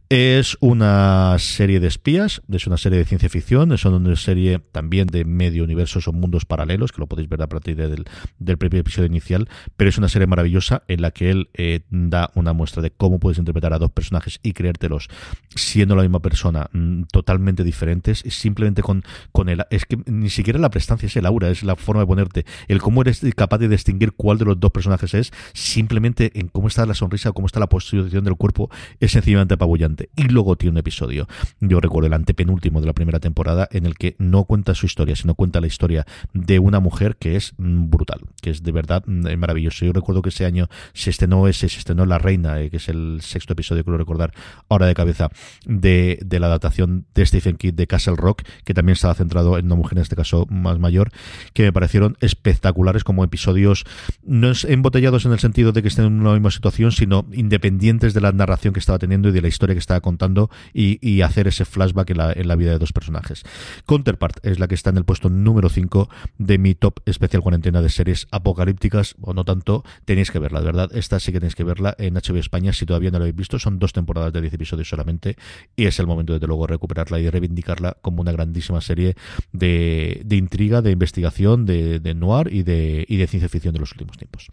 Es 0.08 0.56
una 0.60 1.36
serie 1.38 1.80
de 1.80 1.86
espías, 1.86 2.42
es 2.50 2.66
una 2.66 2.76
serie 2.76 2.98
de 2.98 3.04
ciencia 3.04 3.28
ficción, 3.28 3.72
es 3.72 3.84
una 3.84 4.16
serie 4.16 4.58
también 4.58 5.06
de 5.06 5.24
medio 5.24 5.64
universos 5.64 6.08
o 6.08 6.12
mundos 6.12 6.44
paralelos, 6.44 6.92
que 6.92 7.00
lo 7.00 7.06
podéis 7.06 7.28
ver 7.28 7.33
a 7.42 7.48
partir 7.48 7.76
del, 7.76 8.04
del 8.38 8.58
primer 8.58 8.80
episodio 8.80 9.06
inicial, 9.06 9.48
pero 9.76 9.88
es 9.88 9.98
una 9.98 10.08
serie 10.08 10.26
maravillosa 10.26 10.82
en 10.88 11.02
la 11.02 11.10
que 11.10 11.30
él 11.30 11.50
eh, 11.54 11.80
da 11.90 12.30
una 12.34 12.52
muestra 12.52 12.82
de 12.82 12.90
cómo 12.90 13.18
puedes 13.18 13.38
interpretar 13.38 13.72
a 13.72 13.78
dos 13.78 13.90
personajes 13.90 14.40
y 14.42 14.52
creértelos 14.52 15.08
siendo 15.54 15.96
la 15.96 16.02
misma 16.02 16.20
persona, 16.20 16.68
mm, 16.72 17.04
totalmente 17.12 17.64
diferentes, 17.64 18.24
simplemente 18.28 18.82
con, 18.82 19.02
con 19.32 19.48
el... 19.48 19.64
Es 19.70 19.84
que 19.86 19.98
ni 20.06 20.30
siquiera 20.30 20.58
la 20.58 20.70
prestancia 20.70 21.06
es 21.06 21.16
el 21.16 21.26
aura, 21.26 21.50
es 21.50 21.62
la 21.62 21.76
forma 21.76 22.02
de 22.02 22.06
ponerte, 22.06 22.46
el 22.68 22.80
cómo 22.80 23.02
eres 23.02 23.22
capaz 23.36 23.58
de 23.58 23.68
distinguir 23.68 24.12
cuál 24.12 24.38
de 24.38 24.44
los 24.44 24.60
dos 24.60 24.70
personajes 24.70 25.14
es, 25.14 25.32
simplemente 25.52 26.38
en 26.38 26.48
cómo 26.48 26.68
está 26.68 26.86
la 26.86 26.94
sonrisa, 26.94 27.32
cómo 27.32 27.46
está 27.46 27.60
la 27.60 27.68
posición 27.68 28.24
del 28.24 28.36
cuerpo, 28.36 28.70
es 29.00 29.12
sencillamente 29.12 29.54
apabullante. 29.54 30.10
Y 30.16 30.24
luego 30.24 30.56
tiene 30.56 30.72
un 30.72 30.78
episodio, 30.78 31.26
yo 31.60 31.80
recuerdo 31.80 32.06
el 32.06 32.14
antepenúltimo 32.14 32.80
de 32.80 32.86
la 32.86 32.92
primera 32.92 33.20
temporada, 33.20 33.68
en 33.70 33.86
el 33.86 33.96
que 33.96 34.16
no 34.18 34.44
cuenta 34.44 34.74
su 34.74 34.86
historia, 34.86 35.16
sino 35.16 35.34
cuenta 35.34 35.60
la 35.60 35.66
historia 35.66 36.06
de 36.32 36.58
una 36.58 36.80
mujer 36.80 37.16
que 37.16 37.23
es 37.24 37.54
mm, 37.58 37.90
brutal, 37.90 38.20
que 38.40 38.50
es 38.50 38.62
de 38.62 38.72
verdad 38.72 39.02
mm, 39.06 39.36
maravilloso. 39.36 39.84
Yo 39.84 39.92
recuerdo 39.92 40.22
que 40.22 40.28
ese 40.28 40.44
año 40.44 40.68
se 40.92 41.10
estrenó 41.10 41.48
ese, 41.48 41.68
se 41.68 41.78
estrenó 41.78 42.06
La 42.06 42.18
Reina, 42.18 42.60
eh, 42.60 42.70
que 42.70 42.78
es 42.78 42.88
el 42.88 43.20
sexto 43.22 43.52
episodio, 43.52 43.84
creo 43.84 43.98
recordar 43.98 44.32
ahora 44.68 44.86
de 44.86 44.94
cabeza, 44.94 45.30
de, 45.66 46.18
de, 46.24 46.40
la 46.40 46.46
adaptación 46.46 47.06
de 47.14 47.26
Stephen 47.26 47.56
King 47.56 47.72
de 47.74 47.86
Castle 47.86 48.16
Rock, 48.16 48.42
que 48.64 48.74
también 48.74 48.94
estaba 48.94 49.14
centrado 49.14 49.58
en 49.58 49.66
una 49.66 49.76
mujer, 49.76 49.98
en 49.98 50.02
este 50.02 50.16
caso 50.16 50.46
más 50.50 50.78
mayor, 50.78 51.10
que 51.52 51.62
me 51.62 51.72
parecieron 51.72 52.16
espectaculares 52.20 53.04
como 53.04 53.24
episodios, 53.24 53.84
no 54.22 54.52
embotellados 54.68 55.24
en 55.26 55.32
el 55.32 55.38
sentido 55.38 55.72
de 55.72 55.82
que 55.82 55.88
estén 55.88 56.06
en 56.06 56.20
una 56.20 56.32
misma 56.32 56.50
situación, 56.50 56.92
sino 56.92 57.26
independientes 57.32 58.14
de 58.14 58.20
la 58.20 58.32
narración 58.32 58.74
que 58.74 58.80
estaba 58.80 58.98
teniendo 58.98 59.28
y 59.28 59.32
de 59.32 59.42
la 59.42 59.48
historia 59.48 59.74
que 59.74 59.80
estaba 59.80 60.00
contando 60.00 60.50
y, 60.72 60.98
y 61.06 61.22
hacer 61.22 61.48
ese 61.48 61.64
flashback 61.64 62.10
en 62.10 62.16
la, 62.18 62.32
en 62.32 62.48
la 62.48 62.56
vida 62.56 62.72
de 62.72 62.78
dos 62.78 62.92
personajes. 62.92 63.42
Counterpart 63.86 64.44
es 64.44 64.58
la 64.58 64.68
que 64.68 64.74
está 64.74 64.90
en 64.90 64.96
el 64.96 65.04
puesto 65.04 65.28
número 65.30 65.68
5 65.68 66.08
de 66.38 66.58
mi 66.58 66.74
top 66.74 67.00
especial 67.14 67.42
cuarentena 67.42 67.80
de 67.82 67.88
series 67.88 68.26
apocalípticas, 68.30 69.14
o 69.20 69.32
no 69.32 69.44
tanto, 69.44 69.84
tenéis 70.04 70.30
que 70.30 70.38
verla, 70.38 70.60
de 70.60 70.66
verdad. 70.66 70.90
Esta 70.94 71.18
sí 71.20 71.32
que 71.32 71.40
tenéis 71.40 71.54
que 71.54 71.64
verla 71.64 71.94
en 71.98 72.14
HBO 72.14 72.38
España 72.38 72.72
si 72.72 72.86
todavía 72.86 73.10
no 73.10 73.18
la 73.18 73.24
habéis 73.24 73.36
visto. 73.36 73.58
Son 73.58 73.78
dos 73.78 73.92
temporadas 73.92 74.32
de 74.32 74.40
10 74.40 74.54
episodios 74.54 74.88
solamente 74.88 75.36
y 75.76 75.86
es 75.86 75.98
el 75.98 76.06
momento, 76.06 76.32
desde 76.32 76.46
luego, 76.46 76.66
recuperarla 76.66 77.20
y 77.20 77.30
reivindicarla 77.30 77.96
como 78.02 78.20
una 78.20 78.32
grandísima 78.32 78.80
serie 78.80 79.14
de, 79.52 80.22
de 80.24 80.36
intriga, 80.36 80.82
de 80.82 80.90
investigación, 80.90 81.66
de, 81.66 82.00
de 82.00 82.14
noir 82.14 82.52
y 82.52 82.62
de, 82.62 83.04
y 83.08 83.16
de 83.16 83.26
ciencia 83.26 83.48
ficción 83.48 83.72
de 83.72 83.80
los 83.80 83.92
últimos 83.92 84.18
tiempos. 84.18 84.48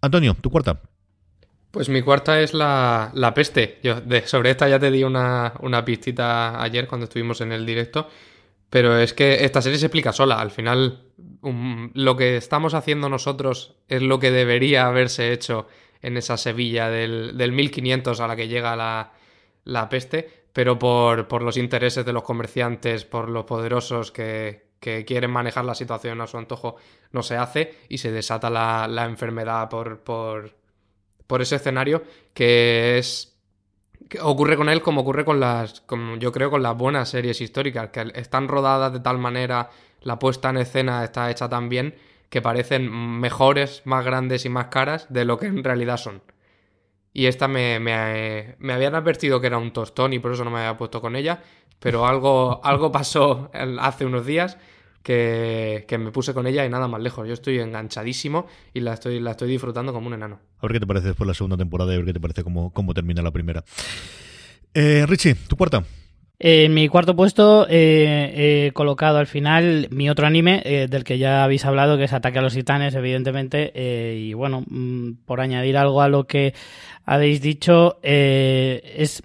Antonio, 0.00 0.36
tu 0.40 0.50
cuarta. 0.50 0.80
Pues 1.70 1.88
mi 1.88 2.02
cuarta 2.02 2.40
es 2.40 2.54
la, 2.54 3.10
la 3.14 3.34
peste. 3.34 3.80
Yo 3.82 4.00
de, 4.00 4.26
sobre 4.26 4.50
esta 4.50 4.68
ya 4.68 4.78
te 4.78 4.90
di 4.90 5.02
una, 5.02 5.54
una 5.60 5.84
pistita 5.84 6.62
ayer 6.62 6.86
cuando 6.86 7.04
estuvimos 7.04 7.40
en 7.40 7.50
el 7.50 7.66
directo. 7.66 8.08
Pero 8.74 8.98
es 8.98 9.14
que 9.14 9.44
esta 9.44 9.62
serie 9.62 9.78
se 9.78 9.86
explica 9.86 10.12
sola. 10.12 10.40
Al 10.40 10.50
final, 10.50 11.04
lo 11.94 12.16
que 12.16 12.36
estamos 12.36 12.74
haciendo 12.74 13.08
nosotros 13.08 13.76
es 13.86 14.02
lo 14.02 14.18
que 14.18 14.32
debería 14.32 14.88
haberse 14.88 15.32
hecho 15.32 15.68
en 16.02 16.16
esa 16.16 16.36
Sevilla 16.36 16.90
del, 16.90 17.38
del 17.38 17.52
1500 17.52 18.18
a 18.18 18.26
la 18.26 18.34
que 18.34 18.48
llega 18.48 18.74
la, 18.74 19.12
la 19.62 19.88
peste, 19.88 20.48
pero 20.52 20.76
por, 20.76 21.28
por, 21.28 21.42
los 21.42 21.56
intereses 21.56 22.04
de 22.04 22.12
los 22.12 22.24
comerciantes, 22.24 23.04
por 23.04 23.28
los 23.28 23.44
poderosos 23.44 24.10
que, 24.10 24.70
que, 24.80 25.04
quieren 25.04 25.30
manejar 25.30 25.64
la 25.64 25.76
situación 25.76 26.20
a 26.20 26.26
su 26.26 26.36
antojo, 26.36 26.74
no 27.12 27.22
se 27.22 27.36
hace 27.36 27.76
y 27.88 27.98
se 27.98 28.10
desata 28.10 28.50
la, 28.50 28.88
la 28.88 29.04
enfermedad 29.04 29.68
por, 29.68 30.00
por, 30.00 30.56
por 31.28 31.42
ese 31.42 31.54
escenario 31.54 32.02
que 32.34 32.98
es 32.98 33.33
ocurre 34.22 34.56
con 34.56 34.68
él 34.68 34.82
como 34.82 35.02
ocurre 35.02 35.24
con 35.24 35.40
las, 35.40 35.80
como 35.82 36.16
yo 36.16 36.32
creo, 36.32 36.50
con 36.50 36.62
las 36.62 36.76
buenas 36.76 37.08
series 37.08 37.40
históricas, 37.40 37.90
que 37.90 38.12
están 38.14 38.48
rodadas 38.48 38.92
de 38.92 39.00
tal 39.00 39.18
manera, 39.18 39.70
la 40.00 40.18
puesta 40.18 40.50
en 40.50 40.58
escena 40.58 41.04
está 41.04 41.30
hecha 41.30 41.48
tan 41.48 41.68
bien, 41.68 41.94
que 42.28 42.42
parecen 42.42 42.90
mejores, 42.90 43.82
más 43.84 44.04
grandes 44.04 44.44
y 44.44 44.48
más 44.48 44.66
caras 44.66 45.06
de 45.10 45.24
lo 45.24 45.38
que 45.38 45.46
en 45.46 45.62
realidad 45.62 45.96
son. 45.96 46.22
Y 47.12 47.26
esta 47.26 47.46
me, 47.46 47.78
me, 47.78 48.56
me 48.58 48.72
habían 48.72 48.94
advertido 48.94 49.40
que 49.40 49.46
era 49.46 49.58
un 49.58 49.72
tostón 49.72 50.12
y 50.12 50.18
por 50.18 50.32
eso 50.32 50.44
no 50.44 50.50
me 50.50 50.58
había 50.58 50.76
puesto 50.76 51.00
con 51.00 51.14
ella, 51.14 51.42
pero 51.78 52.06
algo, 52.06 52.60
algo 52.64 52.90
pasó 52.90 53.50
hace 53.78 54.04
unos 54.04 54.26
días 54.26 54.58
que, 55.04 55.84
que, 55.86 55.98
me 55.98 56.10
puse 56.10 56.34
con 56.34 56.48
ella 56.48 56.66
y 56.66 56.68
nada 56.68 56.88
más 56.88 57.00
lejos. 57.00 57.28
Yo 57.28 57.34
estoy 57.34 57.60
enganchadísimo 57.60 58.46
y 58.72 58.80
la 58.80 58.94
estoy, 58.94 59.20
la 59.20 59.32
estoy 59.32 59.48
disfrutando 59.48 59.92
como 59.92 60.08
un 60.08 60.14
enano. 60.14 60.40
A 60.58 60.62
ver 60.62 60.72
qué 60.72 60.80
te 60.80 60.86
parece 60.86 61.08
después 61.08 61.28
la 61.28 61.34
segunda 61.34 61.56
temporada 61.56 61.92
y 61.92 61.94
a 61.94 61.98
ver 61.98 62.06
qué 62.06 62.14
te 62.14 62.20
parece 62.20 62.42
cómo, 62.42 62.72
cómo 62.72 62.94
termina 62.94 63.22
la 63.22 63.30
primera. 63.30 63.62
Eh, 64.74 65.04
Richie, 65.06 65.36
tu 65.46 65.56
cuarta. 65.56 65.84
En 66.38 66.74
mi 66.74 66.88
cuarto 66.88 67.14
puesto 67.14 67.66
eh, 67.70 68.66
he 68.66 68.72
colocado 68.72 69.18
al 69.18 69.28
final 69.28 69.88
mi 69.90 70.10
otro 70.10 70.26
anime, 70.26 70.62
eh, 70.64 70.88
del 70.90 71.04
que 71.04 71.16
ya 71.16 71.44
habéis 71.44 71.64
hablado, 71.64 71.96
que 71.96 72.04
es 72.04 72.12
Ataque 72.12 72.38
a 72.38 72.42
los 72.42 72.54
Titanes, 72.54 72.94
evidentemente. 72.94 73.72
Eh, 73.74 74.18
y 74.18 74.34
bueno, 74.34 74.64
mm, 74.66 75.24
por 75.24 75.40
añadir 75.40 75.76
algo 75.76 76.02
a 76.02 76.08
lo 76.08 76.26
que 76.26 76.52
habéis 77.04 77.40
dicho, 77.40 77.98
es 78.02 79.22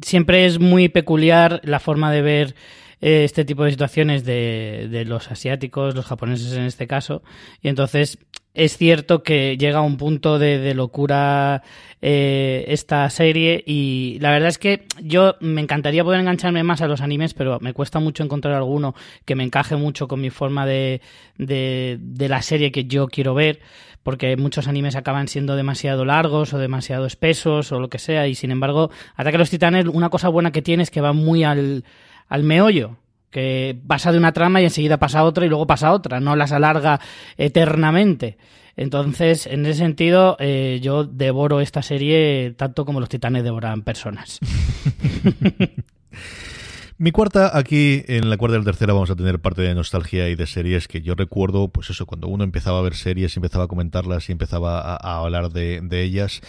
siempre 0.00 0.46
es 0.46 0.58
muy 0.58 0.88
peculiar 0.88 1.60
la 1.62 1.78
forma 1.78 2.10
de 2.10 2.22
ver 2.22 2.54
este 3.00 3.44
tipo 3.44 3.64
de 3.64 3.70
situaciones 3.70 4.24
de, 4.24 4.88
de, 4.90 5.04
los 5.04 5.30
asiáticos, 5.30 5.94
los 5.94 6.06
japoneses 6.06 6.52
en 6.54 6.64
este 6.64 6.86
caso, 6.86 7.22
y 7.60 7.68
entonces 7.68 8.18
es 8.54 8.78
cierto 8.78 9.22
que 9.22 9.58
llega 9.58 9.78
a 9.78 9.82
un 9.82 9.98
punto 9.98 10.38
de, 10.38 10.58
de 10.58 10.72
locura 10.72 11.62
eh, 12.00 12.64
esta 12.68 13.08
serie 13.10 13.62
y 13.66 14.16
la 14.20 14.30
verdad 14.30 14.48
es 14.48 14.56
que 14.56 14.86
yo 15.02 15.36
me 15.40 15.60
encantaría 15.60 16.02
poder 16.02 16.20
engancharme 16.20 16.62
más 16.62 16.80
a 16.80 16.88
los 16.88 17.02
animes, 17.02 17.34
pero 17.34 17.58
me 17.60 17.74
cuesta 17.74 18.00
mucho 18.00 18.24
encontrar 18.24 18.54
alguno 18.54 18.94
que 19.26 19.34
me 19.34 19.44
encaje 19.44 19.76
mucho 19.76 20.08
con 20.08 20.22
mi 20.22 20.30
forma 20.30 20.64
de, 20.64 21.02
de, 21.36 21.98
de 22.00 22.28
la 22.30 22.40
serie 22.40 22.72
que 22.72 22.86
yo 22.86 23.08
quiero 23.08 23.34
ver 23.34 23.60
porque 24.02 24.36
muchos 24.36 24.68
animes 24.68 24.94
acaban 24.94 25.26
siendo 25.26 25.56
demasiado 25.56 26.04
largos 26.04 26.54
o 26.54 26.58
demasiado 26.58 27.06
espesos 27.06 27.72
o 27.72 27.80
lo 27.80 27.90
que 27.90 27.98
sea, 27.98 28.28
y 28.28 28.36
sin 28.36 28.52
embargo, 28.52 28.88
Ataque 29.16 29.34
a 29.34 29.40
los 29.40 29.50
Titanes, 29.50 29.84
una 29.86 30.10
cosa 30.10 30.28
buena 30.28 30.52
que 30.52 30.62
tiene 30.62 30.84
es 30.84 30.92
que 30.92 31.00
va 31.00 31.12
muy 31.12 31.42
al, 31.42 31.82
al 32.28 32.42
meollo 32.42 32.96
que 33.30 33.78
pasa 33.86 34.12
de 34.12 34.18
una 34.18 34.32
trama 34.32 34.60
y 34.60 34.64
enseguida 34.64 34.98
pasa 34.98 35.24
otra 35.24 35.44
y 35.44 35.48
luego 35.48 35.66
pasa 35.66 35.92
otra, 35.92 36.20
no 36.20 36.36
las 36.36 36.52
alarga 36.52 37.00
eternamente. 37.36 38.38
Entonces, 38.76 39.46
en 39.46 39.64
ese 39.66 39.80
sentido, 39.80 40.36
eh, 40.38 40.80
yo 40.82 41.04
devoro 41.04 41.60
esta 41.60 41.82
serie 41.82 42.54
tanto 42.56 42.84
como 42.84 43.00
los 43.00 43.08
titanes 43.08 43.42
devoran 43.42 43.82
personas. 43.82 44.38
Mi 46.98 47.12
cuarta, 47.12 47.50
aquí 47.56 48.04
en 48.08 48.30
la 48.30 48.38
cuarta 48.38 48.56
y 48.56 48.60
la 48.60 48.64
tercera 48.64 48.94
vamos 48.94 49.10
a 49.10 49.16
tener 49.16 49.38
parte 49.38 49.60
de 49.60 49.74
nostalgia 49.74 50.30
y 50.30 50.34
de 50.34 50.46
series 50.46 50.88
que 50.88 51.02
yo 51.02 51.14
recuerdo, 51.14 51.68
pues 51.68 51.90
eso, 51.90 52.06
cuando 52.06 52.26
uno 52.26 52.42
empezaba 52.42 52.78
a 52.78 52.82
ver 52.82 52.94
series 52.94 53.36
empezaba 53.36 53.64
a 53.64 53.68
comentarlas 53.68 54.30
y 54.30 54.32
empezaba 54.32 54.80
a, 54.80 55.18
hablar 55.18 55.50
de, 55.50 56.02
ellas, 56.02 56.40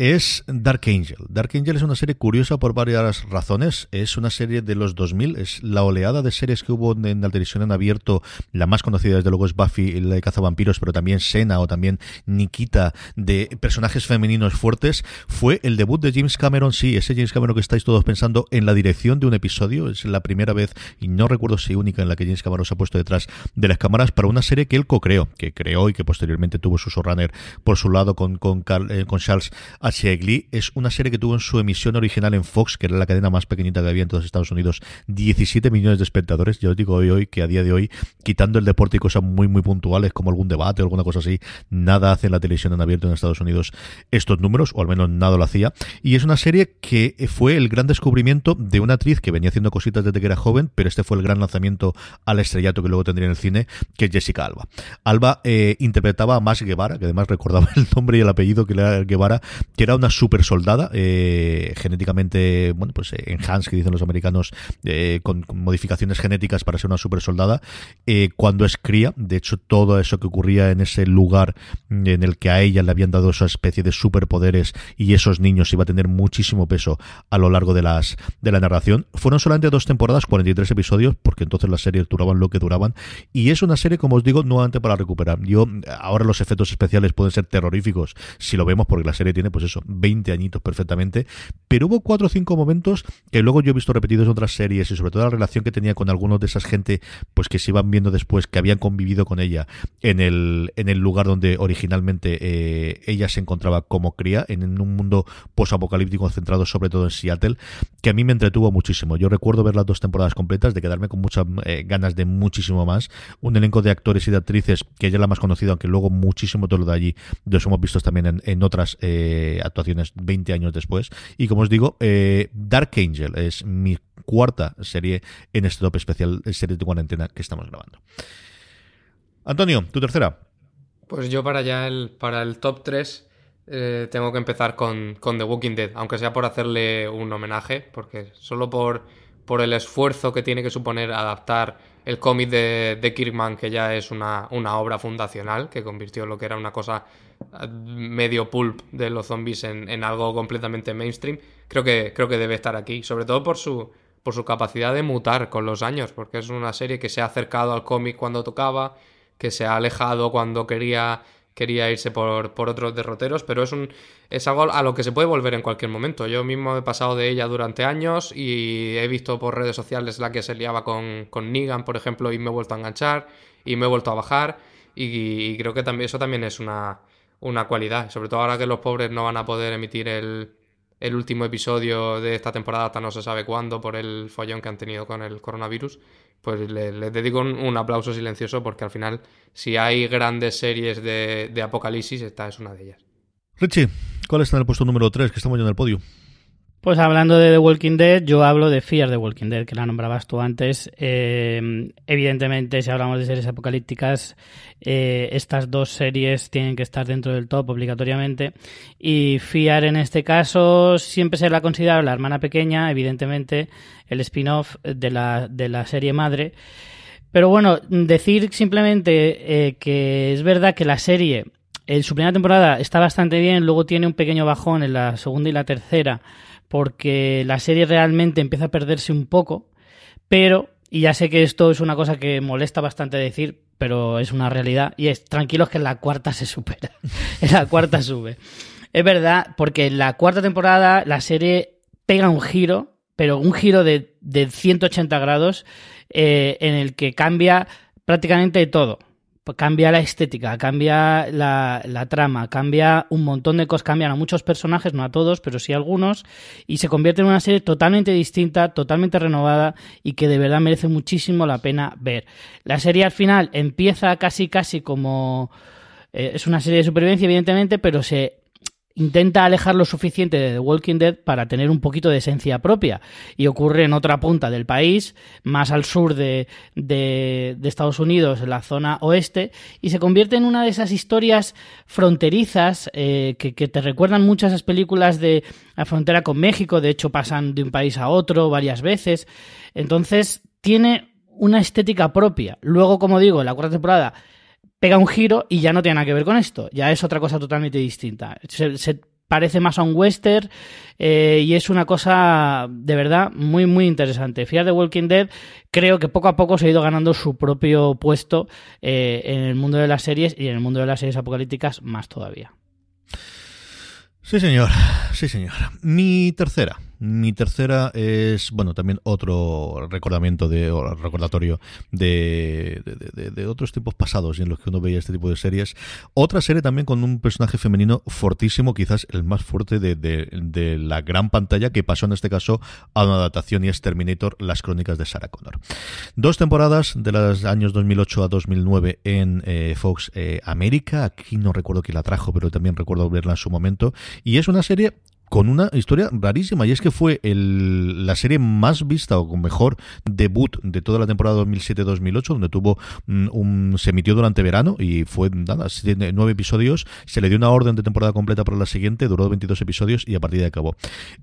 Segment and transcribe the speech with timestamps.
[0.00, 1.18] es Dark Angel.
[1.28, 3.86] Dark Angel es una serie curiosa por varias razones.
[3.92, 7.28] Es una serie de los 2000, es la oleada de series que hubo en la
[7.28, 8.22] televisión en abierto.
[8.50, 11.98] La más conocida desde luego es Buffy, la de cazavampiros, pero también Sena o también
[12.24, 15.04] Nikita, de personajes femeninos fuertes.
[15.28, 18.64] Fue el debut de James Cameron, sí, ese James Cameron que estáis todos pensando en
[18.64, 19.90] la dirección de un episodio.
[19.90, 22.72] Es la primera vez, y no recuerdo si única, en la que James Cameron se
[22.72, 25.92] ha puesto detrás de las cámaras para una serie que él co-creó, que creó y
[25.92, 27.32] que posteriormente tuvo su showrunner
[27.64, 29.50] por su lado con, con, eh, con Charles
[30.52, 33.28] Es una serie que tuvo en su emisión original en Fox, que era la cadena
[33.28, 36.60] más pequeñita que había en todos Estados Unidos, 17 millones de espectadores.
[36.60, 37.90] Yo os digo hoy, hoy que a día de hoy,
[38.22, 41.40] quitando el deporte y cosas muy, muy puntuales como algún debate o alguna cosa así,
[41.70, 43.72] nada hace la televisión en abierto en Estados Unidos
[44.10, 45.72] estos números, o al menos nada lo hacía.
[46.02, 49.70] Y es una serie que fue el gran descubrimiento de una actriz que venía haciendo
[49.70, 53.04] cositas desde que era joven, pero este fue el gran lanzamiento al estrellato que luego
[53.04, 53.66] tendría en el cine,
[53.96, 54.68] que es Jessica Alba.
[55.04, 58.74] Alba eh, interpretaba a Max Guevara, que además recordaba el nombre y el apellido que
[58.74, 59.40] era Guevara,
[59.84, 64.52] era una super soldada, eh, genéticamente, bueno, pues eh, enhanced, que dicen los americanos,
[64.84, 67.60] eh, con, modificaciones genéticas para ser una super soldada,
[68.36, 69.12] cuando es cría.
[69.16, 71.54] De hecho, todo eso que ocurría en ese lugar
[71.88, 75.72] en el que a ella le habían dado esa especie de superpoderes y esos niños
[75.72, 76.98] iba a tener muchísimo peso
[77.30, 79.06] a lo largo de las de la narración.
[79.14, 82.94] Fueron solamente dos temporadas, 43 episodios, porque entonces las series duraban lo que duraban.
[83.32, 85.40] Y es una serie, como os digo, nuevamente para recuperar.
[85.42, 85.66] Yo,
[85.98, 89.69] ahora los efectos especiales pueden ser terroríficos si lo vemos, porque la serie tiene, pues
[89.70, 91.26] eso, 20 añitos perfectamente,
[91.68, 94.90] pero hubo cuatro o cinco momentos que luego yo he visto repetidos en otras series
[94.90, 97.00] y sobre todo la relación que tenía con algunos de esas gente
[97.34, 99.66] pues que se iban viendo después que habían convivido con ella
[100.02, 104.96] en el, en el lugar donde originalmente eh, ella se encontraba como cría, en un
[104.96, 107.56] mundo posapocalíptico centrado sobre todo en Seattle,
[108.02, 109.16] que a mí me entretuvo muchísimo.
[109.16, 112.84] Yo recuerdo ver las dos temporadas completas, de quedarme con muchas eh, ganas de muchísimo
[112.84, 113.10] más.
[113.40, 116.10] Un elenco de actores y de actrices que ella es la más conocida, aunque luego
[116.10, 120.52] muchísimo todo lo de allí los hemos visto también en, en otras eh, actuaciones 20
[120.52, 121.10] años después.
[121.36, 126.40] Y como os digo, eh, Dark Angel es mi cuarta serie en este top especial,
[126.52, 127.98] serie de cuarentena que estamos grabando.
[129.44, 130.38] Antonio, tu tercera.
[131.06, 133.28] Pues yo para ya el, para el top 3
[133.66, 137.80] eh, tengo que empezar con, con, The Walking Dead, aunque sea por hacerle un homenaje,
[137.80, 139.06] porque solo por,
[139.44, 143.94] por el esfuerzo que tiene que suponer adaptar el cómic de, de, Kirkman, que ya
[143.94, 147.04] es una, una, obra fundacional, que convirtió lo que era una cosa
[147.68, 151.38] medio pulp de los zombies en, en, algo completamente mainstream,
[151.68, 153.90] creo que, creo que debe estar aquí, sobre todo por su,
[154.22, 157.26] por su capacidad de mutar con los años, porque es una serie que se ha
[157.26, 158.96] acercado al cómic cuando tocaba,
[159.38, 161.22] que se ha alejado cuando quería
[161.60, 163.90] quería irse por, por, otros derroteros, pero es, un,
[164.30, 166.26] es algo a lo que se puede volver en cualquier momento.
[166.26, 170.32] Yo mismo he pasado de ella durante años y he visto por redes sociales la
[170.32, 173.28] que se liaba con, con Negan, por ejemplo, y me he vuelto a enganchar
[173.66, 174.56] y me he vuelto a bajar
[174.94, 177.00] y, creo que también eso también es una,
[177.40, 180.54] una cualidad, sobre todo ahora que los pobres no van a poder emitir el,
[181.00, 184.68] el último episodio de esta temporada hasta no se sabe cuándo por el follón que
[184.68, 185.98] han tenido con el coronavirus,
[186.42, 189.20] pues les le dedico un, aplauso silencioso porque al final,
[189.54, 193.04] si hay grandes series de, de, apocalipsis, esta es una de ellas.
[193.56, 193.88] Richie,
[194.28, 196.00] ¿cuál está en el puesto número 3 que estamos ya en el podio?
[196.80, 199.84] Pues hablando de The Walking Dead, yo hablo de Fear the Walking Dead, que la
[199.84, 200.90] nombrabas tú antes.
[200.96, 204.34] Eh, evidentemente, si hablamos de series apocalípticas,
[204.80, 208.54] eh, estas dos series tienen que estar dentro del top obligatoriamente.
[208.98, 213.68] Y Fear en este caso siempre se la ha considerado la hermana pequeña, evidentemente,
[214.08, 216.54] el spin-off de la, de la serie madre.
[217.30, 221.44] Pero bueno, decir simplemente eh, que es verdad que la serie
[221.86, 225.50] en su primera temporada está bastante bien, luego tiene un pequeño bajón en la segunda
[225.50, 226.22] y la tercera
[226.70, 229.66] porque la serie realmente empieza a perderse un poco,
[230.28, 234.30] pero, y ya sé que esto es una cosa que molesta bastante decir, pero es
[234.30, 236.92] una realidad, y es tranquilos que en la cuarta se supera,
[237.40, 238.36] en la cuarta sube.
[238.92, 243.82] Es verdad, porque en la cuarta temporada la serie pega un giro, pero un giro
[243.82, 245.66] de, de 180 grados,
[246.08, 247.66] eh, en el que cambia
[248.04, 249.00] prácticamente todo
[249.56, 254.42] cambia la estética, cambia la, la, trama, cambia un montón de cosas, cambian a muchos
[254.42, 256.24] personajes, no a todos, pero sí a algunos,
[256.66, 260.88] y se convierte en una serie totalmente distinta, totalmente renovada y que de verdad merece
[260.88, 262.26] muchísimo la pena ver.
[262.64, 265.50] La serie al final empieza casi casi como...
[266.12, 268.39] Eh, es una serie de supervivencia, evidentemente, pero se
[268.94, 273.00] intenta alejar lo suficiente de The Walking Dead para tener un poquito de esencia propia.
[273.36, 278.50] Y ocurre en otra punta del país, más al sur de, de, Estados Unidos, en
[278.50, 281.54] la zona oeste, y se convierte en una de esas historias
[281.86, 285.44] fronterizas eh, que, te recuerdan muchas esas películas de
[285.76, 289.28] la frontera con México, de hecho pasan de un país a otro varias veces.
[289.74, 292.58] Entonces tiene una estética propia.
[292.60, 294.14] Luego, como digo, en la cuarta temporada
[294.80, 297.20] pega un giro y ya no tiene nada que ver con esto, ya es otra
[297.20, 298.36] cosa totalmente distinta.
[298.48, 300.50] Se, parece más a un western
[300.98, 304.44] eh, y es una cosa de verdad muy muy interesante.
[304.44, 305.30] Fear the Walking Dead
[305.70, 308.48] creo que poco a poco se ha ido ganando su propio puesto
[308.82, 311.80] eh, en el mundo de las series y en el mundo de las series apocalípticas
[311.82, 312.54] más todavía.
[314.22, 314.70] Sí señor,
[315.12, 315.54] sí señor.
[315.80, 316.80] Mi tercera.
[317.00, 321.58] Mi tercera es, bueno, también otro recordamiento de, o recordatorio
[321.90, 322.82] de,
[323.34, 325.76] de, otros tiempos pasados en los que uno veía este tipo de series.
[326.12, 331.30] Otra serie también con un personaje femenino fortísimo, quizás el más fuerte de, la gran
[331.30, 332.60] pantalla, que pasó en este caso
[332.92, 335.58] a una adaptación y es Terminator, las crónicas de Sarah Connor.
[336.16, 341.04] Dos temporadas de los años 2008 a 2009 en eh, Fox eh, América.
[341.04, 343.94] Aquí no recuerdo quién la trajo, pero también recuerdo verla en su momento.
[344.22, 344.98] Y es una serie
[345.30, 349.40] con una historia rarísima y es que fue el, la serie más vista o con
[349.40, 354.74] mejor debut de toda la temporada 2007-2008 donde tuvo mm, un, se emitió durante verano
[354.78, 355.68] y fue nada,
[356.12, 359.62] nueve episodios se le dio una orden de temporada completa para la siguiente duró 22
[359.62, 360.74] episodios y a partir de acabó.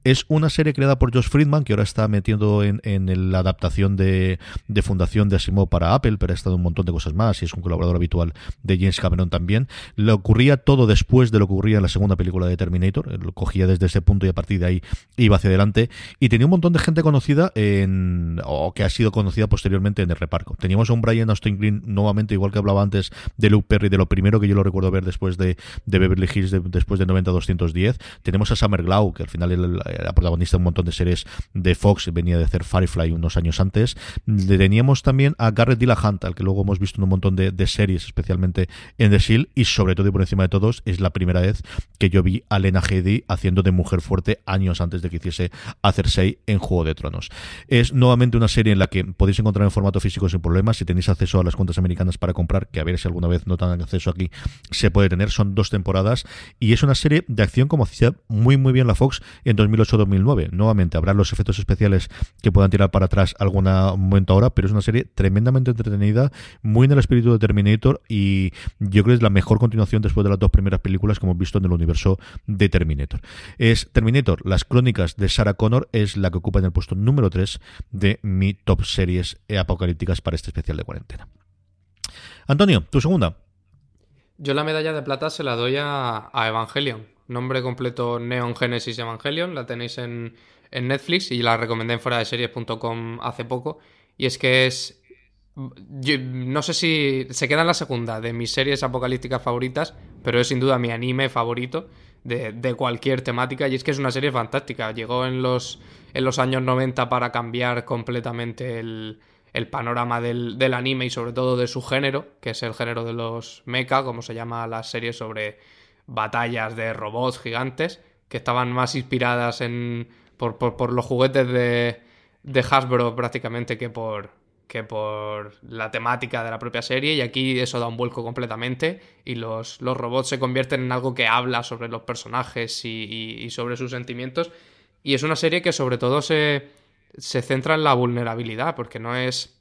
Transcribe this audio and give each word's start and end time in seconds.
Es 0.06 0.24
una 0.30 0.50
serie 0.50 0.74
creada 0.74 0.98
por 0.98 1.14
Josh 1.14 1.28
Friedman 1.28 1.66
que 1.66 1.74
ahora 1.74 1.84
está 1.84 2.08
metiendo 2.08 2.64
en, 2.64 2.80
en 2.84 3.32
la 3.32 3.40
adaptación 3.40 3.98
de, 3.98 4.40
Fundación 4.82 5.28
de 5.28 5.36
Asimov 5.36 5.68
para 5.68 5.94
Apple 5.94 6.16
pero 6.18 6.32
ha 6.32 6.36
estado 6.36 6.56
un 6.56 6.62
montón 6.62 6.86
de 6.86 6.94
cosas 6.94 7.14
más 7.14 7.42
y 7.42 7.46
es 7.46 7.54
un 7.54 7.62
colaborador 7.62 7.98
habitual 7.98 8.34
de 8.64 8.78
James 8.78 9.02
Cameron 9.02 9.30
también. 9.30 9.68
Le 9.98 10.14
ocurría 10.14 10.56
todo 10.56 10.88
después 10.88 11.30
de 11.32 11.40
lo 11.40 11.48
que 11.48 11.54
ocurría 11.54 11.78
en 11.78 11.84
la 11.84 11.90
segunda 11.90 12.16
película 12.16 12.48
de 12.48 12.56
Terminator 12.56 13.22
lo 13.22 13.34
cogía 13.34 13.68
desde 13.68 13.97
punto 14.02 14.26
y 14.26 14.30
a 14.30 14.34
partir 14.34 14.60
de 14.60 14.66
ahí 14.66 14.82
iba 15.18 15.36
hacia 15.36 15.50
adelante. 15.50 15.90
Y 16.20 16.30
tenía 16.30 16.46
un 16.46 16.52
montón 16.52 16.74
de 16.74 16.80
gente 16.80 17.04
conocida 17.04 17.52
en, 17.56 18.42
o 18.44 18.74
que 18.74 18.84
ha 18.84 18.90
sido 18.90 19.12
conocida 19.12 19.48
posteriormente 19.48 20.02
en 20.02 20.10
el 20.10 20.18
reparto. 20.18 20.56
Teníamos 20.60 20.90
a 20.90 20.94
un 20.94 21.02
Brian 21.02 21.30
Austin 21.30 21.58
Green 21.58 21.84
nuevamente, 21.86 22.34
igual 22.34 22.52
que 22.52 22.60
hablaba 22.60 22.82
antes 22.82 23.12
de 23.38 23.50
Luke 23.50 23.66
Perry, 23.68 23.90
de 23.90 23.98
lo 23.98 24.08
primero 24.08 24.40
que 24.40 24.48
yo 24.48 24.56
lo 24.56 24.64
recuerdo 24.64 24.92
ver 24.92 25.06
después 25.06 25.38
de, 25.38 25.58
de 25.86 26.00
Beverly 26.00 26.28
Hills, 26.34 26.52
después 26.52 27.00
de 27.00 27.08
90-210. 27.08 27.98
Tenemos 28.22 28.52
a 28.52 28.56
Summer 28.56 28.84
Glau, 28.84 29.14
que 29.14 29.24
al 29.24 29.30
final 29.30 29.52
era 29.52 30.14
protagonista 30.14 30.58
de 30.58 30.60
un 30.60 30.64
montón 30.66 30.86
de 30.86 30.92
series 30.92 31.26
de 31.54 31.76
Fox, 31.76 32.12
venía 32.14 32.38
de 32.38 32.44
hacer 32.44 32.64
Firefly 32.64 33.12
unos 33.12 33.38
años 33.38 33.60
antes. 33.60 33.96
Teníamos 34.26 35.04
también 35.04 35.36
a 35.38 35.52
Garrett 35.52 35.80
Dillahunt, 35.80 36.26
al 36.26 36.36
que 36.36 36.44
luego 36.44 36.62
hemos 36.62 36.80
visto 36.80 37.00
en 37.00 37.04
un 37.04 37.10
montón 37.10 37.36
de, 37.36 37.52
de 37.52 37.68
series, 37.68 38.06
especialmente 38.06 38.70
en 38.98 39.12
The 39.12 39.20
Shield, 39.20 39.48
y 39.56 39.66
sobre 39.66 39.96
todo 39.96 40.08
y 40.08 40.12
por 40.12 40.22
encima 40.22 40.44
de 40.44 40.50
todos, 40.50 40.82
es 40.86 41.00
la 41.00 41.12
primera 41.12 41.42
vez 41.42 41.64
que 41.98 42.10
yo 42.10 42.24
vi 42.24 42.44
a 42.50 42.60
Lena 42.60 42.82
Headey 42.82 43.24
haciendo 43.28 43.64
de 43.64 43.72
mujer 43.72 43.87
fuerte 44.02 44.40
años 44.46 44.82
antes 44.82 45.02
de 45.02 45.10
que 45.10 45.18
hiciese 45.18 45.52
a 45.82 45.92
Cersei 45.92 46.40
en 46.46 46.60
Juego 46.60 46.84
de 46.84 46.96
Tronos. 46.96 47.30
Es 47.68 47.94
nuevamente 47.94 48.38
una 48.38 48.48
serie 48.48 48.74
en 48.74 48.80
la 48.80 48.88
que 48.88 49.04
podéis 49.04 49.40
encontrar 49.40 49.66
en 49.66 49.72
formato 49.72 50.00
físico 50.00 50.30
sin 50.30 50.42
problemas. 50.42 50.78
Si 50.78 50.86
tenéis 50.86 51.10
acceso 51.10 51.40
a 51.40 51.44
las 51.44 51.56
cuentas 51.56 51.78
americanas 51.78 52.18
para 52.18 52.34
comprar, 52.34 52.68
que 52.68 52.80
a 52.80 52.84
ver 52.84 52.98
si 53.00 53.08
alguna 53.08 53.28
vez 53.28 53.48
no 53.48 53.58
tengan 53.58 53.82
acceso 53.82 54.10
aquí, 54.10 54.30
se 54.72 54.92
puede 54.92 55.10
tener. 55.10 55.32
Son 55.32 55.56
dos 55.56 55.70
temporadas 55.70 56.26
y 56.60 56.74
es 56.74 56.84
una 56.84 56.96
serie 56.96 57.24
de 57.28 57.44
acción 57.44 57.68
como 57.68 57.84
hacía 57.84 58.14
muy 58.28 58.58
muy 58.58 58.74
bien 58.74 58.88
la 58.88 58.96
Fox 58.96 59.22
en 59.46 59.58
2008-2009. 59.58 60.52
Nuevamente 60.52 60.98
habrá 60.98 61.14
los 61.14 61.34
efectos 61.34 61.60
especiales 61.60 62.10
que 62.42 62.52
puedan 62.52 62.70
tirar 62.70 62.92
para 62.92 63.06
atrás 63.06 63.36
algún 63.40 63.66
momento 63.66 64.34
ahora, 64.34 64.50
pero 64.52 64.68
es 64.68 64.72
una 64.72 64.82
serie 64.82 65.06
tremendamente 65.06 65.72
entretenida, 65.72 66.32
muy 66.62 66.86
en 66.86 66.92
el 66.92 67.00
espíritu 67.00 67.32
de 67.32 67.40
Terminator 67.40 68.02
y 68.08 68.52
yo 68.80 69.04
creo 69.04 69.06
que 69.06 69.14
es 69.14 69.22
la 69.22 69.30
mejor 69.30 69.60
continuación 69.60 70.02
después 70.02 70.24
de 70.24 70.30
las 70.30 70.40
dos 70.40 70.52
primeras 70.52 70.80
películas 70.80 71.20
que 71.20 71.26
hemos 71.26 71.38
visto 71.38 71.58
en 71.58 71.66
el 71.66 71.72
universo 71.72 72.20
de 72.46 72.70
Terminator. 72.70 73.22
Terminator, 73.86 74.46
las 74.46 74.66
crónicas 74.66 75.16
de 75.16 75.30
Sarah 75.30 75.54
Connor, 75.54 75.90
es 75.92 76.18
la 76.18 76.32
que 76.32 76.38
ocupa 76.38 76.60
en 76.60 76.66
el 76.66 76.72
puesto 76.72 76.96
número 76.96 77.30
3 77.30 77.60
de 77.92 78.20
mi 78.24 78.54
top 78.54 78.84
series 78.84 79.38
apocalípticas 79.58 80.22
para 80.22 80.36
este 80.36 80.50
especial 80.50 80.78
de 80.78 80.84
cuarentena. 80.84 81.28
Antonio, 82.48 82.84
tu 82.90 83.02
segunda. 83.02 83.38
Yo 84.38 84.54
la 84.54 84.64
medalla 84.64 84.94
de 84.94 85.02
plata 85.02 85.30
se 85.30 85.44
la 85.44 85.56
doy 85.56 85.76
a, 85.78 86.30
Evangelion. 86.34 87.08
Nombre 87.28 87.62
completo 87.62 88.20
Neon 88.20 88.56
Genesis 88.56 88.98
Evangelion. 89.00 89.56
La 89.56 89.66
tenéis 89.66 89.98
en, 89.98 90.36
Netflix 90.72 91.32
y 91.32 91.42
la 91.42 91.58
recomendé 91.58 91.94
en 91.94 92.00
fuera 92.00 92.18
de 92.20 92.26
series.com 92.26 93.20
hace 93.22 93.46
poco. 93.46 93.80
Y 94.18 94.26
es 94.26 94.38
que 94.38 94.68
es 94.68 95.02
no 95.56 96.62
sé 96.62 96.74
si 96.76 97.28
se 97.32 97.48
queda 97.48 97.62
en 97.62 97.68
la 97.68 97.74
segunda 97.74 98.22
de 98.22 98.32
mis 98.32 98.52
series 98.52 98.84
apocalípticas 98.84 99.42
favoritas, 99.42 99.96
pero 100.24 100.40
es 100.40 100.50
sin 100.50 100.60
duda 100.60 100.78
mi 100.78 100.92
anime 100.92 101.30
favorito 101.30 101.90
de, 102.24 102.74
cualquier 102.76 103.22
temática 103.22 103.68
y 103.68 103.76
es 103.76 103.84
que 103.84 103.92
es 103.92 104.00
una 104.00 104.12
serie 104.12 104.32
fantástica. 104.32 104.92
Llegó 104.92 105.26
en 105.26 105.42
los, 105.42 105.80
en 106.14 106.24
los 106.24 106.40
años 106.40 106.62
90 106.62 107.10
para 107.10 107.32
cambiar 107.32 107.86
completamente 107.86 108.80
el, 108.80 109.20
panorama 109.72 110.22
del, 110.22 110.74
anime 110.74 111.06
y 111.06 111.10
sobre 111.10 111.34
todo 111.34 111.58
de 111.58 111.68
su 111.68 111.82
género, 111.82 112.28
que 112.42 112.52
es 112.52 112.64
el 112.64 112.74
género 112.74 113.04
de 113.04 113.14
los 113.14 113.64
mecha, 113.66 114.04
como 114.04 114.22
se 114.22 114.34
llama 114.34 114.68
la 114.68 114.84
serie 114.84 115.14
sobre 115.14 115.60
batallas 116.06 116.76
de 116.76 116.94
robots 116.94 117.40
gigantes, 117.40 118.02
que 118.30 118.38
estaban 118.38 118.72
más 118.72 118.96
inspiradas 118.96 119.62
en, 119.62 120.10
por, 120.38 120.58
por 120.58 120.94
los 120.94 121.06
juguetes 121.06 121.48
de, 121.48 122.02
de 122.44 122.66
Hasbro 122.70 123.16
prácticamente 123.16 123.78
que 123.78 123.90
por, 123.90 124.30
que 124.68 124.84
por 124.84 125.54
la 125.64 125.92
temática 125.92 126.44
de 126.44 126.52
la 126.52 126.60
propia 126.60 126.82
serie 126.82 127.14
y 127.14 127.22
aquí 127.22 127.60
eso 127.60 127.80
da 127.80 127.88
un 127.88 127.98
vuelco 127.98 128.24
completamente 128.24 129.02
y 129.24 129.36
los, 129.36 129.82
los 129.82 129.96
robots 129.96 130.30
se 130.30 130.40
convierten 130.40 130.82
en 130.82 130.92
algo 130.92 131.16
que 131.16 131.28
habla 131.28 131.64
sobre 131.64 131.88
los 131.88 132.02
personajes 132.02 132.84
y, 132.84 133.48
sobre 133.50 133.78
sus 133.78 133.92
sentimientos 133.92 134.52
y 135.04 135.14
es 135.14 135.24
una 135.24 135.36
serie 135.36 135.62
que 135.62 135.72
sobre 135.72 135.98
todo 135.98 136.22
se, 136.22 136.68
se 137.18 137.42
centra 137.42 137.76
en 137.76 137.84
la 137.84 137.94
vulnerabilidad 137.94 138.76
porque 138.76 139.00
no 139.00 139.16
es... 139.16 139.54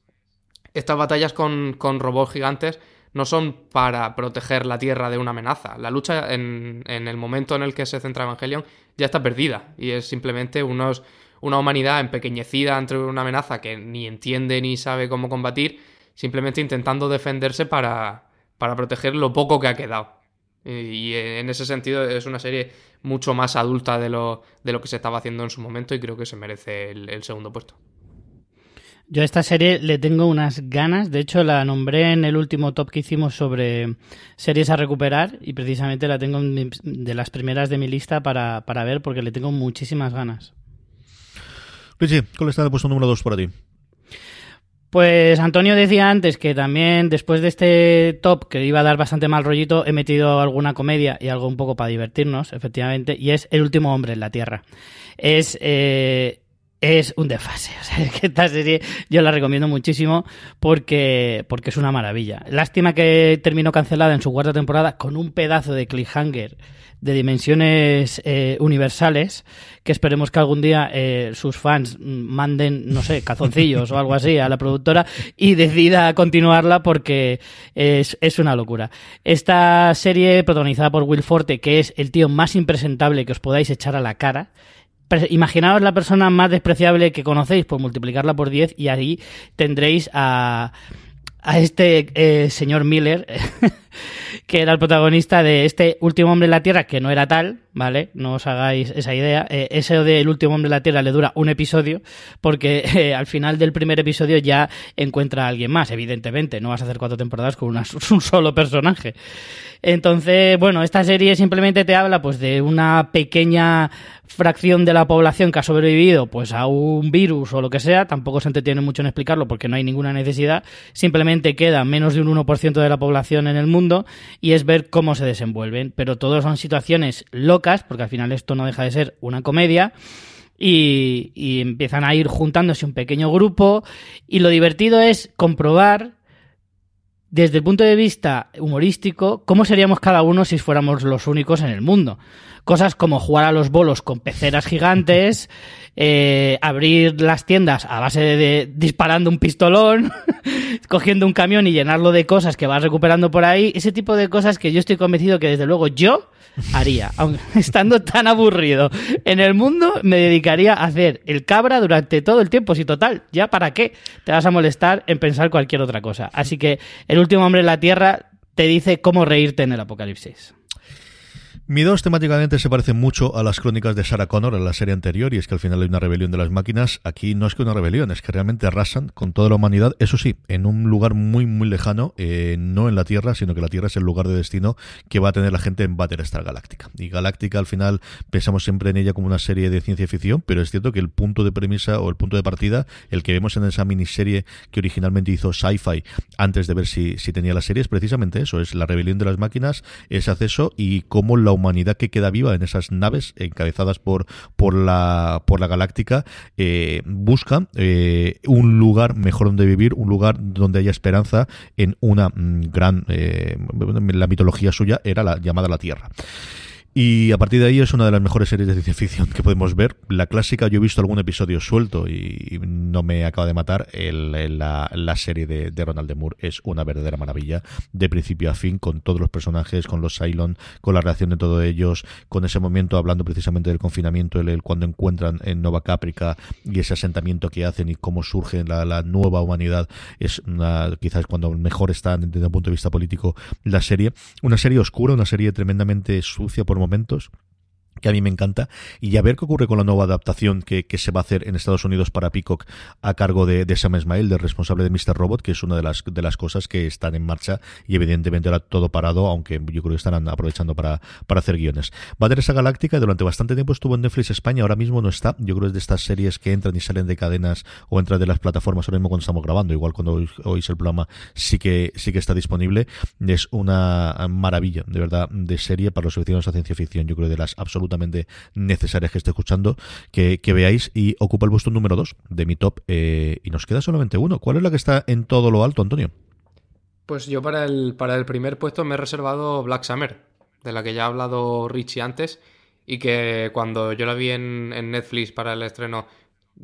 Estas 0.75 0.99
batallas 0.99 1.33
con, 1.33 1.75
con 1.79 2.01
robots 2.01 2.33
gigantes 2.33 2.79
no 3.15 3.25
son 3.25 3.55
para 3.73 4.15
proteger 4.15 4.67
la 4.67 4.79
Tierra 4.79 5.09
de 5.09 5.17
una 5.17 5.31
amenaza. 5.31 5.79
La 5.79 5.91
lucha 5.91 6.35
en, 6.35 6.83
en 6.87 7.09
el 7.09 7.17
momento 7.17 7.55
en 7.55 7.63
el 7.63 7.73
que 7.73 7.87
se 7.87 7.99
centra 7.99 8.25
Evangelion 8.25 8.63
ya 8.99 9.07
está 9.07 9.23
perdida 9.23 9.73
y 9.79 9.93
es 9.93 10.07
simplemente 10.07 10.63
unos 10.63 11.03
una 11.41 11.59
humanidad 11.59 12.01
empequeñecida 12.01 12.77
ante 12.77 12.97
una 12.97 13.23
amenaza 13.23 13.61
que 13.61 13.77
ni 13.77 14.07
entiende 14.07 14.61
ni 14.61 14.77
sabe 14.77 15.09
cómo 15.09 15.29
combatir, 15.29 15.81
simplemente 16.15 16.61
intentando 16.61 17.09
defenderse 17.09 17.67
para, 17.67 18.31
para 18.59 18.77
proteger 18.77 19.15
lo 19.15 19.33
poco 19.33 19.61
que 19.61 19.69
ha 19.69 19.75
quedado. 19.75 20.17
Y 20.65 21.15
en 21.15 21.49
ese 21.49 21.65
sentido 21.65 22.03
es 22.09 22.27
una 22.27 22.41
serie 22.41 22.73
mucho 23.03 23.35
más 23.35 23.55
adulta 23.55 23.99
de 24.01 24.09
lo, 24.09 24.43
de 24.65 24.73
lo 24.73 24.81
que 24.81 24.89
se 24.89 24.97
estaba 24.97 25.19
haciendo 25.19 25.45
en 25.45 25.51
su 25.51 25.61
momento 25.61 25.95
y 25.95 26.01
creo 26.01 26.17
que 26.17 26.27
se 26.27 26.35
merece 26.35 26.91
el, 26.91 27.23
segundo 27.23 27.53
puesto. 27.53 27.77
Yo 29.09 29.23
a 29.23 29.25
esta 29.25 29.45
serie 29.45 29.79
le 29.79 29.99
tengo 29.99 30.27
unas 30.27 30.69
ganas, 30.69 31.13
de 31.13 31.21
hecho 31.21 31.45
la 31.45 31.65
nombré 31.65 32.13
en 32.13 32.25
el 32.25 32.37
último 32.37 32.75
top 32.75 32.91
que 32.91 32.99
hicimos 32.99 33.37
sobre 33.37 33.95
series 34.35 34.69
a 34.69 34.75
recuperar 34.75 35.39
y 35.41 35.53
precisamente 35.53 36.09
la 36.09 36.19
tengo 36.19 36.41
de 36.43 37.15
las 37.15 37.31
primeras 37.31 37.69
de 37.71 37.79
mi 37.79 37.87
lista 37.87 38.25
para, 38.25 38.67
para 38.67 38.83
ver 38.83 39.03
porque 39.03 39.23
le 39.23 39.31
tengo 39.31 39.53
muchísimas 39.53 40.13
ganas. 40.13 40.55
Richie, 41.99 42.23
¿cuál 42.37 42.51
está 42.51 42.63
el 42.63 42.71
puesto 42.71 42.89
número 42.89 43.07
2 43.07 43.23
para 43.23 43.37
ti? 43.37 43.49
Pues 44.91 45.41
Antonio 45.41 45.75
decía 45.75 46.09
antes 46.09 46.39
que 46.39 46.55
también 46.55 47.09
después 47.09 47.41
de 47.41 47.49
este 47.49 48.19
top 48.23 48.49
que 48.49 48.65
iba 48.65 48.81
a 48.81 48.85
dar 48.85 48.97
bastante 48.97 49.29
mal 49.29 49.45
rollito, 49.45 49.85
he 49.87 49.93
metido 49.93 50.41
alguna 50.41 50.75
comedia 50.75 51.19
y 51.21 51.29
algo 51.29 51.49
un 51.49 51.57
poco 51.57 51.77
para 51.77 51.89
divertirnos, 51.89 52.53
efectivamente, 52.53 53.17
y 53.19 53.31
es 53.31 53.49
El 53.51 53.63
último 53.63 53.95
hombre 53.95 54.13
en 54.13 54.21
la 54.21 54.31
Tierra. 54.31 54.63
Es 55.19 55.59
eh, 55.61 56.41
es 56.81 57.15
un 57.17 57.29
desfase. 57.29 57.73
O 57.81 57.85
sea, 57.85 58.05
es 58.05 58.13
que 58.13 58.27
esta 58.27 58.49
serie 58.49 58.81
yo 59.09 59.23
la 59.23 59.31
recomiendo 59.31 59.69
muchísimo 59.69 60.25
porque, 60.61 61.45
porque 61.49 61.71
es 61.71 61.77
una 61.77 61.93
maravilla. 61.93 62.45
Lástima 62.51 62.95
que 62.95 63.41
terminó 63.43 63.73
cancelada 63.73 64.15
en 64.15 64.23
su 64.23 64.33
cuarta 64.33 64.53
temporada 64.53 64.97
con 64.97 65.17
un 65.17 65.33
pedazo 65.33 65.73
de 65.73 65.87
cliffhanger 65.87 66.57
de 67.01 67.13
dimensiones 67.13 68.21
eh, 68.25 68.57
universales 68.61 69.45
que 69.83 69.93
esperemos 69.93 70.31
que 70.31 70.39
algún 70.39 70.61
día 70.61 70.91
eh, 70.93 71.33
sus 71.35 71.57
fans 71.57 71.99
manden, 72.01 72.93
no 72.93 73.03
sé, 73.03 73.23
cazoncillos 73.23 73.91
o 73.93 73.99
algo 73.99 74.15
así 74.15 74.39
a 74.39 74.49
la 74.49 74.59
productora 74.59 75.07
y 75.37 75.55
decida 75.55 76.15
continuarla 76.15 76.83
porque 76.83 77.41
es, 77.75 78.19
es 78.21 78.39
una 78.39 78.57
locura. 78.57 78.91
Esta 79.25 79.95
serie 79.95 80.43
protagonizada 80.45 80.91
por 80.91 81.05
Will 81.05 81.23
Forte, 81.23 81.61
que 81.61 81.79
es 81.79 81.95
el 81.97 82.11
tío 82.11 82.29
más 82.29 82.57
impresentable 82.57 83.25
que 83.25 83.33
os 83.33 83.41
podáis 83.41 83.71
echar 83.71 83.95
a 83.95 84.01
la 84.01 84.15
cara, 84.15 84.51
imaginaos 85.31 85.83
la 85.83 85.93
persona 85.93 86.31
más 86.31 86.51
despreciable 86.51 87.13
que 87.13 87.23
conocéis 87.23 87.65
por 87.65 87.81
multiplicarla 87.81 88.35
por 88.35 88.51
10 88.51 88.75
y 88.77 88.89
ahí 88.89 89.21
tendréis 89.55 90.11
a, 90.13 90.73
a 91.47 91.59
este 91.61 92.09
eh, 92.15 92.51
señor 92.51 92.85
Miller, 92.85 93.27
que 94.47 94.63
era 94.63 94.73
el 94.73 94.79
protagonista 94.79 95.43
de 95.43 95.65
este 95.65 95.99
último 96.01 96.33
hombre 96.33 96.47
en 96.47 96.51
la 96.51 96.63
Tierra, 96.63 96.85
que 96.85 97.01
no 97.01 97.11
era 97.11 97.27
tal, 97.27 97.61
¿vale? 97.73 98.11
No 98.15 98.35
os 98.35 98.47
hagáis 98.47 98.91
esa 98.91 99.15
idea. 99.15 99.47
Eh, 99.51 99.69
ese 99.71 99.97
El 100.21 100.29
último 100.29 100.55
hombre 100.55 100.69
en 100.69 100.73
la 100.73 100.83
Tierra 100.83 101.03
le 101.03 101.13
dura 101.13 101.33
un 101.35 101.49
episodio, 101.49 102.03
porque 102.41 102.85
eh, 102.95 103.15
al 103.15 103.27
final 103.27 103.59
del 103.59 103.73
primer 103.73 104.01
episodio 104.01 104.39
ya 104.39 104.69
encuentra 104.97 105.45
a 105.45 105.49
alguien 105.49 105.71
más, 105.71 105.91
evidentemente. 105.91 106.61
No 106.61 106.71
vas 106.71 106.81
a 106.81 106.85
hacer 106.85 106.99
cuatro 106.99 107.17
temporadas 107.17 107.57
con 107.57 107.77
un 108.11 108.21
solo 108.21 108.55
personaje. 108.55 109.15
Entonces, 109.83 110.59
bueno, 110.59 110.83
esta 110.83 111.05
serie 111.05 111.37
simplemente 111.37 111.85
te 111.85 111.95
habla 111.95 112.23
pues 112.23 112.39
de 112.39 112.63
una 112.63 113.11
pequeña 113.13 113.91
fracción 114.27 114.85
de 114.85 114.93
la 114.93 115.07
población 115.07 115.53
que 115.53 115.61
ha 115.61 115.63
sobrevivido 115.63 116.27
pues 116.27 116.53
a 116.53 116.67
un 116.67 117.11
virus 117.11 117.53
o 117.53 117.61
lo 117.61 117.71
que 117.71 117.79
sea, 117.79 118.07
tampoco 118.07 118.41
se 118.41 118.49
entretiene 118.49 118.81
mucho 118.81 119.03
en 119.03 119.07
explicarlo 119.07 119.47
porque 119.47 119.69
no 119.69 119.77
hay 119.77 119.85
ninguna 119.85 120.13
necesidad, 120.13 120.65
simplemente 120.93 121.55
queda 121.55 121.85
menos 121.85 122.15
de 122.15 122.23
un 122.23 122.29
1% 122.29 122.73
de 122.73 122.89
la 122.89 122.97
población 122.97 123.47
en 123.47 123.57
el 123.57 123.67
mundo 123.67 123.86
y 124.41 124.53
es 124.53 124.65
ver 124.65 124.91
cómo 124.91 125.15
se 125.15 125.25
desenvuelven, 125.25 125.93
pero 125.95 126.17
todos 126.17 126.45
son 126.45 126.57
situaciones 126.57 127.25
locas, 127.31 127.83
porque 127.83 128.05
al 128.05 128.09
final 128.09 128.33
esto 128.33 128.55
no 128.55 128.67
deja 128.67 128.83
de 128.83 128.91
ser 128.91 129.17
una 129.21 129.43
comedia. 129.43 129.93
Y, 130.59 131.33
y 131.35 131.61
empiezan 131.61 132.03
a 132.03 132.15
ir 132.15 132.29
juntándose 132.29 132.87
un 132.87 132.95
pequeño 132.95 133.31
grupo 133.31 133.85
y 134.27 134.39
lo 134.39 134.49
divertido 134.49 135.03
es 135.03 135.31
comprobar 135.37 136.16
desde 137.37 137.59
el 137.59 137.65
punto 137.65 137.85
de 137.85 137.97
vista 137.97 138.49
humorístico, 138.59 139.43
¿cómo 139.45 139.67
seríamos 139.67 140.01
cada 140.01 140.23
uno 140.23 140.47
si 140.47 140.57
fuéramos 140.57 141.03
los 141.03 141.27
únicos 141.27 141.61
en 141.61 141.69
el 141.69 141.83
mundo? 141.83 142.19
Cosas 142.65 142.95
como 142.95 143.21
jugar 143.21 143.45
a 143.45 143.53
los 143.53 143.71
bolos 143.71 144.01
con 144.01 144.21
peceras 144.21 144.65
gigantes, 144.65 145.51
eh, 145.97 146.59
abrir 146.63 147.21
las 147.21 147.45
tiendas 147.45 147.85
a 147.85 148.01
base 148.01 148.21
de, 148.23 148.73
disparando 148.75 149.29
un 149.29 149.39
pistolón, 149.39 150.13
cogiendo 150.89 151.27
un 151.27 151.35
camión 151.35 151.67
y 151.67 151.73
llenarlo 151.73 152.11
de 152.11 152.25
cosas 152.25 152.57
que 152.57 152.67
vas 152.67 152.83
recuperando 152.83 153.31
por 153.31 153.45
ahí, 153.45 153.71
ese 153.75 153.93
tipo 153.93 154.17
de 154.17 154.31
cosas 154.31 154.59
que 154.59 154.73
yo 154.73 154.81
estoy 154.81 154.97
convencido 154.97 155.39
que 155.39 155.51
desde 155.51 155.67
luego 155.67 155.89
yo 155.89 156.31
haría. 156.73 157.13
Aunque 157.17 157.41
estando 157.59 158.03
tan 158.03 158.27
aburrido 158.27 158.91
en 159.25 159.41
el 159.41 159.55
mundo, 159.55 160.01
me 160.03 160.17
dedicaría 160.17 160.75
a 160.75 160.85
hacer 160.85 161.23
el 161.27 161.45
cabra 161.45 161.81
durante 161.81 162.23
todo 162.23 162.41
el 162.41 162.51
tiempo. 162.51 162.75
Si 162.75 162.85
total, 162.85 163.23
¿ya 163.33 163.49
para 163.49 163.73
qué 163.73 163.93
te 164.25 164.33
vas 164.33 164.47
a 164.47 164.51
molestar 164.51 165.05
en 165.07 165.19
pensar 165.19 165.51
cualquier 165.51 165.83
otra 165.83 166.01
cosa? 166.01 166.31
Así 166.33 166.59
que 166.59 166.79
el 167.09 167.19
último 167.19 167.45
hombre 167.45 167.61
en 167.61 167.67
la 167.67 167.81
Tierra 167.81 168.31
te 168.55 168.65
dice 168.65 169.01
cómo 169.01 169.25
reírte 169.25 169.63
en 169.63 169.73
el 169.73 169.81
apocalipsis. 169.81 170.56
Mi 171.67 171.83
dos 171.83 172.03
temáticamente 172.03 172.59
se 172.59 172.71
parecen 172.71 172.99
mucho 173.01 173.37
a 173.37 173.43
las 173.43 173.61
crónicas 173.61 173.97
de 173.97 174.05
Sarah 174.05 174.27
Connor 174.27 174.55
en 174.55 174.65
la 174.65 174.73
serie 174.73 174.95
anterior, 174.95 175.35
y 175.35 175.39
es 175.39 175.49
que 175.49 175.55
al 175.55 175.61
final 175.61 175.83
hay 175.83 175.89
una 175.89 175.99
rebelión 175.99 176.31
de 176.31 176.39
las 176.39 176.51
máquinas. 176.51 177.01
Aquí 177.05 177.35
no 177.35 177.47
es 177.47 177.55
que 177.55 177.63
una 177.63 177.75
rebelión, 177.75 178.11
es 178.11 178.23
que 178.23 178.33
realmente 178.33 178.67
arrasan 178.67 179.09
con 179.09 179.33
toda 179.33 179.49
la 179.49 179.57
humanidad, 179.57 179.95
eso 179.99 180.19
sí, 180.19 180.37
en 180.49 180.67
un 180.67 180.85
lugar 180.85 181.15
muy, 181.15 181.47
muy 181.47 181.69
lejano, 181.69 182.15
eh, 182.17 182.57
no 182.59 182.89
en 182.89 182.95
la 182.95 183.05
Tierra, 183.05 183.35
sino 183.35 183.55
que 183.55 183.61
la 183.61 183.69
Tierra 183.69 183.89
es 183.89 183.97
el 183.97 184.03
lugar 184.05 184.29
de 184.29 184.37
destino 184.37 184.77
que 185.09 185.19
va 185.19 185.31
a 185.31 185.33
tener 185.33 185.53
la 185.53 185.59
gente 185.59 185.85
en 185.85 185.97
Battlestar 185.97 186.45
Galáctica. 186.45 186.91
Y 186.99 187.09
Galáctica 187.09 187.59
al 187.59 187.67
final 187.67 188.01
pensamos 188.31 188.65
siempre 188.65 188.91
en 188.91 188.97
ella 188.97 189.13
como 189.13 189.27
una 189.27 189.39
serie 189.39 189.71
de 189.71 189.81
ciencia 189.81 190.07
ficción, 190.07 190.43
pero 190.45 190.63
es 190.63 190.71
cierto 190.71 190.93
que 190.93 191.01
el 191.01 191.09
punto 191.09 191.45
de 191.45 191.53
premisa 191.53 192.01
o 192.01 192.09
el 192.09 192.17
punto 192.17 192.37
de 192.37 192.43
partida, 192.43 192.87
el 193.11 193.23
que 193.23 193.33
vemos 193.33 193.57
en 193.57 193.65
esa 193.65 193.85
miniserie 193.85 194.45
que 194.71 194.81
originalmente 194.81 195.33
hizo 195.33 195.53
Sci-Fi 195.53 196.05
antes 196.39 196.67
de 196.67 196.75
ver 196.75 196.87
si, 196.87 197.19
si 197.19 197.33
tenía 197.33 197.55
la 197.55 197.63
serie, 197.63 197.81
es 197.81 197.89
precisamente 197.89 198.41
eso, 198.41 198.61
es 198.61 198.75
la 198.75 198.87
rebelión 198.87 199.19
de 199.19 199.25
las 199.25 199.39
máquinas, 199.39 199.85
ese 200.11 200.31
acceso 200.31 200.73
y 200.77 201.03
cómo 201.03 201.37
la 201.47 201.53
humanidad 201.53 201.97
que 201.97 202.11
queda 202.11 202.31
viva 202.31 202.55
en 202.55 202.63
esas 202.63 202.93
naves 202.93 203.33
encabezadas 203.37 203.99
por, 203.99 204.27
por, 204.57 204.75
la, 204.75 205.43
por 205.47 205.61
la 205.61 205.67
Galáctica 205.67 206.25
eh, 206.59 207.01
busca 207.07 207.67
eh, 207.75 208.41
un 208.47 208.79
lugar 208.79 209.17
mejor 209.17 209.47
donde 209.47 209.65
vivir, 209.65 209.95
un 209.95 210.09
lugar 210.09 210.37
donde 210.39 210.81
haya 210.81 210.91
esperanza 210.91 211.49
en 211.79 211.97
una 212.01 212.29
mm, 212.29 212.71
gran... 212.71 213.05
Eh, 213.09 213.57
la 214.13 214.27
mitología 214.27 214.73
suya 214.73 215.01
era 215.05 215.23
la 215.23 215.39
llamada 215.39 215.69
la 215.69 215.79
Tierra. 215.79 216.11
Y 216.99 217.31
a 217.33 217.37
partir 217.37 217.61
de 217.61 217.67
ahí 217.67 217.81
es 217.81 217.93
una 217.93 218.07
de 218.07 218.11
las 218.11 218.23
mejores 218.23 218.49
series 218.49 218.67
de 218.69 218.73
ciencia 218.73 218.95
ficción 218.95 219.29
que 219.29 219.43
podemos 219.43 219.77
ver. 219.77 219.99
La 220.09 220.29
clásica, 220.29 220.67
yo 220.69 220.79
he 220.79 220.81
visto 220.81 221.03
algún 221.03 221.19
episodio 221.19 221.61
suelto 221.61 222.09
y 222.09 222.59
no 222.67 223.03
me 223.03 223.27
acaba 223.27 223.47
de 223.47 223.53
matar. 223.53 223.87
El, 223.93 224.33
la, 224.59 224.91
la, 224.95 225.17
serie 225.17 225.47
de, 225.47 225.85
Ronald 225.85 226.09
de 226.09 226.15
Moore 226.15 226.39
es 226.41 226.63
una 226.65 226.85
verdadera 226.85 227.19
maravilla, 227.19 227.63
de 227.93 228.09
principio 228.09 228.51
a 228.51 228.55
fin, 228.55 228.79
con 228.79 229.03
todos 229.03 229.21
los 229.21 229.29
personajes, 229.29 229.87
con 229.87 230.01
los 230.01 230.17
Cylon, 230.17 230.57
con 230.81 230.95
la 230.95 231.03
reacción 231.03 231.29
de 231.29 231.37
todos 231.37 231.63
ellos, 231.65 232.07
con 232.31 232.47
ese 232.47 232.61
momento 232.61 232.97
hablando 232.97 233.27
precisamente 233.27 233.69
del 233.69 233.79
confinamiento, 233.79 234.41
el, 234.41 234.63
cuando 234.63 234.87
encuentran 234.87 235.39
en 235.45 235.61
Nova 235.61 235.83
Caprica 235.83 236.39
y 236.65 236.81
ese 236.81 236.95
asentamiento 236.95 237.51
que 237.51 237.67
hacen 237.67 237.91
y 237.91 237.97
cómo 237.97 238.23
surge 238.23 238.65
la, 238.65 238.87
la 238.87 239.03
nueva 239.03 239.43
humanidad. 239.43 239.87
Es 240.19 240.41
una, 240.47 240.91
quizás 240.99 241.27
cuando 241.27 241.51
mejor 241.51 241.91
está 241.91 242.17
desde 242.17 242.47
un 242.47 242.53
punto 242.53 242.71
de 242.71 242.77
vista 242.77 242.89
político 242.89 243.37
la 243.65 243.83
serie. 243.83 244.15
Una 244.41 244.57
serie 244.57 244.79
oscura, 244.79 245.13
una 245.13 245.27
serie 245.27 245.53
tremendamente 245.53 246.23
sucia 246.23 246.65
por 246.65 246.79
momentos 246.79 246.86
momentos 246.87 247.31
que 248.01 248.09
a 248.09 248.13
mí 248.13 248.21
me 248.21 248.31
encanta, 248.31 248.69
y 249.01 249.17
a 249.17 249.23
ver 249.23 249.37
qué 249.37 249.45
ocurre 249.45 249.67
con 249.67 249.79
la 249.79 249.85
nueva 249.85 250.05
adaptación 250.05 250.63
que, 250.63 250.87
que, 250.87 250.99
se 250.99 251.11
va 251.11 251.21
a 251.21 251.23
hacer 251.23 251.47
en 251.49 251.57
Estados 251.57 251.85
Unidos 251.85 252.11
para 252.11 252.31
Peacock 252.31 252.65
a 253.03 253.15
cargo 253.15 253.47
de, 253.47 253.65
de 253.65 253.77
Sam 253.77 254.01
Smile, 254.01 254.29
del 254.29 254.39
responsable 254.39 254.85
de 254.85 254.91
Mr. 254.91 255.17
Robot, 255.17 255.43
que 255.43 255.53
es 255.53 255.63
una 255.63 255.77
de 255.77 255.83
las, 255.83 256.03
de 256.05 256.23
las 256.23 256.37
cosas 256.37 256.69
que 256.69 256.87
están 256.87 257.15
en 257.15 257.25
marcha 257.25 257.61
y 257.87 257.97
evidentemente 257.97 258.49
ahora 258.49 258.61
todo 258.61 258.91
parado, 258.91 259.27
aunque 259.27 259.55
yo 259.55 259.83
creo 259.83 259.91
que 259.91 259.97
estarán 259.97 260.29
aprovechando 260.29 260.75
para, 260.75 261.01
para 261.27 261.41
hacer 261.41 261.57
guiones. 261.57 261.93
Esa 262.37 262.53
galáctica, 262.53 263.01
durante 263.01 263.25
bastante 263.25 263.55
tiempo 263.55 263.73
estuvo 263.73 263.95
en 263.95 264.03
Netflix 264.03 264.31
España, 264.31 264.63
ahora 264.63 264.77
mismo 264.77 265.01
no 265.01 265.09
está, 265.09 265.35
yo 265.39 265.55
creo 265.55 265.63
que 265.63 265.67
es 265.69 265.73
de 265.73 265.79
estas 265.79 266.03
series 266.03 266.39
que 266.39 266.53
entran 266.53 266.77
y 266.77 266.81
salen 266.81 267.07
de 267.07 267.17
cadenas 267.17 267.65
o 267.89 267.99
entran 267.99 268.21
de 268.21 268.27
las 268.27 268.39
plataformas 268.39 268.87
ahora 268.87 268.99
mismo 268.99 269.09
cuando 269.09 269.23
estamos 269.23 269.43
grabando, 269.43 269.73
igual 269.73 269.95
cuando 269.95 270.23
oís 270.45 270.69
el 270.69 270.77
programa 270.77 271.09
sí 271.35 271.59
que, 271.59 271.93
sí 271.97 272.13
que 272.13 272.19
está 272.19 272.35
disponible, 272.35 272.87
es 273.27 273.49
una 273.51 274.15
maravilla, 274.29 274.85
de 274.87 275.01
verdad, 275.01 275.29
de 275.31 275.57
serie 275.59 275.91
para 275.91 276.05
los 276.05 276.19
aficionados 276.19 276.47
a 276.47 276.53
ciencia 276.53 276.75
ficción, 276.75 277.07
yo 277.07 277.17
creo 277.17 277.29
de 277.29 277.39
las 277.39 277.55
absolutamente 277.87 278.27
necesarias 278.55 279.13
que 279.13 279.19
esté 279.19 279.31
escuchando, 279.31 279.77
que, 280.11 280.41
veáis 280.53 280.91
y 280.95 281.17
ocupa 281.19 281.47
el 281.47 281.51
puesto 281.51 281.71
número 281.71 281.97
2 281.97 282.17
de 282.29 282.47
mi 282.47 282.57
top 282.57 282.81
eh, 282.89 283.39
y 283.45 283.51
nos 283.51 283.67
queda 283.67 283.81
solamente 283.81 284.19
uno. 284.19 284.39
¿Cuál 284.39 284.57
es 284.59 284.63
la 284.63 284.71
que 284.71 284.77
está 284.77 285.05
en 285.07 285.25
todo 285.25 285.51
lo 285.51 285.65
alto, 285.65 285.83
Antonio? 285.83 286.11
Pues 287.07 287.27
yo 287.27 287.41
para 287.41 287.65
el, 287.65 287.95
para 287.97 288.17
el 288.17 288.25
primer 288.25 288.59
puesto 288.59 288.85
me 288.85 288.95
he 288.95 288.99
reservado 288.99 289.63
Black 289.63 289.85
Summer, 289.85 290.21
de 290.65 290.73
la 290.73 290.83
que 290.83 290.95
ya 290.95 291.05
ha 291.05 291.07
hablado 291.07 291.69
Richie 291.69 292.03
antes 292.03 292.41
y 292.87 292.99
que 292.99 293.51
cuando 293.53 293.93
yo 293.93 294.07
la 294.07 294.15
vi 294.15 294.31
en, 294.31 294.73
en 294.75 294.91
Netflix 294.91 295.33
para 295.33 295.53
el 295.53 295.63
estreno 295.63 296.07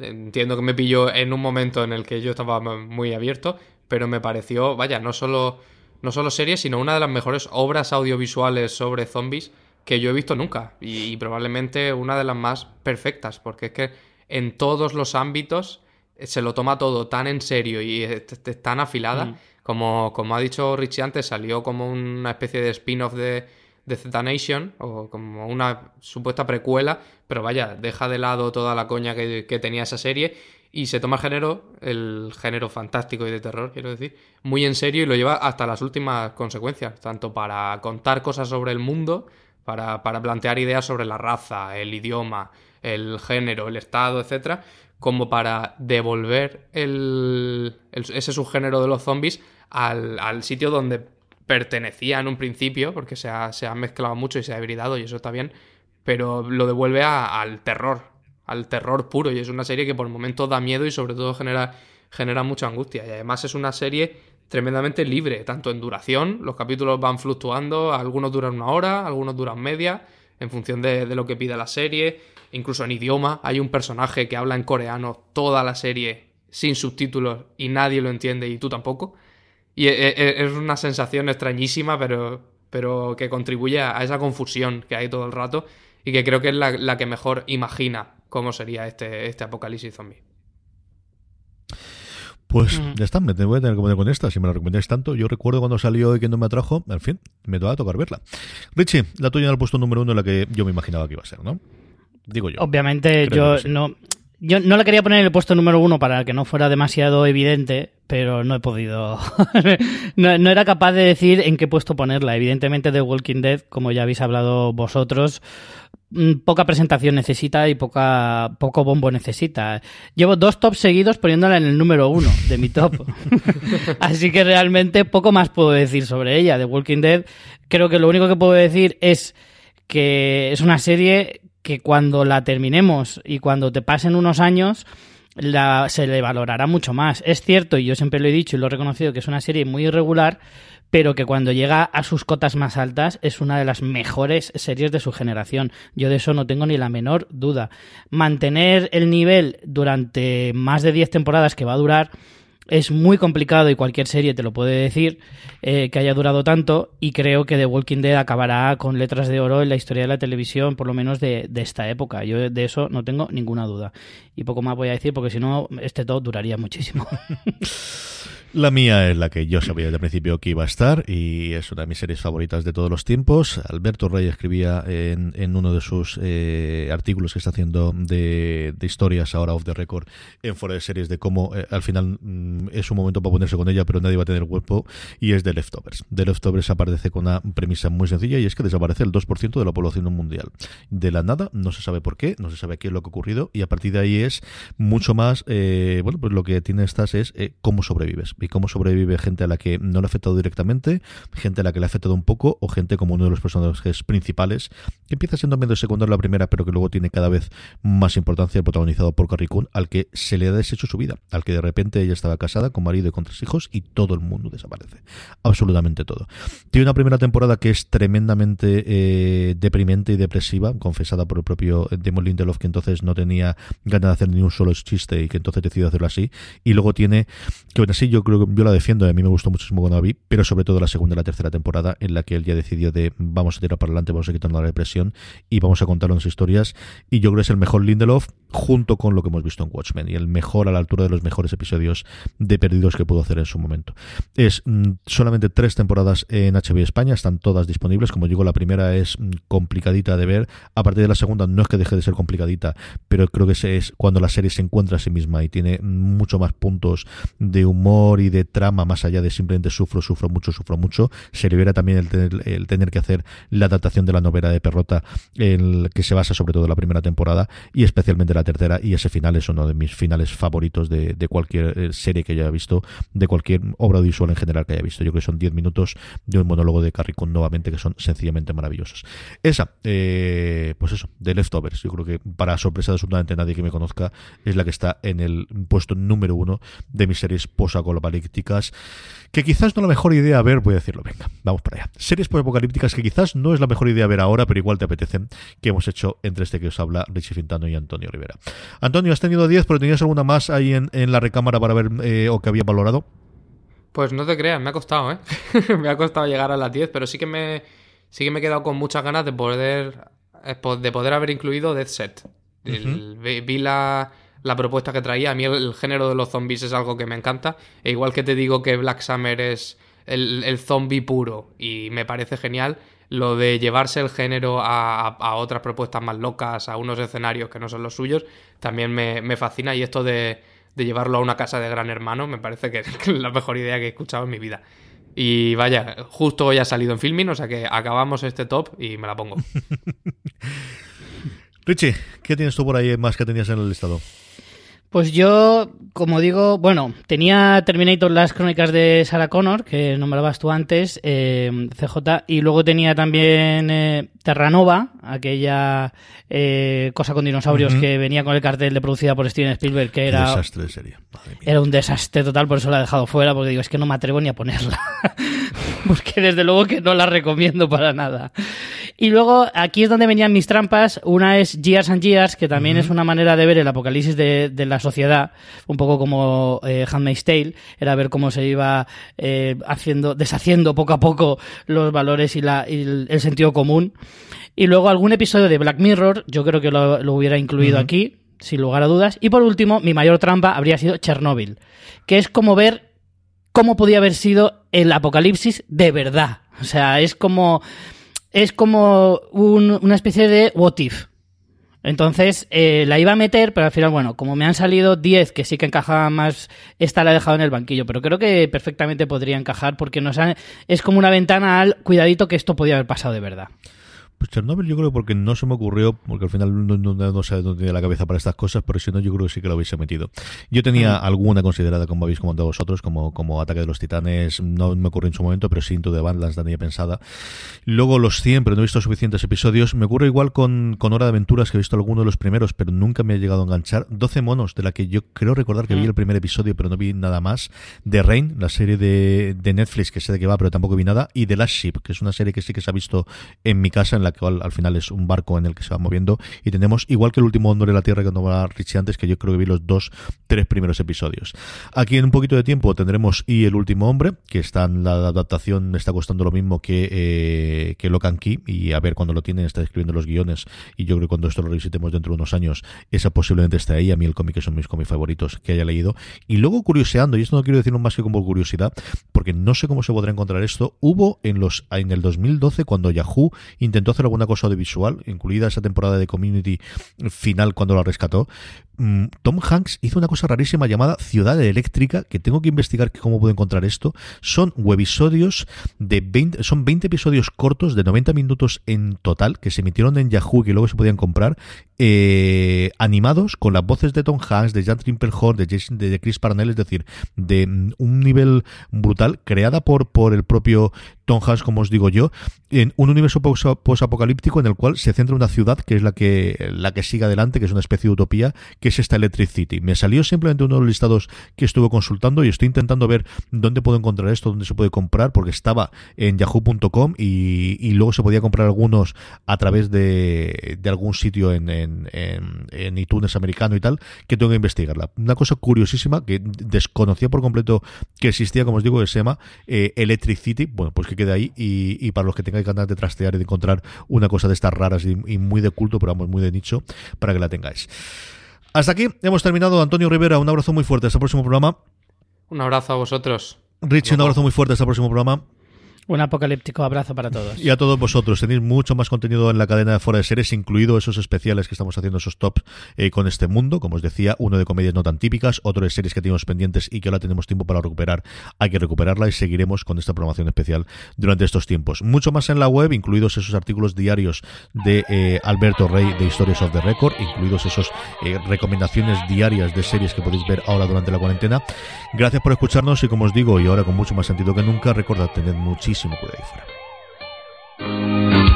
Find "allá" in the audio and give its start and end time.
259.05-259.23, 291.83-291.93